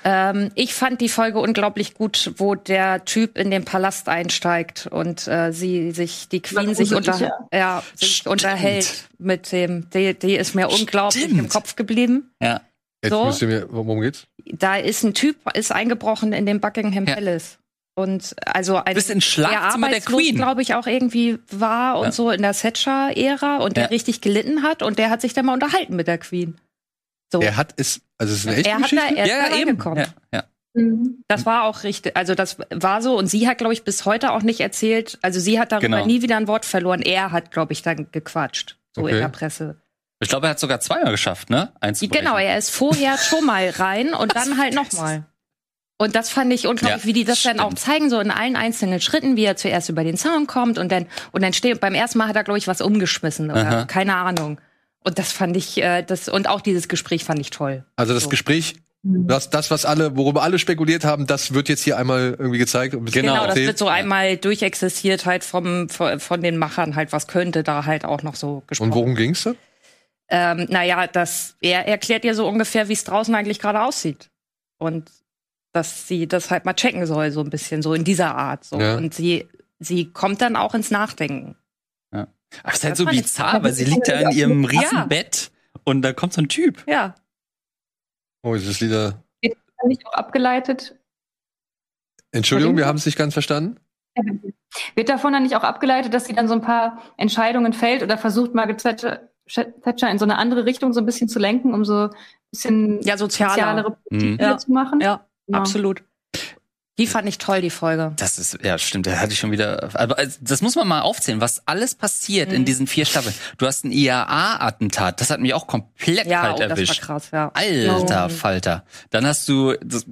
Ähm, 0.04 0.50
ich 0.54 0.74
fand 0.74 1.00
die 1.00 1.08
Folge 1.08 1.38
unglaublich 1.38 1.94
gut, 1.94 2.32
wo 2.36 2.54
der 2.54 3.04
Typ 3.06 3.38
in 3.38 3.50
den 3.50 3.64
Palast 3.64 4.10
einsteigt 4.10 4.86
und 4.90 5.26
äh, 5.26 5.52
sie 5.52 5.92
sich, 5.92 6.28
die 6.28 6.40
Queen 6.42 6.74
sich, 6.74 6.94
unter, 6.94 7.46
ja, 7.50 7.82
sich 7.94 8.26
unterhält 8.26 9.08
mit 9.18 9.52
dem. 9.52 9.88
Die, 9.90 10.12
die 10.18 10.36
ist 10.36 10.54
mir 10.54 10.68
unglaublich 10.68 11.24
Stimmt. 11.24 11.38
im 11.40 11.48
Kopf 11.48 11.76
geblieben. 11.76 12.30
Ja. 12.42 12.60
Jetzt 13.02 13.12
So. 13.12 13.24
müsst 13.24 13.40
ihr 13.40 13.48
mir. 13.48 13.66
Worum 13.70 14.02
geht's? 14.02 14.26
Da 14.52 14.76
ist 14.76 15.02
ein 15.02 15.14
Typ, 15.14 15.36
ist 15.54 15.72
eingebrochen 15.72 16.34
in 16.34 16.44
den 16.44 16.60
Buckingham 16.60 17.06
Ja. 17.06 17.14
Palace. 17.14 17.58
Und 17.98 18.36
also 18.44 18.76
ein 18.76 18.94
im 18.94 19.20
Schlafzimmer 19.22 19.88
der 19.88 20.02
Queen. 20.02 20.34
glaube 20.36 20.60
ich, 20.60 20.74
auch 20.74 20.86
irgendwie 20.86 21.38
war 21.50 21.98
und 21.98 22.04
Ja. 22.06 22.12
so 22.12 22.30
in 22.30 22.42
der 22.42 22.52
Thatcher-Ära 22.52 23.56
und 23.56 23.76
der 23.78 23.84
Ja. 23.84 23.88
richtig 23.88 24.20
gelitten 24.20 24.62
hat 24.62 24.82
und 24.82 24.98
der 24.98 25.08
hat 25.08 25.22
sich 25.22 25.32
dann 25.32 25.46
mal 25.46 25.54
unterhalten 25.54 25.96
mit 25.96 26.06
der 26.06 26.18
Queen. 26.18 26.58
So. 27.32 27.40
Er 27.40 27.56
hat 27.56 27.72
es. 27.78 28.02
Also, 28.18 28.34
es 28.34 28.40
ist 28.40 28.46
eine 28.46 28.56
echte 28.56 28.68
er 28.70 28.74
hat 28.76 28.82
da, 28.82 28.86
Geschichte. 28.96 29.16
er 29.16 29.24
ist 29.24 29.30
Ja, 29.30 29.36
da 29.36 29.42
ja, 29.48 29.56
eben. 29.56 29.68
reingekommen. 29.70 29.98
Ja, 29.98 30.06
ja. 30.38 30.44
Mhm. 30.74 31.24
Das 31.26 31.46
war 31.46 31.64
auch 31.64 31.84
richtig, 31.84 32.14
also 32.18 32.34
das 32.34 32.58
war 32.70 33.00
so 33.00 33.16
und 33.16 33.28
sie 33.28 33.48
hat, 33.48 33.56
glaube 33.58 33.72
ich, 33.72 33.82
bis 33.82 34.04
heute 34.04 34.32
auch 34.32 34.42
nicht 34.42 34.60
erzählt, 34.60 35.18
also 35.22 35.40
sie 35.40 35.58
hat 35.58 35.72
darüber 35.72 35.88
Genau. 35.88 36.06
nie 36.06 36.20
wieder 36.20 36.36
ein 36.36 36.48
Wort 36.48 36.66
verloren. 36.66 37.00
Er 37.00 37.32
hat, 37.32 37.50
glaube 37.50 37.72
ich, 37.72 37.80
dann 37.80 38.08
gequatscht, 38.12 38.76
so 38.94 39.02
Okay. 39.04 39.12
in 39.12 39.16
der 39.20 39.28
Presse. 39.30 39.80
Ich 40.20 40.28
glaube, 40.28 40.46
er 40.48 40.50
hat 40.50 40.60
sogar 40.60 40.80
zweimal 40.80 41.12
geschafft, 41.12 41.48
ne? 41.48 41.72
Einzubrechen. 41.80 42.26
Genau, 42.26 42.36
er 42.38 42.58
ist 42.58 42.70
vorher 42.70 43.16
schon 43.16 43.44
mal 43.46 43.70
rein 43.70 44.12
und 44.12 44.36
dann 44.36 44.58
halt 44.58 44.74
nochmal. 44.74 45.24
Und 45.98 46.14
das 46.14 46.28
fand 46.30 46.52
ich 46.52 46.66
unglaublich, 46.66 47.02
Ja, 47.02 47.06
wie 47.08 47.12
die 47.14 47.24
das 47.24 47.42
dann 47.42 47.58
auch 47.58 47.66
stimmt. 47.68 47.78
zeigen, 47.80 48.10
so 48.10 48.20
in 48.20 48.30
allen 48.30 48.54
einzelnen 48.56 49.00
Schritten, 49.00 49.36
wie 49.36 49.44
er 49.44 49.56
zuerst 49.56 49.88
über 49.88 50.04
den 50.04 50.16
Zaun 50.16 50.46
kommt 50.46 50.78
und 50.78 50.92
dann, 50.92 51.06
und 51.32 51.42
dann 51.42 51.54
steht, 51.54 51.80
beim 51.80 51.94
ersten 51.94 52.18
Mal 52.18 52.28
hat 52.28 52.36
er, 52.36 52.44
glaube 52.44 52.58
ich, 52.58 52.68
was 52.68 52.80
umgeschmissen 52.82 53.50
oder 53.50 53.66
Aha. 53.66 53.84
keine 53.86 54.14
Ahnung. 54.16 54.60
Und 55.00 55.18
das 55.18 55.32
fand 55.32 55.56
ich, 55.56 55.80
äh, 55.82 56.02
das, 56.02 56.28
und 56.28 56.48
auch 56.48 56.60
dieses 56.60 56.88
Gespräch 56.88 57.24
fand 57.24 57.38
ich 57.40 57.50
toll. 57.50 57.84
Also, 57.96 58.12
das 58.12 58.24
So. 58.24 58.28
Gespräch. 58.28 58.74
Das, 59.08 59.50
das, 59.50 59.70
was 59.70 59.84
alle, 59.84 60.16
worüber 60.16 60.42
alle 60.42 60.58
spekuliert 60.58 61.04
haben, 61.04 61.28
das 61.28 61.54
wird 61.54 61.68
jetzt 61.68 61.84
hier 61.84 61.96
einmal 61.96 62.34
irgendwie 62.38 62.58
gezeigt. 62.58 62.90
Genau, 62.92 63.04
Genau, 63.12 63.46
das 63.46 63.54
wird 63.54 63.78
so 63.78 63.86
einmal 63.86 64.36
durchexistiert 64.36 65.26
halt 65.26 65.44
vom, 65.44 65.88
von, 65.88 66.18
von 66.18 66.42
den 66.42 66.56
Machern 66.56 66.96
halt, 66.96 67.12
was 67.12 67.28
könnte 67.28 67.62
da 67.62 67.84
halt 67.86 68.04
auch 68.04 68.24
noch 68.24 68.34
so 68.34 68.64
gesprochen 68.66 68.90
Und 68.90 68.96
worum 68.96 69.14
ging's 69.14 69.44
da? 69.44 69.54
Ähm, 70.28 70.66
naja, 70.70 71.06
das, 71.06 71.54
er 71.60 71.86
erklärt 71.86 72.24
ihr 72.24 72.34
so 72.34 72.48
ungefähr, 72.48 72.88
wie 72.88 72.94
es 72.94 73.04
draußen 73.04 73.32
eigentlich 73.32 73.60
gerade 73.60 73.82
aussieht. 73.82 74.28
Und 74.78 75.08
dass 75.76 76.08
sie 76.08 76.26
das 76.26 76.50
halt 76.50 76.64
mal 76.64 76.74
checken 76.74 77.06
soll, 77.06 77.30
so 77.30 77.40
ein 77.40 77.50
bisschen, 77.50 77.82
so 77.82 77.94
in 77.94 78.02
dieser 78.04 78.34
Art. 78.34 78.64
So. 78.64 78.80
Ja. 78.80 78.96
Und 78.96 79.14
sie, 79.14 79.48
sie 79.78 80.10
kommt 80.12 80.40
dann 80.40 80.56
auch 80.56 80.74
ins 80.74 80.90
Nachdenken. 80.90 81.56
Ach, 82.62 82.70
das 82.70 82.76
ist 82.76 82.84
halt 82.84 82.96
so 82.96 83.04
bizarr, 83.06 83.62
weil 83.64 83.72
sie 83.72 83.84
liegt 83.84 84.06
ja 84.08 84.20
in 84.20 84.30
ihrem 84.30 84.62
Ja. 84.62 84.68
Riesenbett 84.80 85.50
und 85.84 86.02
da 86.02 86.12
kommt 86.12 86.32
so 86.32 86.40
ein 86.40 86.48
Typ. 86.48 86.84
Ja. 86.88 87.14
Oh, 88.42 88.54
ist 88.54 88.68
das 88.68 88.80
wieder. 88.80 89.22
Nicht 89.84 90.06
auch 90.06 90.14
abgeleitet. 90.14 90.96
Entschuldigung, 92.32 92.76
wir 92.76 92.86
haben 92.86 92.96
es 92.96 93.04
nicht 93.06 93.18
ganz 93.18 93.32
verstanden. 93.34 93.78
Wird 94.94 95.08
davon 95.08 95.32
dann 95.32 95.42
nicht 95.42 95.56
auch 95.56 95.64
abgeleitet, 95.64 96.14
dass 96.14 96.24
sie 96.26 96.34
dann 96.34 96.48
so 96.48 96.54
ein 96.54 96.60
paar 96.62 97.02
Entscheidungen 97.16 97.72
fällt 97.72 98.02
oder 98.02 98.16
versucht, 98.16 98.54
Margaret 98.54 98.80
Thatcher, 98.80 99.28
Thatcher 99.82 100.10
in 100.10 100.18
so 100.18 100.24
eine 100.24 100.38
andere 100.38 100.64
Richtung 100.64 100.92
so 100.92 101.00
ein 101.00 101.06
bisschen 101.06 101.28
zu 101.28 101.38
lenken, 101.38 101.74
um 101.74 101.84
so 101.84 102.04
ein 102.04 102.10
bisschen 102.50 103.00
Ja, 103.02 103.18
sozialer. 103.18 103.52
sozialere 103.54 103.90
Politik 104.08 104.30
Mhm. 104.30 104.38
Ja. 104.40 104.56
zu 104.58 104.72
machen? 104.72 105.00
Ja, 105.00 105.26
Ja. 105.48 105.58
absolut. 105.58 106.02
Die 106.98 107.06
fand 107.06 107.28
ich 107.28 107.36
toll, 107.36 107.60
die 107.60 107.68
Folge. 107.68 108.12
Das 108.16 108.38
ist, 108.38 108.56
ja, 108.64 108.78
stimmt, 108.78 109.06
da 109.06 109.18
hatte 109.18 109.32
ich 109.34 109.38
schon 109.38 109.50
wieder. 109.50 109.90
Aber 109.94 110.16
also, 110.16 110.38
das 110.40 110.62
muss 110.62 110.76
man 110.76 110.88
mal 110.88 111.02
aufzählen, 111.02 111.42
was 111.42 111.66
alles 111.66 111.94
passiert 111.94 112.50
in 112.54 112.62
Mhm. 112.62 112.64
diesen 112.64 112.86
vier 112.86 113.04
Staffeln. 113.04 113.34
Du 113.58 113.66
hast 113.66 113.84
ein 113.84 113.92
IAA-Attentat, 113.92 115.20
das 115.20 115.28
hat 115.28 115.40
mich 115.40 115.52
auch 115.52 115.66
komplett 115.66 116.26
Ja, 116.26 116.40
kalt 116.40 116.54
oh, 116.54 116.58
das 116.60 116.68
war 116.70 116.76
erwischt. 116.78 117.02
krass, 117.02 117.28
ja. 117.32 117.50
Alter 117.52 118.06
Ja. 118.08 118.28
Falter. 118.30 118.84
Dann 119.10 119.26
hast 119.26 119.46
du, 119.46 119.74
das, 119.84 120.06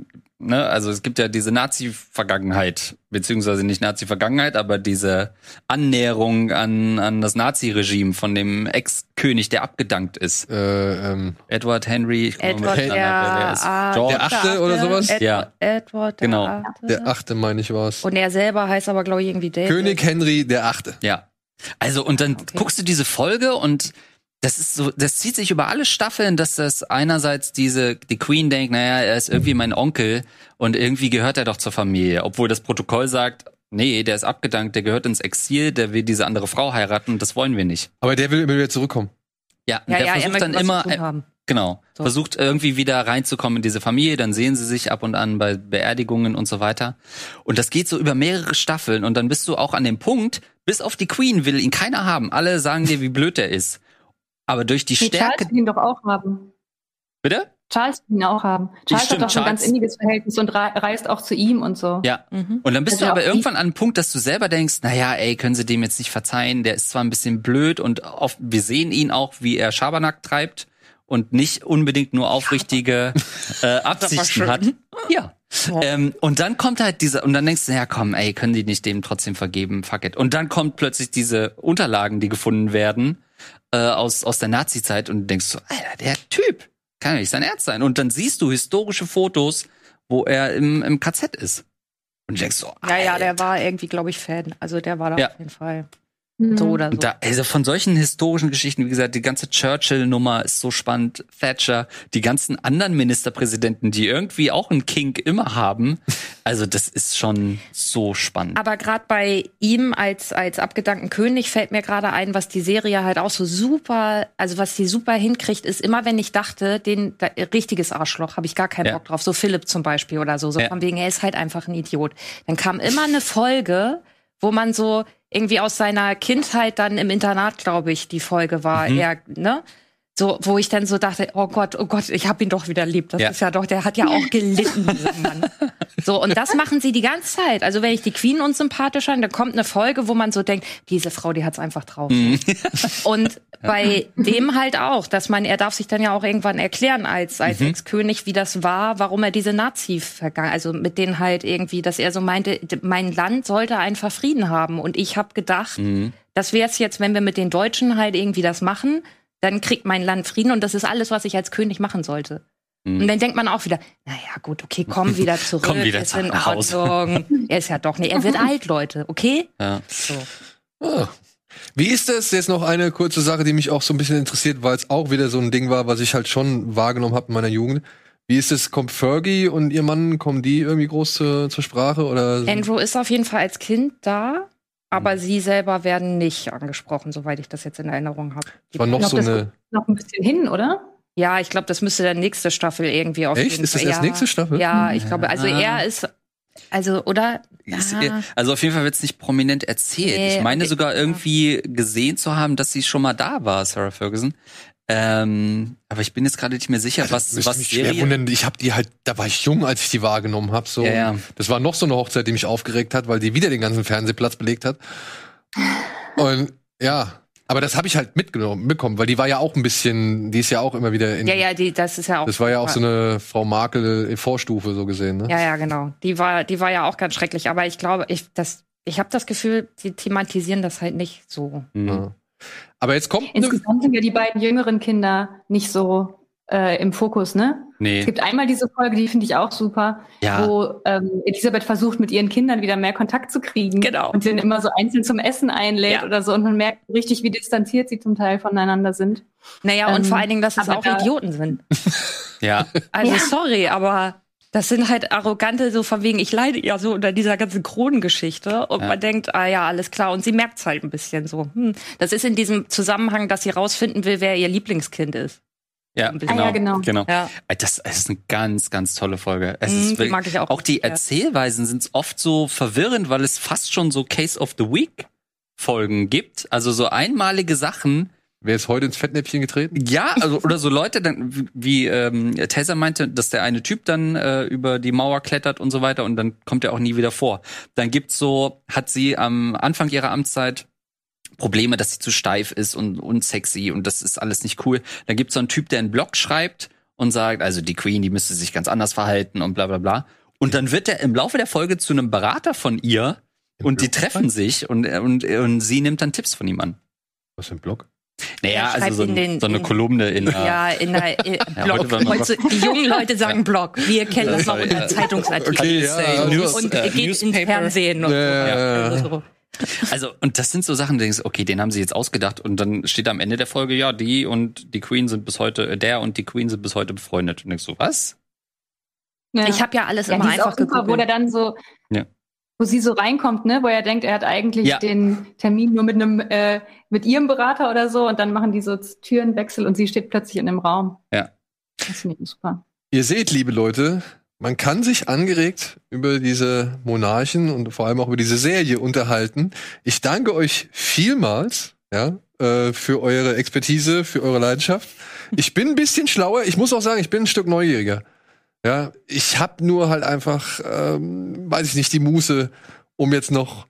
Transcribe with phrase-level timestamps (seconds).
[0.46, 5.34] ne, also es gibt ja diese Nazi-Vergangenheit, beziehungsweise nicht Nazi-Vergangenheit, aber diese
[5.68, 10.50] Annäherung an, an das Nazi-Regime von dem Ex-König, der abgedankt ist.
[10.50, 12.28] Äh, ähm, Edward Henry.
[12.28, 13.64] ich komme mal Edward durcheinander, der, wer ist.
[13.64, 14.14] ah, George.
[14.14, 15.10] Der Achte oder sowas?
[15.10, 15.52] Edward, Ja.
[15.60, 16.46] Edward der Genau.
[16.46, 16.86] Achte.
[16.86, 18.04] der achte, meine ich, war's.
[18.04, 19.68] Und er selber heißt aber, glaube ich, irgendwie David.
[19.70, 20.94] König Henry der Achte.
[21.02, 21.28] Ja.
[21.78, 22.44] Also, und dann Okay.
[22.56, 23.92] guckst du diese Folge und
[24.44, 28.50] das ist so, das zieht sich über alle Staffeln, dass das einerseits diese, die Queen
[28.50, 30.22] denkt, naja, er ist irgendwie mein Onkel
[30.58, 34.74] und irgendwie gehört er doch zur Familie, obwohl das Protokoll sagt, nee, der ist abgedankt,
[34.74, 37.90] der gehört ins Exil, der will diese andere Frau heiraten und das wollen wir nicht.
[38.00, 39.08] Aber der will immer wieder zurückkommen.
[39.66, 41.24] Ja, Ja, der ja, er versucht dann immer, haben.
[41.46, 41.82] Genau.
[41.96, 42.04] So.
[42.04, 45.56] Versucht irgendwie wieder reinzukommen in diese Familie, dann sehen sie sich ab und an bei
[45.56, 46.96] Beerdigungen und so weiter.
[47.44, 50.42] Und das geht so über mehrere Staffeln und dann bist du auch an dem Punkt,
[50.66, 52.30] bis auf die Queen will ihn keiner haben.
[52.30, 53.80] Alle sagen dir, wie blöd er ist.
[54.46, 55.36] Aber durch die Nee, Stärke.
[55.38, 56.52] Charles will ihn doch auch haben.
[57.22, 57.50] Bitte?
[57.70, 58.68] Charles will ihn auch haben.
[58.86, 61.62] Charles Stimmt, hat doch ein Charles- ganz inniges Verhältnis und rei- reist auch zu ihm
[61.62, 62.02] und so.
[62.04, 62.24] Ja.
[62.30, 62.60] Mhm.
[62.62, 65.14] Und dann bist Also du aber irgendwann an einem Punkt, dass du selber denkst, naja,
[65.14, 66.62] ey, können sie dem jetzt nicht verzeihen?
[66.62, 70.22] Der ist zwar ein bisschen blöd und oft, wir sehen ihn auch, wie er Schabernack
[70.22, 70.66] treibt
[71.06, 73.14] und nicht unbedingt nur aufrichtige
[73.62, 74.66] äh, Absichten hat.
[75.08, 75.32] Ja.
[75.68, 75.80] Ja.
[75.82, 78.64] Ähm, und dann kommt halt dieser, und dann denkst du, ja komm, ey, können die
[78.64, 79.84] nicht dem trotzdem vergeben?
[79.84, 80.16] Fuck it.
[80.16, 83.23] Und dann kommt plötzlich diese Unterlagen, die gefunden werden
[83.74, 86.68] äh, aus, aus der Nazi-Zeit und denkst so, Alter, der Typ
[87.00, 87.82] kann ja nicht sein Ernst sein.
[87.82, 89.66] Und dann siehst du historische Fotos,
[90.08, 91.64] wo er im, im KZ ist.
[92.28, 93.44] Und denkst so, Ja, ja, der Alter.
[93.44, 94.54] war irgendwie, glaube ich, Fan.
[94.60, 95.28] Also der war da Ja.
[95.30, 95.88] auf jeden Fall.
[96.38, 96.58] Mhm.
[96.58, 96.90] So oder so.
[96.92, 101.24] Und da, also von solchen historischen Geschichten, wie gesagt, die ganze Churchill-Nummer ist so spannend,
[101.38, 106.00] Thatcher, die ganzen anderen Ministerpräsidenten, die irgendwie auch einen Kink immer haben.
[106.42, 108.58] Also das ist schon so spannend.
[108.58, 113.04] Aber gerade bei ihm als, als abgedankten König fällt mir gerade ein, was die Serie
[113.04, 117.14] halt auch so super, also was die super hinkriegt, ist immer, wenn ich dachte, den
[117.18, 118.92] da, richtiges Arschloch, habe ich gar keinen Ja.
[118.94, 119.22] Bock drauf.
[119.22, 120.50] So Philipp zum Beispiel oder so.
[120.50, 120.68] So Ja.
[120.68, 122.12] von wegen, er ist halt einfach ein Idiot.
[122.48, 124.00] Dann kam immer eine Folge,
[124.44, 128.88] wo man so irgendwie aus seiner Kindheit dann im Internat, glaube ich, die Folge war,
[128.88, 128.98] mhm.
[128.98, 129.64] eher, ne?
[130.16, 132.86] So, wo ich dann so dachte, oh Gott, oh Gott, ich habe ihn doch wieder
[132.86, 133.08] lieb.
[133.08, 133.30] Das ja.
[133.30, 135.44] ist ja doch, der hat ja auch gelitten, dieser Mann.
[136.04, 137.64] So, und das machen sie die ganze Zeit.
[137.64, 140.66] Also wenn ich die Queen unsympathisch an, dann kommt eine Folge, wo man so denkt,
[140.88, 142.12] diese Frau, die hat's einfach drauf.
[142.12, 142.38] Mhm.
[143.04, 147.06] und bei dem halt auch, dass man, er darf sich dann ja auch irgendwann erklären
[147.06, 147.68] als, als mhm.
[147.68, 151.98] Ex-König, wie das war, warum er diese Nazi vergangen, also mit denen halt irgendwie, dass
[151.98, 154.78] er so meinte, mein Land sollte einfach Frieden haben.
[154.78, 156.12] Und ich habe gedacht, mhm.
[156.34, 159.02] das wäre es jetzt, wenn wir mit den Deutschen halt irgendwie das machen,
[159.44, 162.44] dann kriegt mein Land Frieden und das ist alles, was ich als König machen sollte.
[162.84, 163.02] Mhm.
[163.02, 165.64] Und dann denkt man auch wieder, naja, gut, okay, komm wieder zurück.
[165.66, 167.24] komm wieder ist in Ordnung.
[167.48, 169.48] er ist ja doch nicht, er wird alt, Leute, okay?
[169.60, 169.82] Ja.
[169.88, 170.14] So.
[170.80, 171.06] Oh.
[171.74, 172.30] Wie ist das?
[172.30, 175.10] Jetzt noch eine kurze Sache, die mich auch so ein bisschen interessiert, weil es auch
[175.10, 177.82] wieder so ein Ding war, was ich halt schon wahrgenommen habe in meiner Jugend.
[178.26, 178.70] Wie ist es?
[178.70, 182.06] Kommt Fergie und ihr Mann, kommen die irgendwie groß zur, zur Sprache?
[182.06, 182.44] Oder?
[182.48, 184.48] Andrew ist auf jeden Fall als Kind da.
[184.94, 188.46] Aber sie selber werden nicht angesprochen, soweit ich das jetzt in Erinnerung habe.
[188.74, 189.52] War noch glaub, so eine.
[189.70, 190.82] Noch ein bisschen hin, oder?
[191.16, 193.60] Ja, ich glaube, das müsste der nächste Staffel irgendwie auf Echt?
[193.60, 194.60] Ist das erst nächste Staffel?
[194.60, 195.60] Ja, ich glaube, also ah.
[195.60, 196.08] er ist
[196.70, 197.42] also, oder?
[197.70, 198.20] Ah.
[198.36, 200.16] Also auf jeden Fall wird es nicht prominent erzählt.
[200.16, 200.68] Nee, ich meine okay.
[200.68, 204.34] sogar irgendwie gesehen zu haben, dass sie schon mal da war, Sarah Ferguson.
[204.86, 208.02] Ähm, aber ich bin jetzt gerade nicht mehr sicher, also, was was mich Serie.
[208.02, 208.26] Wundern.
[208.26, 210.68] Ich habe die halt, da war ich jung, als ich die wahrgenommen habe.
[210.68, 211.18] So, ja, ja.
[211.36, 213.84] das war noch so eine Hochzeit, die mich aufgeregt hat, weil die wieder den ganzen
[213.84, 214.78] Fernsehplatz belegt hat.
[216.16, 219.62] Und ja, aber das habe ich halt mitgenommen, bekommen, weil die war ja auch ein
[219.62, 221.26] bisschen, die ist ja auch immer wieder in.
[221.26, 222.26] Ja, ja, die, das ist ja auch.
[222.26, 225.28] Das war ja auch so eine Frau Markel Vorstufe so gesehen, ne?
[225.30, 225.92] Ja, ja, genau.
[226.02, 227.48] Die war, die war ja auch ganz schrecklich.
[227.48, 231.64] Aber ich glaube, ich das, ich habe das Gefühl, sie thematisieren das halt nicht so.
[231.74, 232.12] Mhm.
[232.80, 233.28] Aber jetzt kommt.
[233.34, 237.64] Insgesamt sind ja die beiden jüngeren Kinder nicht so äh, im Fokus, ne?
[237.78, 238.00] Nee.
[238.00, 240.46] Es gibt einmal diese Folge, die finde ich auch super, ja.
[240.46, 243.80] wo ähm, Elisabeth versucht, mit ihren Kindern wieder mehr Kontakt zu kriegen.
[243.80, 244.12] Genau.
[244.12, 246.04] Und sie dann immer so einzeln zum Essen einlädt ja.
[246.04, 246.32] oder so.
[246.32, 249.24] Und man merkt richtig, wie distanziert sie zum Teil voneinander sind.
[249.62, 251.62] Naja, ähm, und vor allen Dingen, dass es auch da Idioten sind.
[252.40, 252.66] ja.
[252.92, 253.18] Also ja.
[253.18, 254.22] sorry, aber
[254.54, 258.66] das sind halt arrogante, so von wegen, ich leide ja so unter dieser ganzen Kronengeschichte
[258.68, 258.86] und ja.
[258.86, 260.12] man denkt, ah ja, alles klar.
[260.12, 261.48] Und sie merkt es halt ein bisschen so.
[261.54, 261.74] Hm.
[261.98, 265.42] Das ist in diesem Zusammenhang, dass sie rausfinden will, wer ihr Lieblingskind ist.
[265.96, 266.32] Ja, genau.
[266.32, 266.78] Ah, ja, genau.
[266.78, 267.04] genau.
[267.08, 267.28] Ja.
[267.48, 269.56] Das, das ist eine ganz, ganz tolle Folge.
[269.58, 270.48] Es mm, ist wirklich, mag ich auch.
[270.50, 274.70] Auch die Erzählweisen sind oft so verwirrend, weil es fast schon so Case of the
[274.70, 275.08] Week
[275.56, 276.46] Folgen gibt.
[276.52, 278.10] Also so einmalige Sachen,
[278.44, 279.86] Wer ist heute ins Fettnäpfchen getreten?
[279.86, 284.16] Ja, also oder so Leute, dann wie ähm, Tessa meinte, dass der eine Typ dann
[284.16, 287.10] äh, über die Mauer klettert und so weiter und dann kommt er auch nie wieder
[287.10, 287.40] vor.
[287.74, 290.66] Dann gibt's so, hat sie am Anfang ihrer Amtszeit
[291.38, 294.82] Probleme, dass sie zu steif ist und unsexy und das ist alles nicht cool.
[295.06, 298.10] Dann gibt's so einen Typ, der einen Blog schreibt und sagt, also die Queen, die
[298.10, 300.06] müsste sich ganz anders verhalten und bla bla bla.
[300.38, 303.22] Und dann wird er im Laufe der Folge zu einem Berater von ihr
[303.56, 306.60] Im und Blog die treffen sich und, und, und sie nimmt dann Tipps von ihm
[306.60, 306.78] an.
[307.36, 307.88] Was für ein Blog?
[308.42, 311.90] Naja, also so, den, so eine in, Kolumne in Ja, in der in ja, Blog.
[312.06, 313.76] Heute die jungen Leute sagen Blog.
[313.88, 315.54] Wir kennen das noch unter Zeitungsartikel.
[315.54, 319.22] Okay, ja, News, und äh, geht ins Fernsehen und ja, so.
[319.90, 322.56] Also, und das sind so Sachen, du denkst, okay, den haben sie jetzt ausgedacht und
[322.56, 325.76] dann steht am Ende der Folge, ja, die und die Queen sind bis heute, äh,
[325.76, 327.44] der und die Queen sind bis heute befreundet.
[327.44, 328.16] Und denkst du, was?
[329.32, 329.48] Ja.
[329.48, 330.88] Ich habe ja alles ja, immer einfach geguckt.
[330.88, 331.56] Wo der dann so,
[331.90, 332.04] ja
[332.64, 334.78] wo sie so reinkommt, ne, wo er denkt, er hat eigentlich ja.
[334.78, 338.62] den Termin nur mit einem äh, mit ihrem Berater oder so und dann machen die
[338.62, 340.96] so Türenwechsel und sie steht plötzlich in dem Raum.
[341.12, 341.28] Ja.
[341.76, 342.64] Das finde ich super.
[342.90, 344.02] Ihr seht, liebe Leute,
[344.38, 349.50] man kann sich angeregt über diese Monarchen und vor allem auch über diese Serie unterhalten.
[349.82, 354.88] Ich danke euch vielmals, ja, äh, für eure Expertise, für eure Leidenschaft.
[355.36, 356.44] Ich bin ein bisschen schlauer.
[356.44, 358.04] Ich muss auch sagen, ich bin ein Stück neugieriger.
[358.64, 362.50] Ja, ich habe nur halt einfach, ähm, weiß ich nicht, die Muße,
[362.96, 363.66] um jetzt noch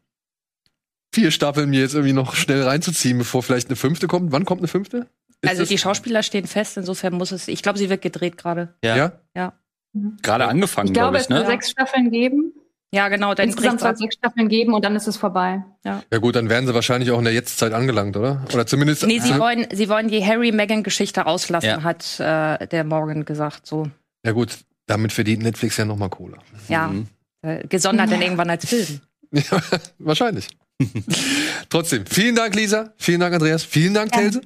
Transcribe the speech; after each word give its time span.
vier 1.12 1.30
Staffeln 1.30 1.70
mir 1.70 1.80
jetzt 1.80 1.95
irgendwie 1.95 2.12
noch 2.12 2.34
schnell 2.34 2.62
reinzuziehen, 2.62 3.18
bevor 3.18 3.42
vielleicht 3.42 3.68
eine 3.68 3.76
fünfte 3.76 4.07
kommt. 4.07 4.32
Wann 4.32 4.45
kommt 4.45 4.61
eine 4.61 4.68
fünfte? 4.68 5.09
Ist 5.40 5.51
also 5.51 5.64
die 5.64 5.78
Schauspieler 5.78 6.22
stehen 6.22 6.47
fest, 6.47 6.76
insofern 6.76 7.14
muss 7.14 7.32
es. 7.32 7.49
Ich 7.49 7.62
glaube, 7.62 7.78
sie 7.78 7.90
wird 7.90 8.03
gedreht 8.03 8.36
gerade. 8.36 8.74
Ja. 8.84 8.97
ja. 8.97 9.12
ja. 9.36 9.53
Mhm. 9.92 10.16
Gerade 10.22 10.47
angefangen, 10.47 10.92
glaube 10.92 11.18
ich. 11.18 11.26
Glaube, 11.26 11.42
es 11.42 11.49
wird 11.49 11.53
sechs 11.53 11.70
Staffeln 11.70 12.11
geben. 12.11 12.53
Ja, 12.92 13.09
genau. 13.09 13.34
Dann 13.34 13.49
Insgesamt 13.49 13.80
soll 13.80 13.90
es 13.90 13.99
sechs 13.99 14.14
Staffeln 14.14 14.49
geben 14.49 14.72
und 14.72 14.84
dann 14.84 14.95
ist 14.95 15.09
es 15.09 15.16
vorbei. 15.16 15.64
Ja. 15.84 16.03
ja 16.12 16.18
gut, 16.18 16.36
dann 16.36 16.49
werden 16.49 16.66
sie 16.66 16.74
wahrscheinlich 16.74 17.11
auch 17.11 17.18
in 17.18 17.24
der 17.24 17.34
Jetztzeit 17.34 17.72
angelangt, 17.72 18.16
oder? 18.16 18.45
Oder 18.55 18.66
zumindest. 18.66 19.05
Nee, 19.05 19.18
sie 19.18 19.36
wollen, 19.38 19.66
sie 19.72 19.88
wollen 19.88 20.07
die 20.07 20.24
Harry-Meghan-Geschichte 20.24 21.26
auslassen, 21.26 21.68
ja. 21.68 21.82
hat 21.82 22.20
äh, 22.20 22.68
der 22.68 22.84
Morgan 22.84 23.24
gesagt. 23.24 23.66
So. 23.66 23.88
Ja 24.24 24.30
gut, 24.30 24.59
damit 24.87 25.12
verdient 25.12 25.43
Netflix 25.43 25.76
ja 25.76 25.85
nochmal 25.85 26.11
Kohle. 26.11 26.39
Ja, 26.68 26.89
mhm. 26.89 27.07
äh, 27.43 27.66
gesondert 27.66 28.11
dann 28.11 28.22
irgendwann 28.22 28.51
als 28.51 28.66
Film. 28.66 29.01
Ja, 29.32 29.61
wahrscheinlich. 29.99 30.47
Trotzdem, 31.68 32.07
vielen 32.07 32.37
Dank, 32.37 32.55
Lisa. 32.55 32.93
Vielen 32.99 33.18
Dank, 33.18 33.35
Andreas. 33.35 33.64
Vielen 33.64 33.93
Dank, 33.93 34.12
Kälte. 34.12 34.43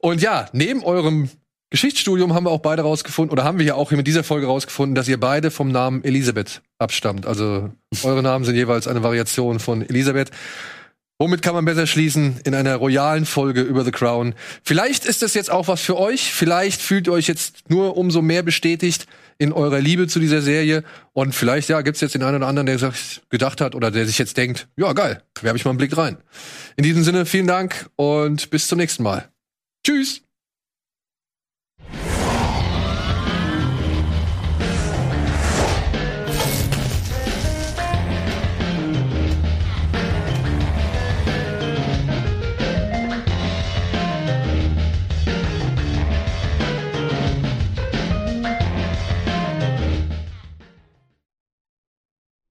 Und 0.00 0.20
ja, 0.20 0.50
neben 0.52 0.84
eurem 0.84 1.30
Geschichtsstudium 1.70 2.34
haben 2.34 2.44
wir 2.44 2.50
auch 2.50 2.60
beide 2.60 2.82
rausgefunden, 2.82 3.32
oder 3.32 3.44
haben 3.44 3.58
wir 3.58 3.66
ja 3.66 3.74
auch 3.74 3.90
hier 3.90 3.98
mit 3.98 4.06
dieser 4.06 4.24
Folge 4.24 4.46
rausgefunden, 4.46 4.94
dass 4.94 5.08
ihr 5.08 5.20
beide 5.20 5.50
vom 5.50 5.70
Namen 5.70 6.02
Elisabeth 6.02 6.62
abstammt. 6.78 7.26
Also 7.26 7.70
eure 8.02 8.22
Namen 8.22 8.44
sind 8.44 8.54
jeweils 8.54 8.88
eine 8.88 9.02
Variation 9.02 9.60
von 9.60 9.82
Elisabeth. 9.82 10.30
Womit 11.18 11.42
kann 11.42 11.54
man 11.54 11.64
besser 11.64 11.86
schließen 11.86 12.38
in 12.44 12.54
einer 12.54 12.76
royalen 12.76 13.26
Folge 13.26 13.62
über 13.62 13.84
The 13.84 13.90
Crown? 13.90 14.34
Vielleicht 14.62 15.04
ist 15.04 15.20
das 15.20 15.34
jetzt 15.34 15.50
auch 15.50 15.68
was 15.68 15.80
für 15.80 15.98
euch. 15.98 16.32
Vielleicht 16.32 16.80
fühlt 16.80 17.08
ihr 17.08 17.12
euch 17.12 17.26
jetzt 17.26 17.68
nur 17.68 17.96
umso 17.96 18.22
mehr 18.22 18.42
bestätigt 18.42 19.06
in 19.38 19.52
eurer 19.52 19.80
Liebe 19.80 20.08
zu 20.08 20.18
dieser 20.20 20.42
Serie. 20.42 20.84
Und 21.12 21.34
vielleicht, 21.34 21.68
ja, 21.68 21.80
gibt's 21.80 22.00
jetzt 22.00 22.14
den 22.14 22.22
einen 22.22 22.36
oder 22.38 22.48
anderen, 22.48 22.66
der 22.66 22.78
sich 22.78 23.22
gedacht 23.30 23.60
hat 23.60 23.74
oder 23.74 23.90
der 23.90 24.06
sich 24.06 24.18
jetzt 24.18 24.36
denkt, 24.36 24.68
ja, 24.76 24.92
geil, 24.92 25.22
werfe 25.40 25.56
ich 25.56 25.64
mal 25.64 25.70
einen 25.70 25.78
Blick 25.78 25.96
rein. 25.96 26.18
In 26.76 26.84
diesem 26.84 27.04
Sinne, 27.04 27.24
vielen 27.24 27.46
Dank 27.46 27.88
und 27.96 28.50
bis 28.50 28.66
zum 28.66 28.78
nächsten 28.78 29.02
Mal. 29.02 29.28
Tschüss! 29.84 30.27